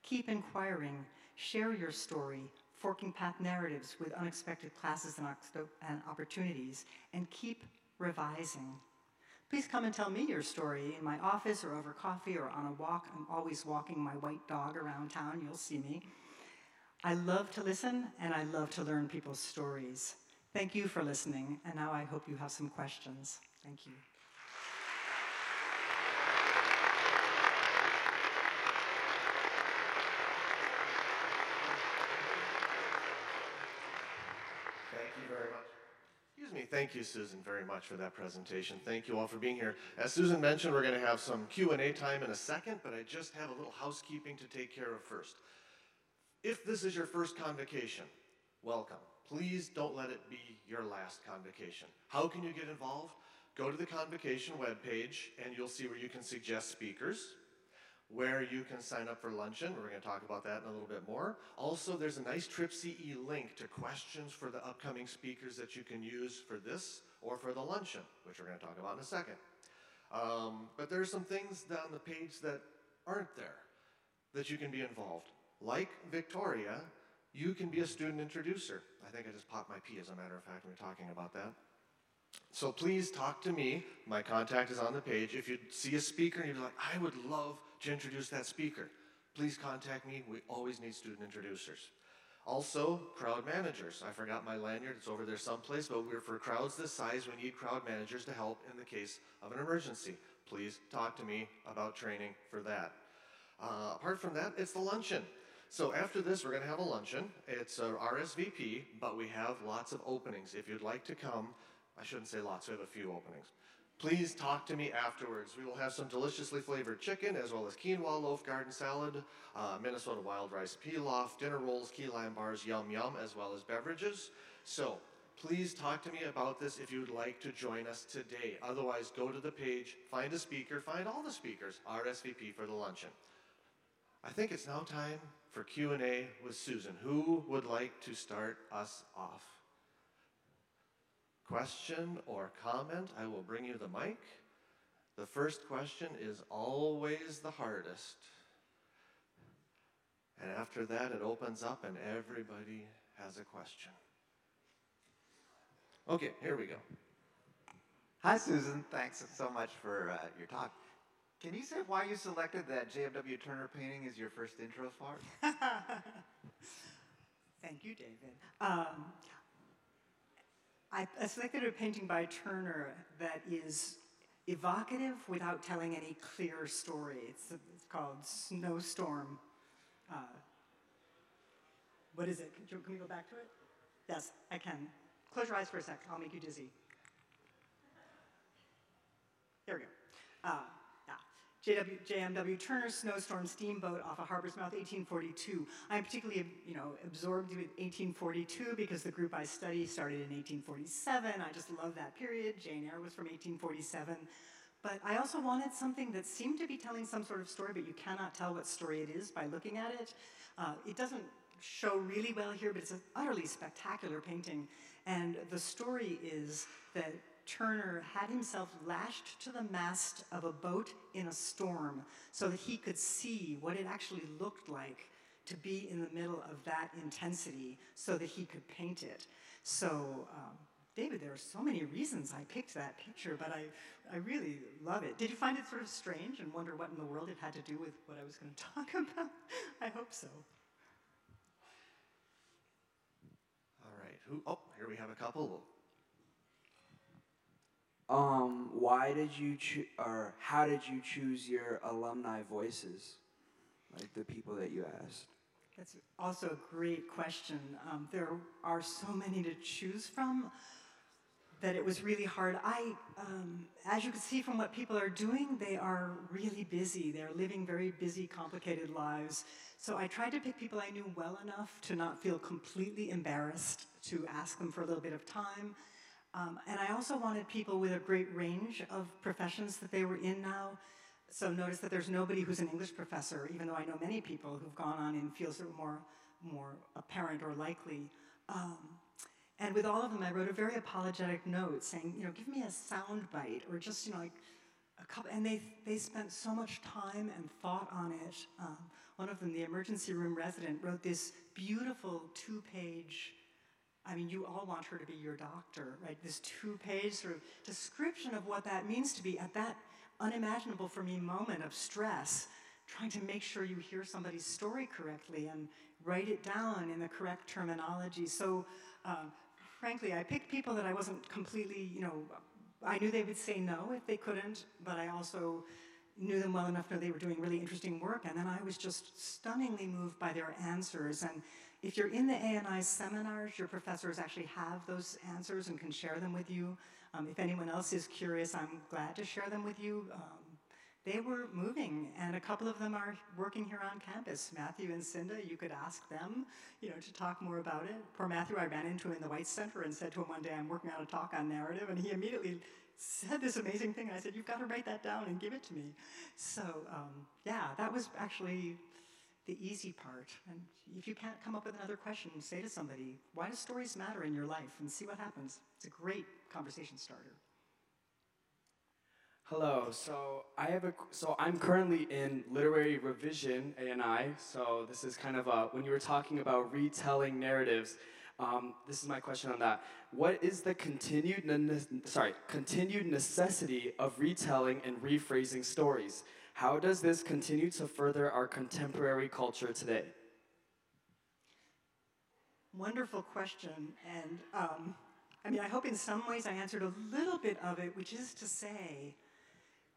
Keep 0.04 0.28
inquiring, 0.28 1.06
share 1.38 1.74
your 1.74 1.92
story, 1.92 2.42
forking 2.76 3.14
path 3.14 3.36
narratives 3.40 3.96
with 4.00 4.12
unexpected 4.14 4.72
classes 4.76 5.20
and, 5.20 6.02
opportunities, 6.10 6.86
and 7.14 7.30
keep 7.30 7.64
revising. 8.00 8.74
Please 9.50 9.68
come 9.68 9.86
and 9.86 9.94
tell 9.94 10.10
me 10.10 10.26
your 10.28 10.42
story 10.42 10.96
in 10.98 11.06
my 11.06 11.18
office 11.20 11.64
or 11.64 11.74
over 11.74 11.94
coffee 11.94 12.36
or 12.36 12.50
on 12.50 12.66
a 12.66 12.82
walk. 12.82 13.06
I'm 13.16 13.26
always 13.32 13.66
walking 13.66 14.00
my 14.00 14.12
white 14.14 14.46
dog 14.50 14.76
around 14.76 15.10
town, 15.10 15.42
you'll 15.42 15.56
see 15.56 15.78
me. 15.78 16.02
I 17.04 17.14
love 17.14 17.52
to 17.52 17.64
listen 17.64 18.08
and 18.20 18.34
I 18.34 18.44
love 18.44 18.72
to 18.72 18.84
learn 18.84 19.08
people's 19.08 19.40
stories. 19.40 20.16
Thank 20.54 20.74
you 20.74 20.88
for 20.88 21.04
listening, 21.04 21.60
and 21.66 21.76
now 21.76 21.92
I 21.92 22.04
hope 22.04 22.28
you 22.28 22.36
have 22.38 22.52
some 22.52 22.70
questions. 22.70 23.38
Thank 23.64 23.86
you. 23.86 23.92
Thank 34.92 35.14
you 35.22 35.28
very 35.30 35.52
much. 35.52 35.68
Excuse 36.32 36.54
me. 36.54 36.67
Thank 36.78 36.94
you, 36.94 37.02
Susan, 37.02 37.40
very 37.44 37.66
much 37.66 37.88
for 37.88 37.96
that 37.96 38.14
presentation. 38.14 38.80
Thank 38.86 39.08
you 39.08 39.18
all 39.18 39.26
for 39.26 39.38
being 39.38 39.56
here. 39.56 39.78
As 39.98 40.14
Susan 40.14 40.40
mentioned, 40.40 40.76
we're 40.76 40.84
going 40.84 40.94
to 40.94 41.08
have 41.08 41.20
some 41.20 41.48
Q&A 41.50 41.92
time 41.92 42.22
in 42.22 42.30
a 42.30 42.36
second, 42.36 42.82
but 42.84 42.94
I 42.94 43.02
just 43.02 43.34
have 43.34 43.50
a 43.50 43.54
little 43.54 43.74
housekeeping 43.76 44.38
to 44.38 44.44
take 44.44 44.76
care 44.76 44.94
of 44.94 45.02
first. 45.02 45.38
If 46.44 46.64
this 46.64 46.84
is 46.84 46.96
your 46.96 47.08
first 47.08 47.36
convocation, 47.36 48.04
welcome. 48.62 48.98
Please 49.28 49.70
don't 49.70 49.96
let 49.96 50.12
it 50.12 50.20
be 50.30 50.38
your 50.68 50.84
last 50.84 51.22
convocation. 51.28 51.88
How 52.10 52.28
can 52.28 52.44
you 52.44 52.54
get 52.54 52.70
involved? 52.70 53.16
Go 53.58 53.72
to 53.72 53.78
the 53.78 53.88
convocation 53.88 54.54
webpage 54.62 55.30
and 55.44 55.58
you'll 55.58 55.68
see 55.70 55.88
where 55.88 55.98
you 55.98 56.10
can 56.10 56.22
suggest 56.22 56.70
speakers, 56.70 57.26
where 58.10 58.42
you 58.42 58.64
can 58.64 58.80
sign 58.80 59.08
up 59.10 59.20
for 59.20 59.32
luncheon. 59.32 59.74
We're 59.76 59.90
going 59.90 60.02
to 60.02 60.08
talk 60.08 60.24
about 60.24 60.44
that 60.46 60.62
in 60.64 60.70
a 60.70 60.72
little 60.72 60.88
bit 60.88 61.08
more. 61.08 61.38
Also, 61.58 61.98
there's 61.98 62.18
a 62.18 62.24
nice 62.24 62.48
TripCE 62.48 63.16
link 63.28 63.56
to 63.58 63.68
questions 63.68 64.32
for 64.32 64.50
the 64.50 64.66
upcoming 64.66 65.08
speakers 65.08 65.58
that 65.58 65.76
you 65.76 65.84
can 65.84 66.02
use 66.02 66.42
for 66.48 66.58
this 66.58 67.02
or 67.22 67.38
for 67.38 67.54
the 67.54 67.62
luncheon, 67.62 68.02
which 68.24 68.40
we're 68.40 68.46
going 68.46 68.58
to 68.58 68.66
talk 68.66 68.78
about 68.80 68.94
in 68.94 69.00
a 69.00 69.04
second. 69.04 69.36
Um, 70.14 70.68
but 70.78 70.90
there's 70.90 71.12
some 71.12 71.24
things 71.24 71.66
on 71.72 71.92
the 71.92 72.00
page 72.00 72.40
that 72.42 72.62
aren't 73.06 73.36
there 73.36 73.56
that 74.34 74.50
you 74.50 74.58
can 74.58 74.72
be 74.72 74.82
involved. 74.82 75.28
Like 75.62 75.90
Victoria, 76.12 76.82
you 77.34 77.54
can 77.54 77.70
be 77.70 77.82
a 77.82 77.88
student 77.88 78.22
introducer. 78.22 78.84
I 79.06 79.12
think 79.12 79.28
I 79.28 79.32
just 79.32 79.50
popped 79.50 79.70
my 79.70 79.78
P 79.86 80.00
as 80.00 80.10
a 80.10 80.16
matter 80.16 80.38
of 80.38 80.44
fact 80.44 80.64
when 80.64 80.74
we're 80.74 80.88
talking 80.88 81.08
about 81.12 81.34
that. 81.34 81.54
So 82.52 82.72
please 82.72 83.12
talk 83.12 83.42
to 83.44 83.52
me. 83.52 83.84
My 84.08 84.24
contact 84.24 84.72
is 84.72 84.80
on 84.80 84.94
the 84.94 85.00
page. 85.00 85.36
If 85.36 85.48
you 85.48 85.60
see 85.70 85.96
a 85.96 86.02
speaker 86.02 86.42
and 86.42 86.54
you're 86.54 86.64
like, 86.64 86.74
I 86.94 86.98
would 86.98 87.14
love 87.26 87.60
to 87.82 87.92
introduce 87.94 88.30
that 88.30 88.48
speaker, 88.48 88.90
please 89.36 89.58
contact 89.58 90.08
me. 90.08 90.24
We 90.28 90.40
always 90.50 90.82
need 90.82 90.96
student 90.96 91.22
introducers. 91.24 91.90
Also, 92.48 93.02
crowd 93.16 93.46
managers. 93.46 94.04
I 94.08 94.12
forgot 94.12 94.44
my 94.46 94.56
lanyard, 94.56 94.96
it's 94.98 95.08
over 95.08 95.26
there 95.26 95.38
someplace, 95.38 95.88
but 95.88 96.08
we're 96.08 96.22
for 96.22 96.40
crowds 96.40 96.76
this 96.78 96.92
size, 96.94 97.28
we 97.28 97.44
need 97.44 97.56
crowd 97.56 97.82
managers 97.88 98.24
to 98.26 98.32
help 98.32 98.62
in 98.72 98.80
the 98.80 98.86
case 98.86 99.20
of 99.44 99.52
an 99.52 99.60
emergency. 99.60 100.16
Please 100.50 100.80
talk 100.92 101.16
to 101.18 101.24
me 101.24 101.48
about 101.70 101.96
training 101.96 102.34
for 102.50 102.62
that. 102.62 102.94
Uh, 103.62 103.94
apart 103.96 104.20
from 104.20 104.34
that, 104.34 104.54
it's 104.58 104.72
the 104.72 104.80
luncheon. 104.80 105.24
So 105.70 105.94
after 105.94 106.22
this, 106.22 106.46
we're 106.46 106.52
going 106.52 106.64
to 106.64 106.70
have 106.70 106.80
a 106.80 106.84
luncheon. 106.84 107.26
It's 107.48 107.80
a 107.80 107.92
RSVP, 108.02 108.86
but 109.02 109.18
we 109.18 109.28
have 109.28 109.58
lots 109.68 109.92
of 109.92 110.00
openings. 110.08 110.56
If 110.56 110.70
you'd 110.70 110.82
like 110.82 111.04
to 111.06 111.16
come, 111.16 111.50
I 112.00 112.04
shouldn't 112.04 112.28
say 112.28 112.40
lots, 112.40 112.68
we 112.68 112.74
have 112.74 112.82
a 112.82 112.86
few 112.86 113.12
openings. 113.12 113.48
Please 114.00 114.36
talk 114.36 114.68
to 114.68 114.76
me 114.76 114.92
afterwards. 114.92 115.54
We 115.58 115.66
will 115.66 115.76
have 115.76 115.92
some 115.92 116.08
deliciously 116.08 116.62
flavored 116.62 117.02
chicken, 117.02 117.36
as 117.36 117.52
well 117.52 117.66
as 117.66 117.76
quinoa 117.76 118.22
loaf 118.22 118.46
garden 118.46 118.72
salad, 118.72 119.24
uh, 119.56 119.78
Minnesota 119.82 120.22
wild 120.22 120.52
rice 120.52 120.78
pilaf, 120.86 121.40
dinner 121.40 121.58
rolls, 121.58 121.90
key 121.90 122.08
lime 122.08 122.34
bars, 122.34 122.64
yum 122.66 122.92
yum, 122.92 123.16
as 123.24 123.36
well 123.36 123.54
as 123.56 123.64
beverages. 123.64 124.30
So 124.64 125.00
Please 125.40 125.76
talk 125.76 126.04
to 126.04 126.12
me 126.12 126.24
about 126.28 126.60
this 126.60 126.80
if 126.80 126.92
you'd 126.92 127.12
like 127.12 127.40
to 127.42 127.52
join 127.52 127.86
us 127.86 128.06
today. 128.06 128.58
Otherwise, 128.68 129.12
go 129.16 129.30
to 129.30 129.40
the 129.40 129.52
page, 129.52 129.96
find 130.10 130.34
a 130.34 130.40
speaker, 130.40 130.82
find 130.82 131.08
all 131.08 131.22
the 131.22 131.32
speakers, 131.32 131.80
RSVP 131.88 132.56
for 132.56 132.66
the 132.66 132.74
luncheon. 132.74 133.10
I 134.24 134.30
think 134.30 134.52
it's 134.52 134.66
now 134.66 134.80
time 134.80 135.20
for 135.52 135.64
Q&A 135.64 136.28
with 136.44 136.56
Susan. 136.56 136.96
Who 137.04 137.44
would 137.48 137.66
like 137.66 137.92
to 138.06 138.16
start 138.16 138.58
us 138.72 139.04
off? 139.16 139.44
Question 141.48 142.20
or 142.26 142.52
comment? 142.62 143.10
I 143.18 143.26
will 143.26 143.42
bring 143.42 143.66
you 143.66 143.78
the 143.78 143.88
mic. 143.88 144.18
The 145.18 145.26
first 145.26 145.68
question 145.68 146.10
is 146.20 146.44
always 146.52 147.40
the 147.40 147.52
hardest. 147.52 148.16
And 150.42 150.52
after 150.52 150.86
that, 150.86 151.12
it 151.12 151.22
opens 151.24 151.64
up 151.64 151.84
and 151.86 151.98
everybody 152.16 152.86
has 153.16 153.38
a 153.38 153.44
question. 153.44 153.92
Okay, 156.10 156.32
here 156.42 156.56
we 156.56 156.66
go. 156.66 156.76
Hi, 158.24 158.38
Susan. 158.38 158.84
Thanks 158.92 159.24
so 159.36 159.50
much 159.50 159.70
for 159.82 160.12
uh, 160.12 160.28
your 160.38 160.48
talk. 160.48 160.74
Can 161.42 161.54
you 161.54 161.64
say 161.64 161.78
why 161.88 162.04
you 162.04 162.16
selected 162.16 162.66
that 162.68 162.92
J.M.W. 162.92 163.38
Turner 163.38 163.70
painting 163.78 164.08
as 164.08 164.18
your 164.18 164.30
first 164.30 164.60
intro 164.60 164.92
part? 165.00 165.22
Thank 167.62 167.84
you, 167.84 167.96
David. 167.96 168.36
Um, 168.60 169.06
I, 170.98 171.28
selected 171.28 171.64
a 171.64 171.72
painting 171.72 172.08
by 172.08 172.26
Turner 172.26 172.96
that 173.20 173.42
is 173.52 173.98
evocative 174.48 175.16
without 175.28 175.62
telling 175.62 175.96
any 175.96 176.18
clear 176.36 176.66
story. 176.66 177.20
It's, 177.30 177.52
it's 177.52 177.86
called 177.86 178.18
Snowstorm. 178.24 179.38
Uh, 180.12 180.16
what 182.16 182.28
is 182.28 182.40
it? 182.40 182.52
Can 182.68 182.80
we 182.90 182.98
go 182.98 183.06
back 183.06 183.30
to 183.30 183.36
it? 183.36 183.46
Yes, 184.10 184.32
I 184.52 184.58
can. 184.58 184.88
Close 185.32 185.50
your 185.50 185.58
eyes 185.58 185.70
for 185.70 185.78
a 185.78 185.84
sec. 185.84 186.02
I'll 186.12 186.18
make 186.18 186.34
you 186.34 186.40
dizzy. 186.40 186.72
There 189.68 189.76
we 189.76 189.82
go. 189.82 189.88
Uh, 190.44 190.62
JMW 191.68 192.58
Turner 192.60 192.90
Snowstorm 192.90 193.46
Steamboat 193.46 194.02
off 194.10 194.20
of 194.20 194.28
Harbor's 194.28 194.56
Mouth, 194.56 194.72
1842. 194.72 195.68
I'm 195.90 196.06
particularly, 196.06 196.46
you 196.66 196.76
know, 196.76 196.94
absorbed 197.06 197.50
with 197.50 197.68
1842 197.78 198.76
because 198.78 199.04
the 199.04 199.12
group 199.12 199.34
I 199.34 199.44
study 199.44 199.86
started 199.86 200.22
in 200.22 200.36
1847. 200.36 201.34
I 201.42 201.54
just 201.54 201.70
love 201.84 201.94
that 201.96 202.16
period. 202.16 202.56
Jane 202.62 202.90
Eyre 202.92 203.02
was 203.02 203.14
from 203.14 203.26
1847. 203.26 204.16
But 204.82 205.00
I 205.04 205.18
also 205.18 205.42
wanted 205.42 205.74
something 205.74 206.12
that 206.14 206.26
seemed 206.26 206.58
to 206.60 206.68
be 206.68 206.78
telling 206.78 207.06
some 207.06 207.26
sort 207.26 207.42
of 207.42 207.50
story, 207.50 207.72
but 207.74 207.86
you 207.86 207.94
cannot 207.94 208.34
tell 208.34 208.54
what 208.54 208.66
story 208.66 209.02
it 209.02 209.10
is 209.10 209.30
by 209.30 209.48
looking 209.48 209.76
at 209.76 209.92
it. 210.00 210.14
Uh, 210.58 210.74
it 210.88 210.96
doesn't 210.96 211.24
show 211.60 211.98
really 211.98 212.34
well 212.34 212.52
here, 212.52 212.72
but 212.72 212.82
it's 212.82 212.92
an 212.92 213.02
utterly 213.16 213.46
spectacular 213.46 214.22
painting. 214.22 214.68
And 215.06 215.36
the 215.50 215.60
story 215.60 216.20
is 216.24 216.66
that 216.94 217.14
Turner 217.48 218.04
had 218.14 218.30
himself 218.30 218.70
lashed 218.86 219.42
to 219.44 219.52
the 219.52 219.64
mast 219.72 220.26
of 220.32 220.44
a 220.44 220.52
boat 220.52 220.94
in 221.14 221.28
a 221.28 221.32
storm 221.32 222.04
so 222.32 222.50
that 222.50 222.60
he 222.60 222.78
could 222.78 222.98
see 222.98 223.58
what 223.62 223.78
it 223.78 223.88
actually 223.90 224.24
looked 224.40 224.68
like 224.68 225.10
to 225.46 225.56
be 225.56 225.88
in 225.90 226.02
the 226.02 226.10
middle 226.14 226.44
of 226.52 226.64
that 226.66 226.90
intensity 227.02 227.78
so 227.96 228.18
that 228.18 228.26
he 228.26 228.46
could 228.46 228.68
paint 228.68 229.02
it. 229.02 229.26
So, 229.64 230.28
um, 230.36 230.58
David, 230.96 231.22
there 231.22 231.32
are 231.32 231.38
so 231.38 231.62
many 231.62 231.86
reasons 231.86 232.34
I 232.36 232.44
picked 232.46 232.74
that 232.74 232.98
picture, 232.98 233.38
but 233.40 233.54
I, 233.54 233.64
I 234.14 234.18
really 234.18 234.58
love 234.84 235.04
it. 235.04 235.18
Did 235.18 235.30
you 235.30 235.38
find 235.38 235.58
it 235.58 235.68
sort 235.70 235.82
of 235.82 235.88
strange 235.88 236.40
and 236.40 236.54
wonder 236.54 236.76
what 236.76 236.90
in 236.90 236.98
the 236.98 237.06
world 237.06 237.30
it 237.30 237.38
had 237.40 237.54
to 237.54 237.62
do 237.62 237.78
with 237.78 237.94
what 238.08 238.18
I 238.22 238.26
was 238.26 238.36
going 238.36 238.52
to 238.56 238.64
talk 238.76 238.90
about? 238.94 239.32
I 239.82 239.88
hope 239.88 240.12
so. 240.12 240.28
All 243.86 243.94
right. 244.04 244.18
Who? 244.28 244.42
Oh, 244.46 244.60
here 244.78 244.90
we 244.90 244.98
have 244.98 245.10
a 245.10 245.16
couple. 245.16 245.64
Um, 248.10 248.70
why 248.74 249.14
did 249.14 249.38
you 249.38 249.58
choose, 249.58 249.86
or 249.98 250.34
how 250.40 250.66
did 250.66 250.82
you 250.88 251.02
choose 251.02 251.50
your 251.50 251.82
alumni 251.84 252.42
voices, 252.50 253.16
like 253.98 254.14
the 254.14 254.24
people 254.24 254.56
that 254.56 254.72
you 254.72 254.86
asked? 255.04 255.26
That's 255.78 255.96
also 256.18 256.48
a 256.48 256.76
great 256.76 257.08
question. 257.10 257.60
Um, 257.92 258.08
there 258.12 258.30
are 258.64 258.82
so 258.82 259.12
many 259.12 259.44
to 259.44 259.54
choose 259.56 260.08
from 260.08 260.50
that 261.62 261.76
it 261.76 261.84
was 261.84 262.04
really 262.04 262.24
hard. 262.24 262.58
I, 262.64 262.94
um, 263.20 263.66
as 263.90 264.06
you 264.06 264.12
can 264.12 264.20
see 264.20 264.42
from 264.42 264.58
what 264.58 264.74
people 264.74 264.98
are 264.98 265.10
doing, 265.10 265.58
they 265.60 265.76
are 265.76 266.12
really 266.32 266.64
busy. 266.64 267.12
They're 267.12 267.32
living 267.36 267.66
very 267.66 267.92
busy, 268.00 268.26
complicated 268.28 268.90
lives. 268.96 269.46
So 269.80 269.98
I 269.98 270.08
tried 270.08 270.32
to 270.32 270.40
pick 270.40 270.58
people 270.58 270.80
I 270.80 270.92
knew 270.92 271.12
well 271.16 271.38
enough 271.44 271.80
to 271.84 271.96
not 271.96 272.22
feel 272.22 272.40
completely 272.40 273.10
embarrassed 273.10 273.86
to 274.04 274.26
ask 274.34 274.60
them 274.60 274.72
for 274.72 274.82
a 274.82 274.86
little 274.86 275.02
bit 275.02 275.14
of 275.14 275.26
time 275.26 275.76
um, 276.38 276.60
and 276.68 276.80
I 276.80 276.94
also 276.94 277.18
wanted 277.18 277.48
people 277.48 277.80
with 277.80 277.94
a 277.94 278.00
great 278.00 278.28
range 278.36 278.84
of 278.92 279.08
professions 279.22 279.78
that 279.78 279.92
they 279.92 280.06
were 280.06 280.18
in 280.18 280.42
now. 280.42 280.78
So 281.30 281.50
notice 281.50 281.80
that 281.80 281.90
there's 281.90 282.10
nobody 282.10 282.42
who's 282.42 282.60
an 282.60 282.70
English 282.70 282.96
professor, 282.96 283.50
even 283.54 283.68
though 283.68 283.74
I 283.74 283.86
know 283.86 283.98
many 284.00 284.22
people 284.22 284.60
who've 284.62 284.76
gone 284.76 285.00
on 285.00 285.16
in 285.16 285.32
fields 285.32 285.58
that 285.58 285.66
are 285.66 285.78
more, 285.78 285.98
more 286.44 286.76
apparent 286.96 287.42
or 287.42 287.54
likely. 287.56 288.10
Um, 288.50 288.78
and 289.60 289.74
with 289.74 289.86
all 289.86 290.04
of 290.04 290.12
them, 290.12 290.22
I 290.22 290.32
wrote 290.32 290.50
a 290.50 290.54
very 290.54 290.76
apologetic 290.76 291.46
note 291.48 291.84
saying, 291.84 292.14
you 292.16 292.26
know, 292.26 292.32
give 292.32 292.48
me 292.48 292.62
a 292.62 292.70
sound 292.70 293.32
bite 293.32 293.64
or 293.72 293.80
just, 293.80 294.06
you 294.06 294.14
know, 294.14 294.20
like 294.20 294.32
a 295.02 295.06
couple. 295.06 295.32
And 295.34 295.44
they, 295.44 295.62
they 295.88 295.98
spent 295.98 296.32
so 296.32 296.54
much 296.54 296.82
time 296.82 297.32
and 297.36 297.50
thought 297.64 297.90
on 297.92 298.12
it. 298.12 298.36
Um, 298.60 298.78
one 299.16 299.30
of 299.30 299.40
them, 299.40 299.52
the 299.52 299.64
emergency 299.64 300.14
room 300.14 300.36
resident, 300.36 300.78
wrote 300.84 301.02
this 301.02 301.34
beautiful 301.56 302.22
two 302.36 302.62
page 302.72 303.34
I 304.10 304.16
mean, 304.16 304.30
you 304.30 304.46
all 304.46 304.66
want 304.68 304.86
her 304.86 304.98
to 304.98 305.06
be 305.06 305.16
your 305.16 305.36
doctor, 305.36 305.98
right? 306.06 306.18
This 306.24 306.40
two 306.40 306.80
page 306.84 307.14
sort 307.14 307.36
of 307.36 307.42
description 307.66 308.34
of 308.34 308.48
what 308.48 308.64
that 308.66 308.88
means 308.88 309.14
to 309.14 309.24
be 309.24 309.38
at 309.38 309.54
that 309.54 309.76
unimaginable 310.20 310.88
for 310.88 311.04
me 311.04 311.18
moment 311.18 311.64
of 311.64 311.74
stress, 311.74 312.48
trying 312.88 313.10
to 313.12 313.24
make 313.24 313.42
sure 313.42 313.64
you 313.64 313.76
hear 313.76 314.04
somebody's 314.06 314.46
story 314.46 314.88
correctly 314.96 315.48
and 315.48 315.68
write 316.06 316.30
it 316.30 316.42
down 316.44 316.90
in 316.94 317.00
the 317.00 317.08
correct 317.08 317.48
terminology. 317.48 318.28
So, 318.28 318.66
uh, 319.04 319.26
frankly, 319.80 320.14
I 320.14 320.24
picked 320.24 320.50
people 320.50 320.74
that 320.76 320.86
I 320.86 320.94
wasn't 320.94 321.28
completely, 321.30 321.92
you 321.94 322.02
know, 322.02 322.24
I 322.86 322.98
knew 323.00 323.12
they 323.12 323.24
would 323.24 323.38
say 323.38 323.60
no 323.60 323.92
if 323.94 324.06
they 324.08 324.18
couldn't, 324.18 324.66
but 324.86 324.98
I 324.98 325.10
also 325.10 325.66
knew 326.20 326.40
them 326.40 326.54
well 326.54 326.66
enough 326.66 326.90
know 326.90 326.98
they 326.98 327.12
were 327.12 327.20
doing 327.20 327.40
really 327.40 327.60
interesting 327.60 328.00
work. 328.00 328.26
And 328.26 328.38
then 328.38 328.48
I 328.48 328.64
was 328.64 328.78
just 328.78 329.20
stunningly 329.22 329.86
moved 329.86 330.18
by 330.18 330.34
their 330.34 330.56
answers. 330.64 331.24
And 331.24 331.42
if 331.84 331.96
you're 331.96 332.10
in 332.10 332.28
the 332.28 332.34
A&I 332.34 332.82
seminars, 332.82 333.58
your 333.58 333.68
professors 333.68 334.20
actually 334.20 334.50
have 334.56 334.86
those 334.88 335.18
answers 335.36 335.68
and 335.68 335.80
can 335.80 335.92
share 335.92 336.20
them 336.20 336.34
with 336.34 336.50
you. 336.50 336.78
Um, 337.14 337.28
if 337.30 337.40
anyone 337.40 337.70
else 337.70 337.94
is 337.94 338.08
curious, 338.08 338.56
I'm 338.56 338.82
glad 338.90 339.16
to 339.16 339.26
share 339.26 339.50
them 339.50 339.64
with 339.64 339.80
you. 339.80 340.06
Um, 340.14 340.48
they 341.06 341.22
were 341.22 341.48
moving, 341.54 342.10
and 342.20 342.36
a 342.36 342.40
couple 342.40 342.68
of 342.68 342.78
them 342.80 342.94
are 342.94 343.16
working 343.38 343.64
here 343.64 343.80
on 343.90 344.02
campus. 344.02 344.52
Matthew 344.58 344.92
and 344.92 345.02
Cinda, 345.02 345.36
you 345.48 345.56
could 345.56 345.72
ask 345.72 346.08
them, 346.10 346.46
you 346.82 346.90
know, 346.90 346.96
to 346.98 347.14
talk 347.14 347.42
more 347.42 347.60
about 347.60 347.84
it. 347.84 347.96
Poor 348.18 348.28
Matthew, 348.28 348.58
I 348.58 348.66
ran 348.66 348.86
into 348.86 349.08
him 349.08 349.14
in 349.14 349.22
the 349.22 349.30
Weitz 349.30 349.46
Center 349.46 349.84
and 349.84 349.94
said 349.94 350.12
to 350.14 350.22
him 350.22 350.28
one 350.28 350.42
day, 350.42 350.54
I'm 350.58 350.68
working 350.68 350.92
on 350.92 351.02
a 351.02 351.06
talk 351.06 351.34
on 351.38 351.48
narrative, 351.48 351.90
and 351.90 351.98
he 351.98 352.12
immediately 352.12 352.60
said 352.98 353.40
this 353.40 353.56
amazing 353.56 353.94
thing. 353.94 354.10
I 354.14 354.20
said, 354.20 354.36
you've 354.36 354.46
got 354.46 354.60
to 354.60 354.66
write 354.66 354.86
that 354.86 355.02
down 355.02 355.26
and 355.28 355.40
give 355.40 355.54
it 355.54 355.64
to 355.64 355.74
me. 355.74 355.94
So, 356.36 356.64
um, 356.92 357.26
yeah, 357.46 357.68
that 357.78 357.94
was 357.94 358.10
actually 358.18 358.76
the 359.48 359.58
easy 359.66 359.94
part. 359.94 360.30
And 360.50 360.60
if 360.98 361.08
you 361.08 361.16
can't 361.16 361.42
come 361.44 361.56
up 361.56 361.66
with 361.66 361.76
another 361.76 361.96
question, 361.96 362.32
say 362.42 362.62
to 362.62 362.70
somebody, 362.70 363.16
why 363.34 363.50
do 363.50 363.56
stories 363.56 363.96
matter 363.96 364.24
in 364.24 364.34
your 364.34 364.46
life? 364.46 364.76
And 364.80 364.92
see 364.92 365.06
what 365.06 365.18
happens. 365.18 365.60
It's 365.78 365.86
a 365.86 365.90
great 365.90 366.26
conversation 366.52 366.98
starter. 366.98 367.36
Hello. 369.44 369.88
So 369.92 370.42
I 370.58 370.66
have 370.66 370.84
a. 370.84 370.94
So 371.12 371.34
I'm 371.40 371.58
currently 371.58 372.06
in 372.12 372.44
literary 372.52 372.98
revision 372.98 373.74
A&I. 373.80 374.32
So 374.38 374.86
this 374.90 375.06
is 375.06 375.16
kind 375.16 375.38
of 375.38 375.48
a, 375.48 375.70
when 375.72 375.86
you 375.86 375.92
were 375.92 376.00
talking 376.00 376.40
about 376.40 376.74
retelling 376.74 377.40
narratives. 377.40 377.96
Um, 378.40 378.74
this 378.88 379.02
is 379.02 379.10
my 379.10 379.22
question 379.22 379.52
on 379.52 379.60
that. 379.60 379.82
What 380.12 380.44
is 380.44 380.62
the 380.62 380.74
continued 380.74 381.46
ne- 381.46 382.02
sorry 382.04 382.34
continued 382.50 383.08
necessity 383.08 383.94
of 383.98 384.20
retelling 384.20 384.82
and 384.86 385.02
rephrasing 385.02 385.64
stories? 385.64 386.24
How 386.58 386.80
does 386.80 387.02
this 387.02 387.22
continue 387.22 387.70
to 387.70 387.86
further 387.86 388.32
our 388.32 388.48
contemporary 388.48 389.30
culture 389.30 389.72
today? 389.72 390.06
Wonderful 392.76 393.22
question. 393.22 393.94
And 394.12 394.40
um, 394.56 394.96
I 395.46 395.52
mean, 395.52 395.60
I 395.60 395.68
hope 395.68 395.86
in 395.86 395.94
some 395.94 396.24
ways 396.28 396.48
I 396.48 396.54
answered 396.54 396.82
a 396.82 396.92
little 397.16 397.38
bit 397.38 397.60
of 397.64 397.78
it, 397.78 397.96
which 397.96 398.12
is 398.12 398.34
to 398.34 398.46
say, 398.46 399.14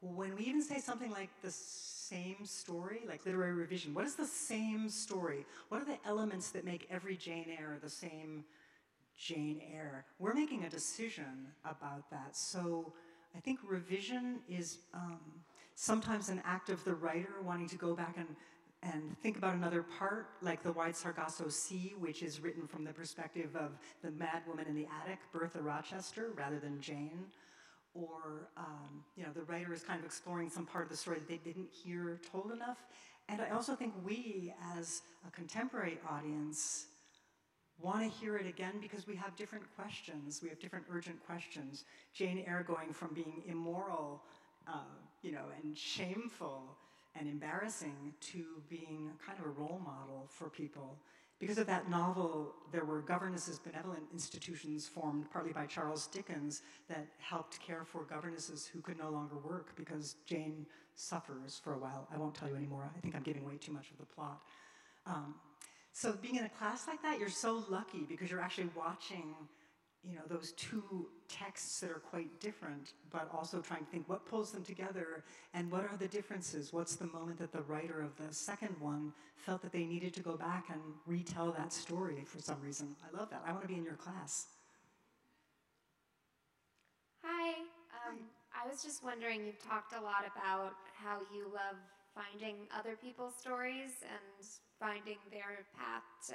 when 0.02 0.36
we 0.36 0.42
even 0.42 0.61
say 0.61 0.80
something 0.80 1.11
like 1.11 1.30
the 1.42 1.50
same 1.50 2.44
story, 2.44 3.00
like 3.08 3.24
literary 3.24 3.54
revision, 3.54 3.94
what 3.94 4.04
is 4.04 4.16
the 4.16 4.26
same 4.26 4.90
story? 4.90 5.46
What 5.70 5.80
are 5.80 5.86
the 5.86 5.98
elements 6.06 6.50
that 6.50 6.66
make 6.66 6.86
every 6.90 7.16
Jane 7.16 7.46
Eyre 7.58 7.78
the 7.82 7.88
same 7.88 8.44
Jane 9.16 9.62
Eyre? 9.72 10.04
We're 10.18 10.34
making 10.34 10.64
a 10.64 10.68
decision 10.68 11.46
about 11.64 12.11
that. 12.11 12.36
So 12.36 12.92
I 13.34 13.40
think 13.40 13.61
revision 13.66 14.40
is 14.46 14.80
um, 14.92 15.20
sometimes 15.75 16.29
an 16.29 16.43
act 16.45 16.68
of 16.68 16.83
the 16.85 16.95
writer 16.95 17.35
wanting 17.43 17.68
to 17.68 17.77
go 17.77 17.95
back 17.95 18.16
and 18.16 18.29
and 18.83 19.14
think 19.23 19.37
about 19.37 19.55
another 19.55 19.83
part, 19.83 20.29
like 20.41 20.62
the 20.62 20.73
Wide 20.73 20.97
Sargasso 20.97 21.49
Sea, 21.49 21.93
which 21.99 22.23
is 22.23 22.41
written 22.41 22.66
from 22.66 22.83
the 22.83 22.93
perspective 22.93 23.55
of 23.55 23.79
the 24.03 24.11
mad 24.11 24.43
woman 24.49 24.66
in 24.66 24.75
the 24.75 24.87
attic, 25.03 25.18
Bertha 25.33 25.61
Rochester, 25.61 26.31
rather 26.35 26.59
than 26.59 26.81
Jane. 26.81 27.27
Or, 27.93 28.49
um, 28.57 29.05
you 29.16 29.25
know, 29.25 29.31
the 29.35 29.43
writer 29.43 29.75
is 29.75 29.83
kind 29.83 29.99
of 29.99 30.07
exploring 30.07 30.49
some 30.49 30.64
part 30.64 30.85
of 30.85 30.91
the 30.91 30.97
story 30.97 31.18
that 31.18 31.29
they 31.29 31.37
didn't 31.37 31.68
hear 31.71 32.21
told 32.33 32.53
enough. 32.53 32.79
And 33.29 33.43
I 33.43 33.51
also 33.51 33.75
think 33.75 33.93
we, 34.05 34.55
as 34.79 35.03
a 35.27 35.31
contemporary 35.31 35.99
audience, 36.09 36.87
want 37.83 38.03
to 38.03 38.18
hear 38.18 38.37
it 38.37 38.47
again 38.47 38.75
because 38.81 39.07
we 39.07 39.16
have 39.16 39.37
different 39.37 39.64
questions. 39.77 40.41
We 40.43 40.49
have 40.49 40.59
different 40.59 40.87
urgent 40.91 41.25
questions. 41.27 41.85
Jane 42.14 42.45
Eyre 42.47 42.64
going 42.66 42.93
from 42.93 43.12
being 43.12 43.43
immoral, 43.47 44.23
uh, 44.66 44.85
you 45.23 45.33
know, 45.33 45.45
and 45.62 45.77
shameful 45.77 46.77
and 47.18 47.29
embarrassing 47.29 48.14
to 48.21 48.45
being 48.68 49.11
kind 49.25 49.39
of 49.39 49.47
a 49.47 49.51
role 49.51 49.81
model 49.85 50.27
for 50.29 50.49
people. 50.49 50.99
Because 51.39 51.57
of 51.57 51.66
that 51.68 51.89
novel, 51.89 52.55
there 52.71 52.85
were 52.85 53.01
governesses, 53.01 53.59
benevolent 53.59 54.03
institutions 54.12 54.87
formed 54.87 55.31
partly 55.33 55.53
by 55.53 55.64
Charles 55.64 56.07
Dickens 56.07 56.61
that 56.89 57.07
helped 57.18 57.59
care 57.61 57.83
for 57.85 58.05
governesses 58.05 58.66
who 58.66 58.81
could 58.83 58.99
no 58.99 59.09
longer 59.09 59.37
work 59.39 59.75
because 59.75 60.16
Jane 60.27 60.66
suffers 60.95 61.59
for 61.64 61.73
a 61.73 61.79
while. 61.79 62.07
I 62.12 62.18
won't 62.18 62.35
tell 62.35 62.49
you 62.49 62.57
anymore. 62.57 62.91
I 62.95 63.01
think 63.01 63.16
I'm 63.16 63.23
giving 63.23 63.43
away 63.43 63.57
too 63.57 63.73
much 63.73 63.91
of 63.91 63.97
the 63.97 64.05
plot. 64.05 64.43
Um, 65.07 65.35
so 65.93 66.12
being 66.12 66.37
in 66.37 66.45
a 66.45 66.49
class 66.51 66.87
like 66.87 67.03
that, 67.03 67.18
you're 67.18 67.31
so 67.31 67.64
lucky 67.71 68.05
because 68.07 68.31
you're 68.31 68.41
actually 68.41 68.68
watching 68.77 69.35
you 70.03 70.14
know, 70.14 70.22
those 70.28 70.53
two 70.53 71.09
texts 71.28 71.80
that 71.80 71.90
are 71.90 72.01
quite 72.01 72.40
different, 72.40 72.92
but 73.11 73.28
also 73.32 73.61
trying 73.61 73.84
to 73.84 73.90
think 73.90 74.09
what 74.09 74.24
pulls 74.24 74.51
them 74.51 74.62
together 74.62 75.24
and 75.53 75.70
what 75.70 75.82
are 75.82 75.96
the 75.98 76.09
differences? 76.09 76.72
What's 76.72 76.96
the 76.96 77.07
moment 77.07 77.38
that 77.38 77.53
the 77.53 77.62
writer 77.62 78.01
of 78.01 78.16
the 78.16 78.32
second 78.32 78.74
one 78.80 79.12
felt 79.36 79.61
that 79.62 79.72
they 79.72 79.84
needed 79.84 80.14
to 80.14 80.20
go 80.20 80.36
back 80.36 80.66
and 80.70 80.80
retell 81.07 81.53
that 81.53 81.72
story 81.72 82.24
for 82.24 82.40
some 82.40 82.61
reason? 82.62 82.96
I 83.05 83.16
love 83.16 83.30
that. 83.30 83.42
I 83.46 83.53
want 83.53 83.62
to 83.62 83.68
be 83.68 83.76
in 83.76 83.84
your 83.84 83.94
class. 83.94 84.46
Hi. 87.22 87.59
Um, 88.09 88.18
I 88.55 88.68
was 88.68 88.82
just 88.82 89.05
wondering, 89.05 89.44
you've 89.44 89.62
talked 89.62 89.92
a 89.92 90.01
lot 90.01 90.24
about 90.24 90.72
how 90.94 91.20
you 91.34 91.44
love 91.53 91.76
finding 92.14 92.57
other 92.76 92.96
people's 92.96 93.34
stories 93.34 94.03
and 94.03 94.46
finding 94.80 95.18
their 95.30 95.66
path 95.76 96.03
to 96.26 96.34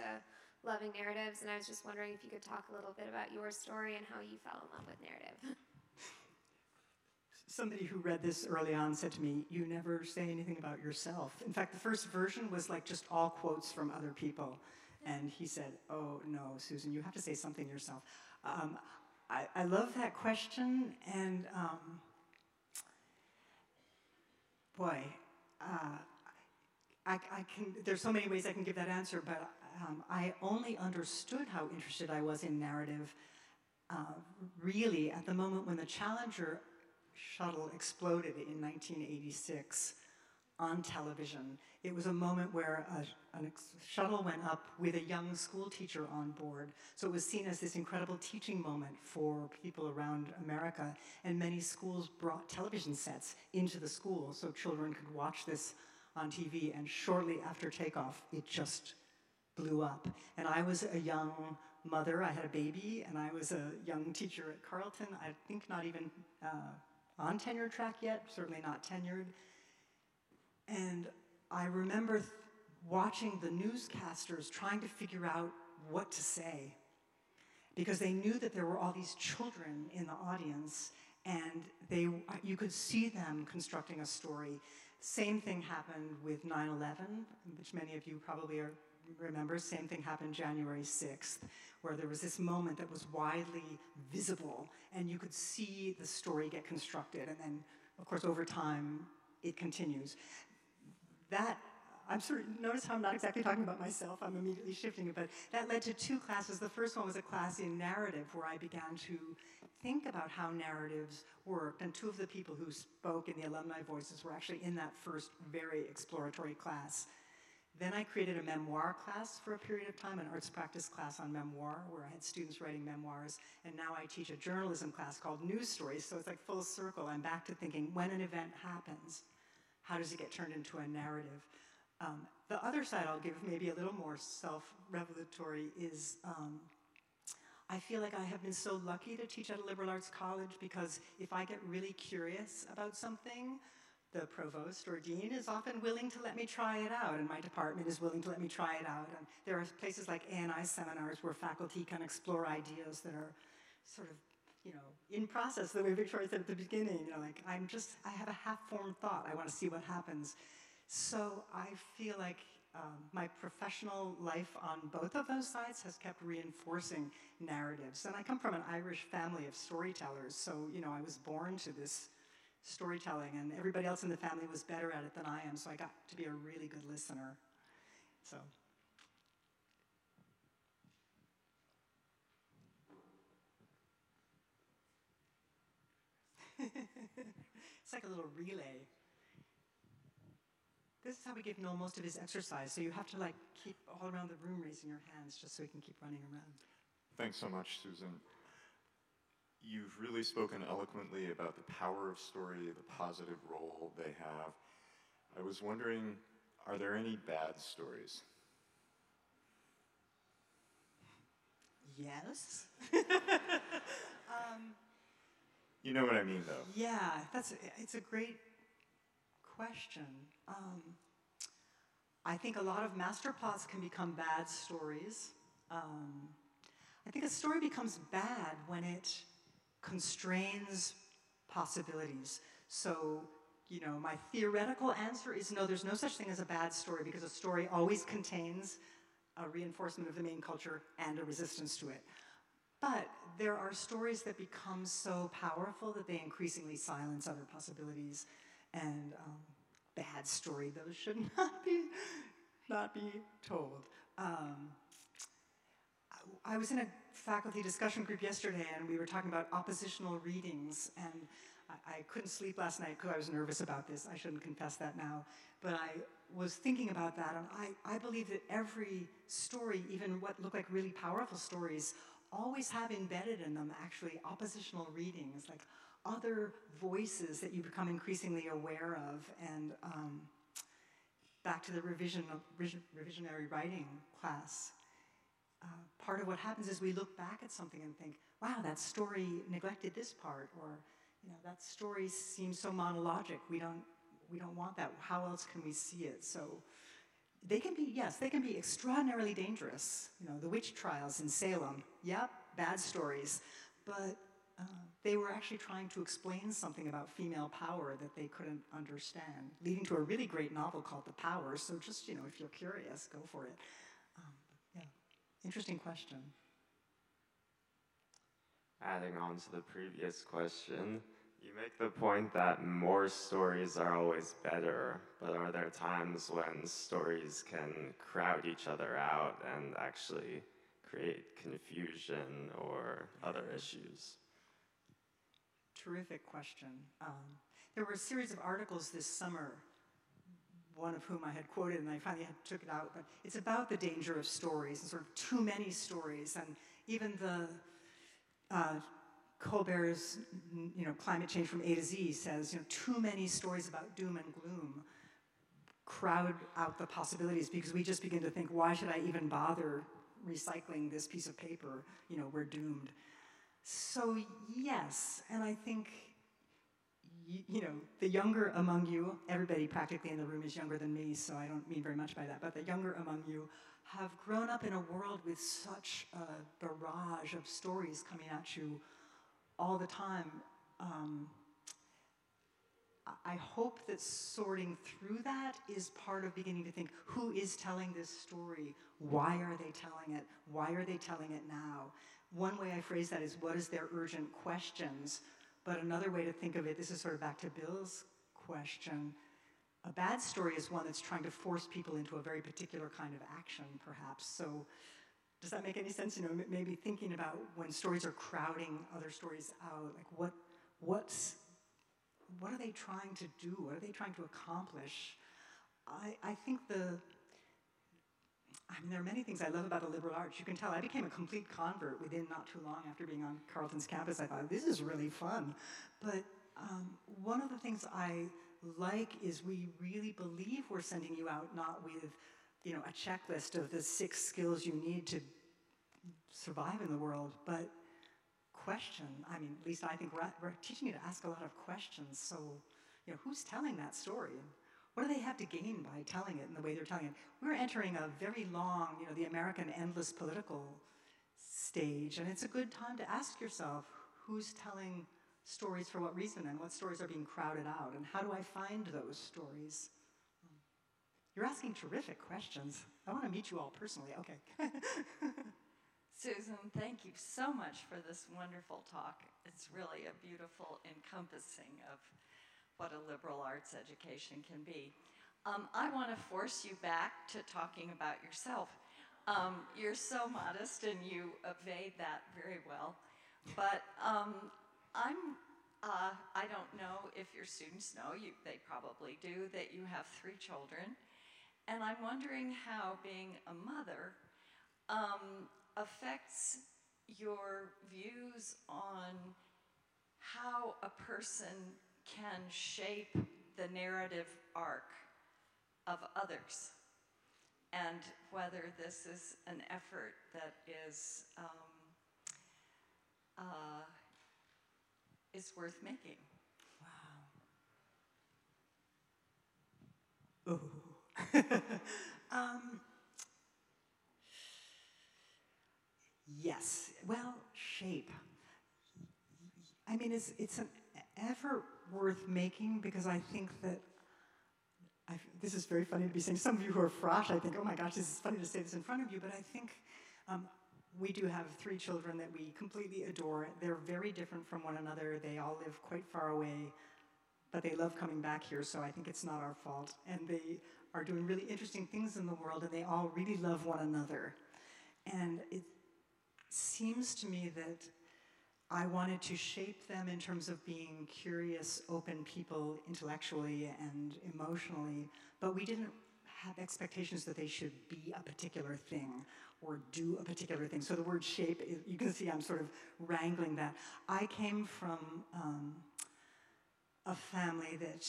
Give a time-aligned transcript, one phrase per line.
[0.65, 3.31] loving narratives, and I was just wondering if you could talk a little bit about
[3.33, 5.37] your story and how you fell in love with narrative.
[7.47, 11.33] Somebody who read this early on said to me, You never say anything about yourself.
[11.45, 14.57] In fact, the first version was like just all quotes from other people.
[15.05, 18.01] And he said, Oh, no, Susan, you have to say something yourself.
[18.43, 18.77] Um,
[19.29, 21.99] I, I, love that question, and um,
[24.77, 25.01] boy,
[25.59, 25.97] uh,
[27.07, 29.49] I, I, can, there's so many ways I can give that answer, but
[29.81, 33.13] um, I only understood how interested I was in narrative
[33.89, 34.13] uh,
[34.61, 36.61] really at the moment when the Challenger
[37.13, 39.93] shuttle exploded in 1986
[40.57, 41.57] on television.
[41.83, 43.41] It was a moment where a, a
[43.85, 46.71] shuttle went up with a young school teacher on board.
[46.95, 50.95] So it was seen as this incredible teaching moment for people around America.
[51.23, 55.73] And many schools brought television sets into the school so children could watch this
[56.15, 56.75] on TV.
[56.75, 58.95] And shortly after takeoff, it just
[59.55, 60.07] blew up.
[60.37, 64.11] And I was a young mother, I had a baby, and I was a young
[64.13, 65.07] teacher at Carleton.
[65.21, 66.09] I think not even
[66.43, 69.25] uh, on tenure track yet, certainly not tenured.
[70.67, 71.07] And
[71.51, 72.23] I remember
[72.89, 75.51] watching the newscasters trying to figure out
[75.89, 76.73] what to say
[77.75, 80.91] because they knew that there were all these children in the audience
[81.25, 82.07] and they,
[82.43, 84.59] you could see them constructing a story.
[84.99, 87.05] Same thing happened with 9 11,
[87.57, 88.71] which many of you probably are
[89.19, 91.39] remember, same thing happened January 6th,
[91.81, 93.79] where there was this moment that was widely
[94.11, 97.59] visible, and you could see the story get constructed, and then,
[97.99, 99.05] of course, over time,
[99.43, 100.17] it continues.
[101.29, 101.57] That
[102.07, 105.15] I'm sort of, notice how I'm not exactly talking about myself, I'm immediately shifting it,
[105.15, 106.59] but that led to two classes.
[106.59, 109.17] The first one was a class in narrative where I began to
[109.81, 113.81] think about how narratives worked, and two of the people who spoke in the alumni
[113.87, 117.07] voices were actually in that first very exploratory class.
[117.77, 121.19] Then I created a memoir class for a period of time, an arts practice class
[121.19, 123.37] on memoir, where I had students writing memoirs.
[123.65, 126.05] And now I teach a journalism class called News Stories.
[126.05, 127.07] So it's like full circle.
[127.07, 129.23] I'm back to thinking when an event happens,
[129.81, 131.45] how does it get turned into a narrative?
[131.99, 136.59] Um, the other side I'll give, maybe a little more self revelatory, is um,
[137.69, 140.51] I feel like I have been so lucky to teach at a liberal arts college
[140.61, 143.59] because if I get really curious about something,
[144.15, 147.41] the provost or dean is often willing to let me try it out, and my
[147.41, 149.07] department is willing to let me try it out.
[149.17, 153.33] And there are places like A&I seminars where faculty can explore ideas that are
[153.85, 154.15] sort of,
[154.63, 157.67] you know, in process, the way Victoria said at the beginning, you know, like, I'm
[157.67, 160.35] just, I have a half-formed thought, I want to see what happens.
[160.87, 162.39] So I feel like
[162.73, 168.05] um, my professional life on both of those sides has kept reinforcing narratives.
[168.05, 171.57] And I come from an Irish family of storytellers, so, you know, I was born
[171.57, 172.09] to this
[172.65, 175.69] storytelling, and everybody else in the family was better at it than I am, so
[175.69, 177.37] I got to be a really good listener.
[178.23, 178.37] So.
[186.59, 188.87] it's like a little relay.
[191.03, 193.35] This is how we give Noel most of his exercise, so you have to like
[193.63, 196.53] keep all around the room raising your hands just so he can keep running around.
[197.15, 198.09] Thanks so much, Susan.
[199.67, 204.53] You've really spoken eloquently about the power of story, the positive role they have.
[205.37, 206.15] I was wondering,
[206.67, 208.21] are there any bad stories?
[211.97, 212.67] Yes.
[212.93, 214.75] um,
[215.81, 216.63] you know what I mean, though.
[216.75, 218.37] Yeah, that's it's a great
[219.55, 220.05] question.
[220.47, 220.81] Um,
[222.25, 225.31] I think a lot of master plots can become bad stories.
[225.71, 226.27] Um,
[227.07, 229.15] I think a story becomes bad when it
[229.85, 230.93] constrains
[231.47, 232.41] possibilities.
[232.67, 233.21] So,
[233.69, 237.03] you know, my theoretical answer is no, there's no such thing as a bad story
[237.03, 238.77] because a story always contains
[239.37, 242.01] a reinforcement of the main culture and a resistance to it.
[242.81, 243.07] But
[243.37, 248.25] there are stories that become so powerful that they increasingly silence other possibilities.
[248.73, 249.37] And um,
[249.95, 251.83] bad story, those should not be,
[252.69, 253.83] not be told.
[254.17, 254.69] Um,
[256.47, 260.91] I was in a faculty discussion group yesterday and we were talking about oppositional readings
[260.95, 261.27] and
[261.69, 264.07] I, I couldn't sleep last night because I was nervous about this.
[264.11, 265.25] I shouldn't confess that now.
[265.63, 265.89] But I
[266.35, 270.67] was thinking about that and I, I believe that every story, even what look like
[270.69, 271.95] really powerful stories,
[272.31, 275.61] always have embedded in them actually oppositional readings, like
[276.05, 279.27] other voices that you become increasingly aware of.
[279.51, 280.21] And um,
[281.43, 282.23] back to the revision
[282.59, 283.87] revisionary writing
[284.21, 284.73] class,
[285.65, 288.79] uh, part of what happens is we look back at something and think, wow, that
[288.79, 290.69] story neglected this part, or
[291.23, 293.39] you know, that story seems so monologic.
[293.49, 293.81] We don't,
[294.31, 294.91] we don't want that.
[294.99, 296.23] How else can we see it?
[296.23, 296.61] So
[297.47, 300.09] they can be, yes, they can be extraordinarily dangerous.
[300.21, 303.41] You know, the witch trials in Salem, yep, bad stories.
[303.85, 304.15] But
[304.59, 304.63] uh,
[305.03, 309.85] they were actually trying to explain something about female power that they couldn't understand, leading
[309.85, 311.57] to a really great novel called The Power.
[311.57, 313.55] So just, you know, if you're curious, go for it.
[315.45, 316.17] Interesting question.
[318.83, 321.01] Adding on to the previous question,
[321.41, 326.65] you make the point that more stories are always better, but are there times when
[326.65, 330.41] stories can crowd each other out and actually
[330.83, 334.15] create confusion or other issues?
[335.75, 336.69] Terrific question.
[337.01, 337.37] Um,
[337.75, 339.51] there were a series of articles this summer,
[340.75, 343.37] one of whom I had quoted, and I finally had, took it out, but it's
[343.37, 346.55] about the danger of stories and sort of too many stories, and
[346.87, 347.47] even the
[348.51, 348.73] uh,
[349.39, 350.17] Kolbert's,
[350.75, 353.95] you know, climate change from A to Z says, you know, too many stories about
[353.95, 354.83] doom and gloom
[355.85, 359.83] crowd out the possibilities because we just begin to think, why should I even bother
[360.29, 361.83] recycling this piece of paper?
[362.09, 362.89] You know, we're doomed.
[363.63, 364.17] So
[364.53, 365.89] yes, and I think,
[367.27, 370.93] you, you know, the younger among you, everybody practically in the room is younger than
[370.93, 373.49] me, so I don't mean very much by that, but the younger among you
[373.83, 378.79] have grown up in a world with such a barrage of stories coming at you
[379.59, 380.31] all the time.
[380.79, 381.27] Um,
[383.23, 387.93] I hope that sorting through that is part of beginning to think who is telling
[387.93, 388.75] this story?
[388.97, 390.25] Why are they telling it?
[390.51, 391.91] Why are they telling it now?
[392.33, 395.21] One way I phrase that is what is their urgent questions?
[395.65, 399.13] But another way to think of it, this is sort of back to Bill's question.
[399.83, 403.13] A bad story is one that's trying to force people into a very particular kind
[403.15, 404.27] of action, perhaps.
[404.27, 404.65] So
[405.41, 406.17] does that make any sense?
[406.17, 410.31] You know, maybe thinking about when stories are crowding other stories out, like what,
[410.79, 411.35] what's,
[412.39, 413.55] what are they trying to do?
[413.59, 415.17] What are they trying to accomplish?
[415.87, 416.99] I, I think the,
[418.69, 420.39] I mean, there are many things I love about the liberal arts.
[420.39, 423.37] You can tell I became a complete convert within not too long after being on
[423.53, 424.19] Carleton's campus.
[424.19, 425.53] I thought, this is really fun.
[426.03, 426.23] But
[426.57, 426.89] um,
[427.23, 428.25] one of the things I
[428.77, 432.09] like is we really believe we're sending you out not with
[432.63, 435.21] you know, a checklist of the six skills you need to
[436.31, 437.69] survive in the world, but
[438.51, 439.05] question.
[439.31, 441.55] I mean, at least I think we're, we're teaching you to ask a lot of
[441.55, 442.17] questions.
[442.17, 442.37] So,
[443.05, 444.41] you know, who's telling that story?
[444.95, 447.13] What do they have to gain by telling it in the way they're telling it?
[447.43, 450.77] We're entering a very long, you know, the American endless political
[451.37, 453.85] stage, and it's a good time to ask yourself
[454.25, 455.05] who's telling
[455.43, 458.41] stories for what reason and what stories are being crowded out, and how do I
[458.41, 459.89] find those stories?
[461.35, 462.79] You're asking terrific questions.
[463.05, 464.11] I want to meet you all personally.
[464.19, 464.39] Okay.
[466.17, 469.19] Susan, thank you so much for this wonderful talk.
[469.45, 471.99] It's really a beautiful encompassing of
[472.77, 474.93] what a liberal arts education can be.
[475.45, 478.69] Um, I want to force you back to talking about yourself.
[479.27, 482.95] Um, you're so modest and you evade that very well.
[483.55, 484.51] But um,
[484.93, 485.37] I'm,
[485.83, 490.05] uh, I don't know if your students know, you, they probably do, that you have
[490.21, 490.97] three children.
[491.67, 494.13] And I'm wondering how being a mother
[494.89, 496.57] um, affects
[497.07, 499.13] your views on
[500.19, 503.13] how a person can shape
[503.57, 504.83] the narrative arc
[505.87, 506.71] of others
[507.73, 507.99] and
[508.31, 510.53] whether this is an effort that
[510.87, 511.43] is um,
[513.37, 513.83] uh,
[515.33, 516.17] is worth making.
[520.47, 520.53] Wow.
[520.53, 520.61] Ooh.
[522.31, 522.81] Um,
[526.41, 526.91] yes.
[527.07, 528.09] Well, shape.
[529.87, 530.67] I mean, it's, it's an
[531.17, 533.79] effort worth making because I think that
[535.07, 536.37] I, this is very funny to be saying.
[536.37, 538.45] Some of you who are frosh, I think, oh my gosh, this is funny to
[538.45, 539.71] say this in front of you, but I think
[540.27, 540.47] um,
[540.99, 543.47] we do have three children that we completely adore.
[543.61, 545.19] They're very different from one another.
[545.21, 546.71] They all live quite far away,
[547.51, 549.93] but they love coming back here, so I think it's not our fault.
[550.07, 550.59] And they
[550.93, 554.33] are doing really interesting things in the world, and they all really love one another.
[555.13, 555.63] And it
[556.49, 557.83] seems to me that
[558.71, 565.07] I wanted to shape them in terms of being curious, open people intellectually and emotionally,
[565.39, 565.91] but we didn't
[566.43, 569.25] have expectations that they should be a particular thing
[569.61, 570.81] or do a particular thing.
[570.81, 572.67] So the word shape, you can see I'm sort of
[572.99, 573.75] wrangling that.
[574.09, 575.75] I came from um,
[577.05, 578.07] a family that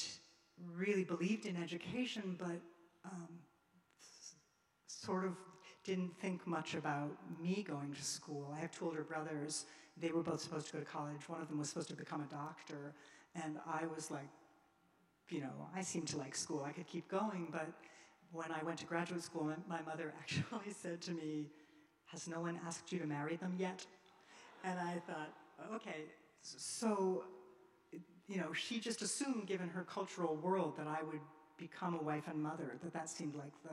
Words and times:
really 0.75 1.05
believed 1.05 1.47
in 1.47 1.57
education, 1.63 2.37
but 2.39 2.61
um, 3.05 3.29
sort 4.87 5.25
of 5.25 5.33
didn't 5.85 6.19
think 6.19 6.47
much 6.47 6.75
about 6.75 7.11
me 7.41 7.65
going 7.67 7.93
to 7.93 8.03
school. 8.03 8.53
I 8.57 8.61
have 8.61 8.77
two 8.77 8.87
older 8.87 9.05
brothers. 9.05 9.67
They 10.01 10.11
were 10.11 10.23
both 10.23 10.41
supposed 10.41 10.67
to 10.69 10.73
go 10.75 10.79
to 10.81 10.85
college. 10.85 11.29
One 11.29 11.41
of 11.41 11.49
them 11.49 11.59
was 11.59 11.69
supposed 11.69 11.89
to 11.89 11.97
become 11.97 12.21
a 12.21 12.33
doctor. 12.33 12.93
And 13.35 13.59
I 13.67 13.87
was 13.95 14.11
like, 14.11 14.29
you 15.29 15.41
know, 15.41 15.69
I 15.75 15.83
seemed 15.83 16.09
to 16.09 16.19
like 16.19 16.35
school. 16.35 16.65
I 16.65 16.73
could 16.73 16.87
keep 16.87 17.09
going, 17.09 17.49
but 17.51 17.69
when 18.33 18.51
I 18.53 18.63
went 18.63 18.79
to 18.81 18.87
graduate 18.87 19.23
school, 19.23 19.53
my 19.69 19.81
mother 19.83 20.13
actually 20.21 20.73
said 20.73 21.01
to 21.03 21.13
me, 21.13 21.47
Has 22.07 22.29
no 22.29 22.41
one 22.41 22.61
asked 22.67 22.93
you 22.93 22.99
to 22.99 23.07
marry 23.07 23.37
them 23.37 23.55
yet? 23.59 23.85
And 24.65 24.79
I 24.79 25.01
thought, 25.07 25.33
okay, 25.75 26.07
so, 26.43 27.25
you 28.29 28.39
know, 28.39 28.53
she 28.53 28.81
just 28.81 29.03
assumed, 29.03 29.47
given 29.47 29.69
her 29.69 29.83
cultural 29.83 30.37
world, 30.37 30.77
that 30.77 30.87
I 30.87 31.03
would 31.03 31.21
become 31.57 31.95
a 31.95 32.03
wife 32.03 32.25
and 32.29 32.43
mother, 32.43 32.77
that 32.83 32.93
that 32.93 33.09
seemed 33.09 33.35
like 33.35 33.53
the 33.63 33.71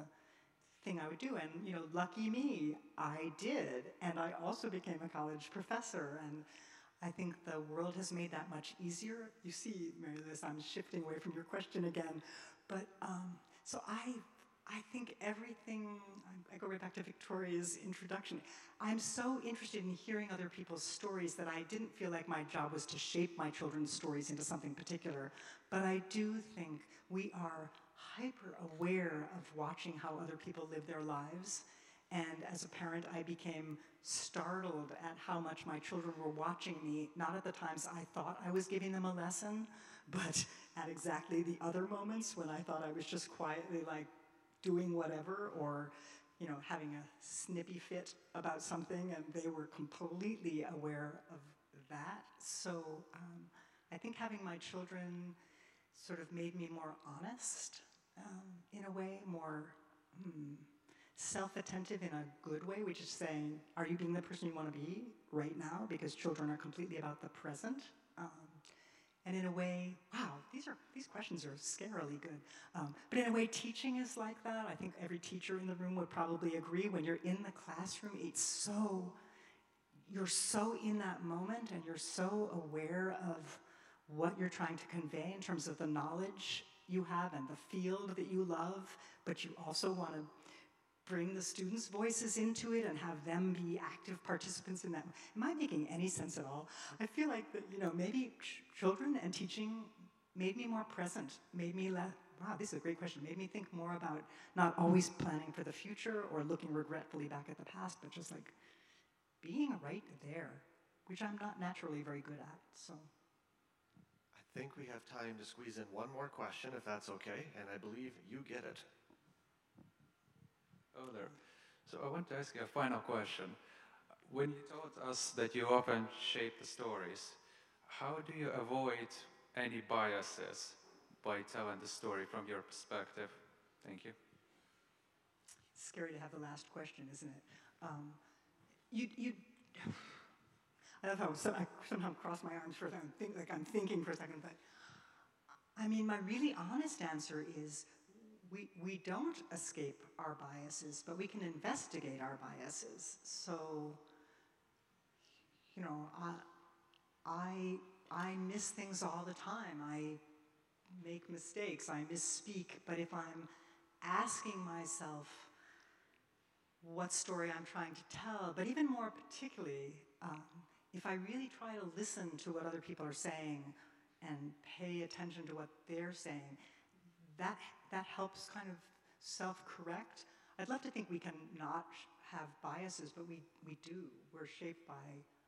thing 0.84 1.00
I 1.04 1.08
would 1.08 1.20
do. 1.20 1.38
And, 1.42 1.50
you 1.66 1.74
know, 1.74 1.84
lucky 1.94 2.30
me, 2.30 2.78
I 2.98 3.32
did. 3.38 3.92
And 4.02 4.20
I 4.20 4.34
also 4.44 4.70
became 4.70 5.00
a 5.04 5.10
college 5.10 5.50
professor. 5.52 6.20
And 6.28 6.44
I 7.02 7.10
think 7.10 7.36
the 7.46 7.60
world 7.62 7.96
has 7.96 8.12
made 8.12 8.32
that 8.32 8.50
much 8.50 8.76
easier. 8.80 9.32
You 9.44 9.52
see, 9.52 9.94
Mary 10.02 10.18
Liz, 10.28 10.44
I'm 10.44 10.62
shifting 10.62 11.04
away 11.04 11.20
from 11.20 11.34
your 11.36 11.44
question 11.44 11.86
again. 11.86 12.22
But 12.68 12.86
um, 13.02 13.34
so 13.64 13.82
I 13.88 14.14
I 14.68 14.80
think 14.92 15.16
everything, 15.22 15.88
I 16.54 16.58
go 16.58 16.68
right 16.68 16.80
back 16.80 16.94
to 16.96 17.04
Victoria's 17.04 17.78
introduction. 17.84 18.42
I'm 18.80 19.00
so 19.00 19.40
interested 19.46 19.84
in 19.84 19.94
hearing 19.94 20.30
other 20.32 20.50
people's 20.50 20.84
stories 20.84 21.36
that 21.36 21.48
I 21.48 21.64
didn't 21.64 21.94
feel 21.94 22.12
like 22.12 22.28
my 22.28 22.44
job 22.44 22.72
was 22.72 22.86
to 22.88 22.98
shape 22.98 23.38
my 23.38 23.50
children's 23.50 23.92
stories 23.92 24.30
into 24.30 24.44
something 24.44 24.74
particular. 24.74 25.32
But 25.70 25.84
I 25.84 26.02
do 26.10 26.38
think 26.56 26.82
we 27.10 27.32
are 27.36 27.70
hyper 28.18 28.56
aware 28.64 29.28
of 29.38 29.56
watching 29.56 29.94
how 29.98 30.20
other 30.22 30.38
people 30.38 30.68
live 30.72 30.86
their 30.88 31.02
lives. 31.02 31.62
And 32.12 32.44
as 32.52 32.64
a 32.64 32.70
parent, 32.70 33.06
I 33.14 33.24
became 33.24 33.78
startled 34.04 34.92
at 35.04 35.18
how 35.18 35.40
much 35.40 35.66
my 35.66 35.80
children 35.80 36.14
were 36.24 36.30
watching 36.30 36.76
me, 36.84 37.10
not 37.16 37.36
at 37.36 37.44
the 37.44 37.52
times 37.52 37.88
I 37.92 38.04
thought 38.14 38.40
I 38.46 38.52
was 38.52 38.68
giving 38.68 38.92
them 38.92 39.06
a 39.06 39.14
lesson, 39.14 39.66
but 40.12 40.46
at 40.78 40.90
exactly 40.90 41.42
the 41.42 41.58
other 41.62 41.88
moments 41.88 42.38
when 42.38 42.50
I 42.50 42.60
thought 42.60 42.86
I 42.88 42.96
was 42.96 43.06
just 43.06 43.32
quietly 43.32 43.82
like 43.88 44.08
doing 44.62 44.94
whatever 44.94 45.52
or 45.60 45.92
you 46.40 46.48
know 46.48 46.56
having 46.68 46.96
a 46.96 47.04
snippy 47.22 47.80
fit 47.80 48.16
about 48.36 48.62
something 48.62 49.14
and 49.16 49.24
they 49.34 49.50
were 49.50 49.70
completely 49.76 50.66
aware 50.74 51.22
of 51.32 51.40
that 51.90 52.24
so 52.40 52.84
um, 53.14 53.40
i 53.92 53.98
think 53.98 54.16
having 54.16 54.44
my 54.44 54.58
children 54.58 55.36
sort 55.94 56.20
of 56.20 56.32
made 56.32 56.56
me 56.56 56.70
more 56.74 56.96
honest 57.06 57.82
um, 58.18 58.42
in 58.74 58.86
a 58.86 58.92
way 58.92 59.22
more 59.26 59.66
hmm, 60.22 60.54
self-attentive 61.16 62.02
in 62.02 62.10
a 62.10 62.26
good 62.48 62.68
way 62.68 62.84
which 62.84 63.00
is 63.00 63.10
saying 63.10 63.60
are 63.78 63.88
you 63.88 63.96
being 63.98 64.14
the 64.14 64.22
person 64.22 64.48
you 64.48 64.56
want 64.56 64.72
to 64.72 64.78
be 64.78 65.04
right 65.32 65.58
now 65.58 65.86
because 65.90 66.16
children 66.16 66.50
are 66.50 66.58
completely 66.58 66.98
about 66.98 67.22
the 67.22 67.30
present 67.30 67.78
um, 68.18 68.30
and 69.26 69.38
in 69.38 69.46
a 69.46 69.52
way, 69.52 69.96
wow, 70.14 70.34
these 70.52 70.68
are 70.68 70.76
these 70.94 71.08
questions 71.08 71.46
are 71.46 71.56
scarily 71.56 72.20
good. 72.22 72.42
Um, 72.76 72.94
but 73.10 73.20
in 73.20 73.28
a 73.28 73.32
way, 73.32 73.48
teaching 73.48 73.96
is 73.98 74.18
like 74.18 74.42
that. 74.44 74.66
I 74.70 74.76
think 74.76 74.94
every 75.02 75.20
teacher 75.20 75.60
in 75.60 75.68
the 75.68 75.76
room 75.76 75.96
would 75.96 76.10
probably 76.10 76.56
agree. 76.56 76.90
When 76.90 77.06
you're 77.06 77.20
in 77.24 77.38
the 77.44 77.52
classroom, 77.52 78.18
it's 78.20 78.42
so 78.42 79.14
you're 80.12 80.28
so 80.28 80.76
in 80.84 80.98
that 81.00 81.24
moment, 81.24 81.72
and 81.72 81.82
you're 81.86 81.98
so 81.98 82.50
aware 82.54 83.18
of 83.30 83.60
what 84.08 84.38
you're 84.38 84.50
trying 84.50 84.76
to 84.76 84.86
convey 84.88 85.32
in 85.34 85.42
terms 85.42 85.70
of 85.70 85.78
the 85.78 85.88
knowledge 85.88 86.66
you 86.88 87.04
have 87.04 87.34
and 87.34 87.48
the 87.48 87.56
field 87.56 88.16
that 88.16 88.32
you 88.32 88.44
love. 88.44 88.96
But 89.26 89.44
you 89.44 89.52
also 89.66 89.92
want 89.92 90.14
to 90.14 90.22
bring 91.06 91.36
the 91.36 91.42
students' 91.42 91.88
voices 91.88 92.38
into 92.38 92.74
it 92.74 92.86
and 92.86 92.98
have 92.98 93.24
them 93.26 93.54
be 93.54 93.80
active 93.84 94.24
participants 94.24 94.84
in 94.84 94.92
that. 94.92 95.06
Am 95.36 95.44
I 95.44 95.54
making 95.54 95.88
any 95.90 96.08
sense 96.08 96.38
at 96.38 96.46
all? 96.46 96.68
I 97.00 97.06
feel 97.06 97.28
like 97.28 97.52
that, 97.54 97.64
you 97.72 97.80
know, 97.80 97.92
maybe 97.94 98.32
ch 98.42 98.62
children 98.80 99.20
and 99.22 99.34
teaching 99.34 99.84
made 100.36 100.58
me 100.58 100.66
more 100.66 100.86
present, 100.86 101.32
made 101.54 101.76
me 101.76 101.90
less, 101.90 102.12
wow, 102.42 102.56
this 102.58 102.74
is 102.74 102.80
a 102.80 102.82
great 102.82 102.98
question, 102.98 103.22
made 103.24 103.38
me 103.38 103.48
think 103.48 103.72
more 103.74 103.96
about 103.96 104.22
not 104.56 104.74
always 104.78 105.10
planning 105.10 105.52
for 105.52 105.64
the 105.64 105.72
future 105.72 106.24
or 106.34 106.44
looking 106.44 106.74
regretfully 106.74 107.26
back 107.26 107.46
at 107.50 107.58
the 107.58 107.66
past, 107.66 107.98
but 108.02 108.12
just 108.12 108.32
like 108.32 108.54
being 109.42 109.78
right 109.84 110.04
there, 110.26 110.52
which 111.08 111.22
I'm 111.22 111.38
not 111.40 111.60
naturally 111.60 112.02
very 112.02 112.22
good 112.22 112.40
at, 112.40 112.60
so. 112.74 112.94
I 114.56 114.60
think 114.60 114.78
we 114.78 114.86
have 114.86 115.04
time 115.06 115.36
to 115.40 115.46
squeeze 115.46 115.78
in 115.78 115.86
one 115.92 116.10
more 116.14 116.28
question, 116.28 116.72
if 116.78 116.86
that's 116.86 117.10
okay, 117.10 117.48
and 117.60 117.66
I 117.74 117.78
believe 117.78 118.12
you 118.30 118.40
get 118.48 118.60
it. 118.60 118.78
Oh, 120.96 121.10
there. 121.12 121.30
So 121.90 121.98
I 122.06 122.12
want 122.12 122.30
to 122.30 122.36
ask 122.38 122.54
you 122.54 122.62
a 122.62 122.68
final 122.68 123.00
question. 123.00 123.46
When 124.32 124.50
you 124.50 124.62
told 124.70 125.10
us 125.10 125.32
that 125.38 125.56
you 125.56 125.68
often 125.68 126.08
shape 126.22 126.60
the 126.60 126.68
stories, 126.68 127.32
how 127.88 128.18
do 128.28 128.38
you 128.38 128.50
avoid 128.50 129.08
any 129.58 129.82
biases 129.90 130.76
by 131.24 131.42
telling 131.52 131.80
the 131.82 131.88
story 131.88 132.26
from 132.26 132.48
your 132.48 132.62
perspective? 132.62 133.30
Thank 133.86 134.06
you. 134.06 134.12
It's 135.74 135.84
scary 135.88 136.14
to 136.14 136.20
have 136.20 136.32
the 136.32 136.40
last 136.40 136.70
question, 136.72 137.06
isn't 137.12 137.30
it? 137.30 137.44
Um, 137.82 138.12
you, 138.92 139.08
you, 139.18 139.34
I 141.04 141.08
I 141.10 141.68
somehow 141.90 142.14
cross 142.14 142.44
my 142.44 142.52
arms 142.62 142.76
for 142.76 142.88
a 142.88 142.92
second, 142.92 143.12
think 143.20 143.38
like 143.38 143.52
I'm 143.52 143.66
thinking 143.66 144.04
for 144.04 144.12
a 144.12 144.16
second, 144.16 144.42
but 144.42 144.54
I 145.78 145.88
mean, 145.88 146.06
my 146.06 146.18
really 146.26 146.56
honest 146.58 147.02
answer 147.02 147.46
is 147.58 147.86
we, 148.52 148.70
we 148.84 149.02
don't 149.06 149.38
escape 149.52 150.00
our 150.20 150.38
biases, 150.40 151.04
but 151.06 151.18
we 151.18 151.28
can 151.28 151.42
investigate 151.42 152.22
our 152.22 152.38
biases. 152.42 153.18
So, 153.24 153.98
you 155.76 155.84
know, 155.84 156.10
I, 156.22 156.34
I, 157.26 157.76
I 158.12 158.36
miss 158.36 158.70
things 158.70 159.02
all 159.02 159.24
the 159.26 159.34
time. 159.34 159.82
I 159.84 160.20
make 161.04 161.28
mistakes, 161.30 161.90
I 161.90 162.04
misspeak, 162.14 162.68
but 162.86 163.00
if 163.00 163.12
I'm 163.14 163.50
asking 164.04 164.64
myself 164.64 165.28
what 166.84 167.12
story 167.12 167.50
I'm 167.50 167.66
trying 167.66 167.96
to 167.96 168.02
tell, 168.12 168.54
but 168.56 168.68
even 168.68 168.88
more 168.88 169.12
particularly, 169.12 169.94
um, 170.22 170.44
if 170.96 171.06
I 171.06 171.14
really 171.14 171.50
try 171.58 171.76
to 171.76 171.86
listen 171.98 172.30
to 172.44 172.54
what 172.54 172.66
other 172.66 172.82
people 172.82 173.06
are 173.06 173.14
saying 173.14 173.64
and 174.28 174.52
pay 174.80 175.02
attention 175.02 175.46
to 175.48 175.56
what 175.56 175.68
they're 175.90 176.14
saying, 176.14 176.58
that, 177.38 177.58
that 177.92 178.06
helps 178.06 178.50
kind 178.54 178.68
of 178.70 178.76
self-correct. 179.20 180.26
I'd 180.60 180.70
love 180.70 180.82
to 180.84 180.92
think 180.92 181.08
we 181.10 181.20
can 181.20 181.34
not 181.58 181.88
have 182.32 182.48
biases, 182.62 183.12
but 183.16 183.28
we, 183.28 183.42
we 183.66 183.78
do. 183.84 184.04
We're 184.34 184.48
shaped 184.48 184.88
by 184.88 184.94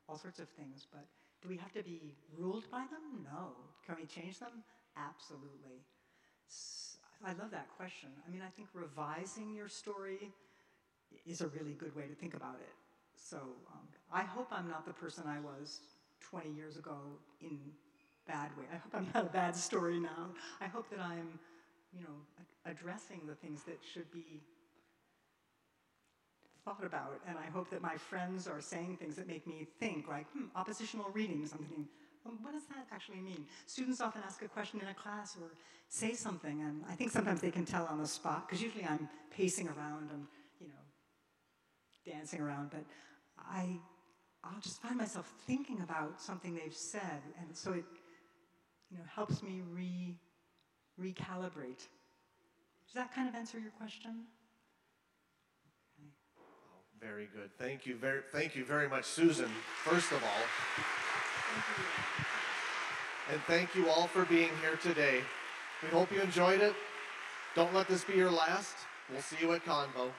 all 0.09 0.17
sorts 0.17 0.39
of 0.39 0.49
things, 0.49 0.87
but 0.91 1.05
do 1.41 1.49
we 1.49 1.57
have 1.57 1.71
to 1.73 1.83
be 1.83 2.15
ruled 2.37 2.69
by 2.71 2.85
them? 2.91 3.23
No. 3.23 3.51
Can 3.85 3.95
we 3.99 4.05
change 4.05 4.39
them? 4.39 4.63
Absolutely. 4.97 5.83
I 7.23 7.33
love 7.33 7.51
that 7.51 7.67
question. 7.77 8.09
I 8.27 8.31
mean, 8.31 8.41
I 8.41 8.49
think 8.49 8.67
revising 8.73 9.53
your 9.53 9.67
story 9.67 10.31
is 11.25 11.41
a 11.41 11.47
really 11.47 11.73
good 11.73 11.95
way 11.95 12.03
to 12.03 12.15
think 12.15 12.33
about 12.33 12.57
it. 12.61 12.73
So 13.15 13.37
um, 13.37 13.87
I 14.11 14.23
hope 14.23 14.47
I'm 14.51 14.67
not 14.67 14.85
the 14.85 14.93
person 14.93 15.23
I 15.27 15.39
was 15.39 15.81
20 16.21 16.49
years 16.51 16.77
ago 16.77 16.97
in 17.41 17.59
bad 18.27 18.49
way. 18.57 18.65
I 18.71 18.77
hope 18.77 18.93
I'm 18.93 19.07
not 19.13 19.25
a 19.25 19.29
bad 19.29 19.55
story 19.55 19.99
now. 19.99 20.29
I 20.61 20.65
hope 20.65 20.89
that 20.89 20.99
I'm 20.99 21.39
you 21.97 22.03
know, 22.03 22.69
addressing 22.69 23.21
the 23.27 23.35
things 23.35 23.63
that 23.63 23.79
should 23.93 24.11
be 24.11 24.41
thought 26.63 26.83
about, 26.83 27.21
and 27.27 27.37
I 27.37 27.49
hope 27.51 27.69
that 27.69 27.81
my 27.81 27.95
friends 27.95 28.47
are 28.47 28.59
saying 28.59 28.97
things 28.97 29.15
that 29.15 29.27
make 29.27 29.45
me 29.45 29.67
think, 29.79 30.07
like, 30.07 30.25
hmm, 30.31 30.45
oppositional 30.55 31.09
readings. 31.13 31.53
I'm 31.53 31.59
thinking, 31.59 31.87
well, 32.23 32.33
what 32.41 32.53
does 32.53 32.63
that 32.69 32.87
actually 32.91 33.21
mean? 33.21 33.45
Students 33.67 34.01
often 34.01 34.23
ask 34.25 34.41
a 34.41 34.47
question 34.47 34.81
in 34.81 34.87
a 34.87 34.93
class 34.93 35.37
or 35.39 35.51
say 35.89 36.13
something, 36.15 36.61
and 36.61 36.83
I 36.89 36.95
think 36.95 37.11
sometimes 37.11 37.39
they 37.39 37.51
can 37.51 37.65
tell 37.65 37.85
on 37.85 37.99
the 37.99 38.07
spot, 38.07 38.47
because 38.47 38.61
usually 38.63 38.83
I'm 38.83 39.07
pacing 39.29 39.67
around 39.67 40.09
and, 40.11 40.25
you 40.59 40.67
know, 40.67 42.11
dancing 42.11 42.41
around, 42.41 42.71
but 42.71 42.83
I, 43.37 43.77
I'll 44.45 44.61
just 44.61 44.81
find 44.81 44.97
myself 44.97 45.31
thinking 45.47 45.81
about 45.81 46.21
something 46.21 46.53
they've 46.53 46.73
said, 46.73 47.21
and 47.39 47.55
so 47.55 47.73
it, 47.73 47.83
you 48.91 48.97
know, 48.97 49.03
helps 49.13 49.41
me 49.41 49.61
re, 49.71 50.17
recalibrate. 51.01 51.87
Does 52.85 52.93
that 52.95 53.13
kind 53.13 53.27
of 53.27 53.35
answer 53.35 53.59
your 53.59 53.71
question? 53.71 54.25
Oh, 56.37 56.43
very 57.01 57.27
good. 57.35 57.49
Thank 57.57 57.85
you 57.85 57.95
very, 57.95 58.21
thank 58.31 58.55
you 58.55 58.63
very 58.63 58.87
much, 58.87 59.05
Susan, 59.05 59.49
first 59.83 60.11
of 60.11 60.23
all. 60.23 60.43
And 63.31 63.41
thank 63.47 63.73
you 63.73 63.89
all 63.89 64.07
for 64.07 64.25
being 64.25 64.51
here 64.61 64.77
today. 64.81 65.21
We 65.81 65.89
hope 65.89 66.11
you 66.11 66.21
enjoyed 66.21 66.61
it. 66.61 66.75
Don't 67.55 67.73
let 67.73 67.87
this 67.87 68.03
be 68.03 68.13
your 68.13 68.29
last. 68.29 68.75
We'll 69.11 69.21
see 69.21 69.37
you 69.41 69.53
at 69.53 69.65
Convo. 69.65 70.11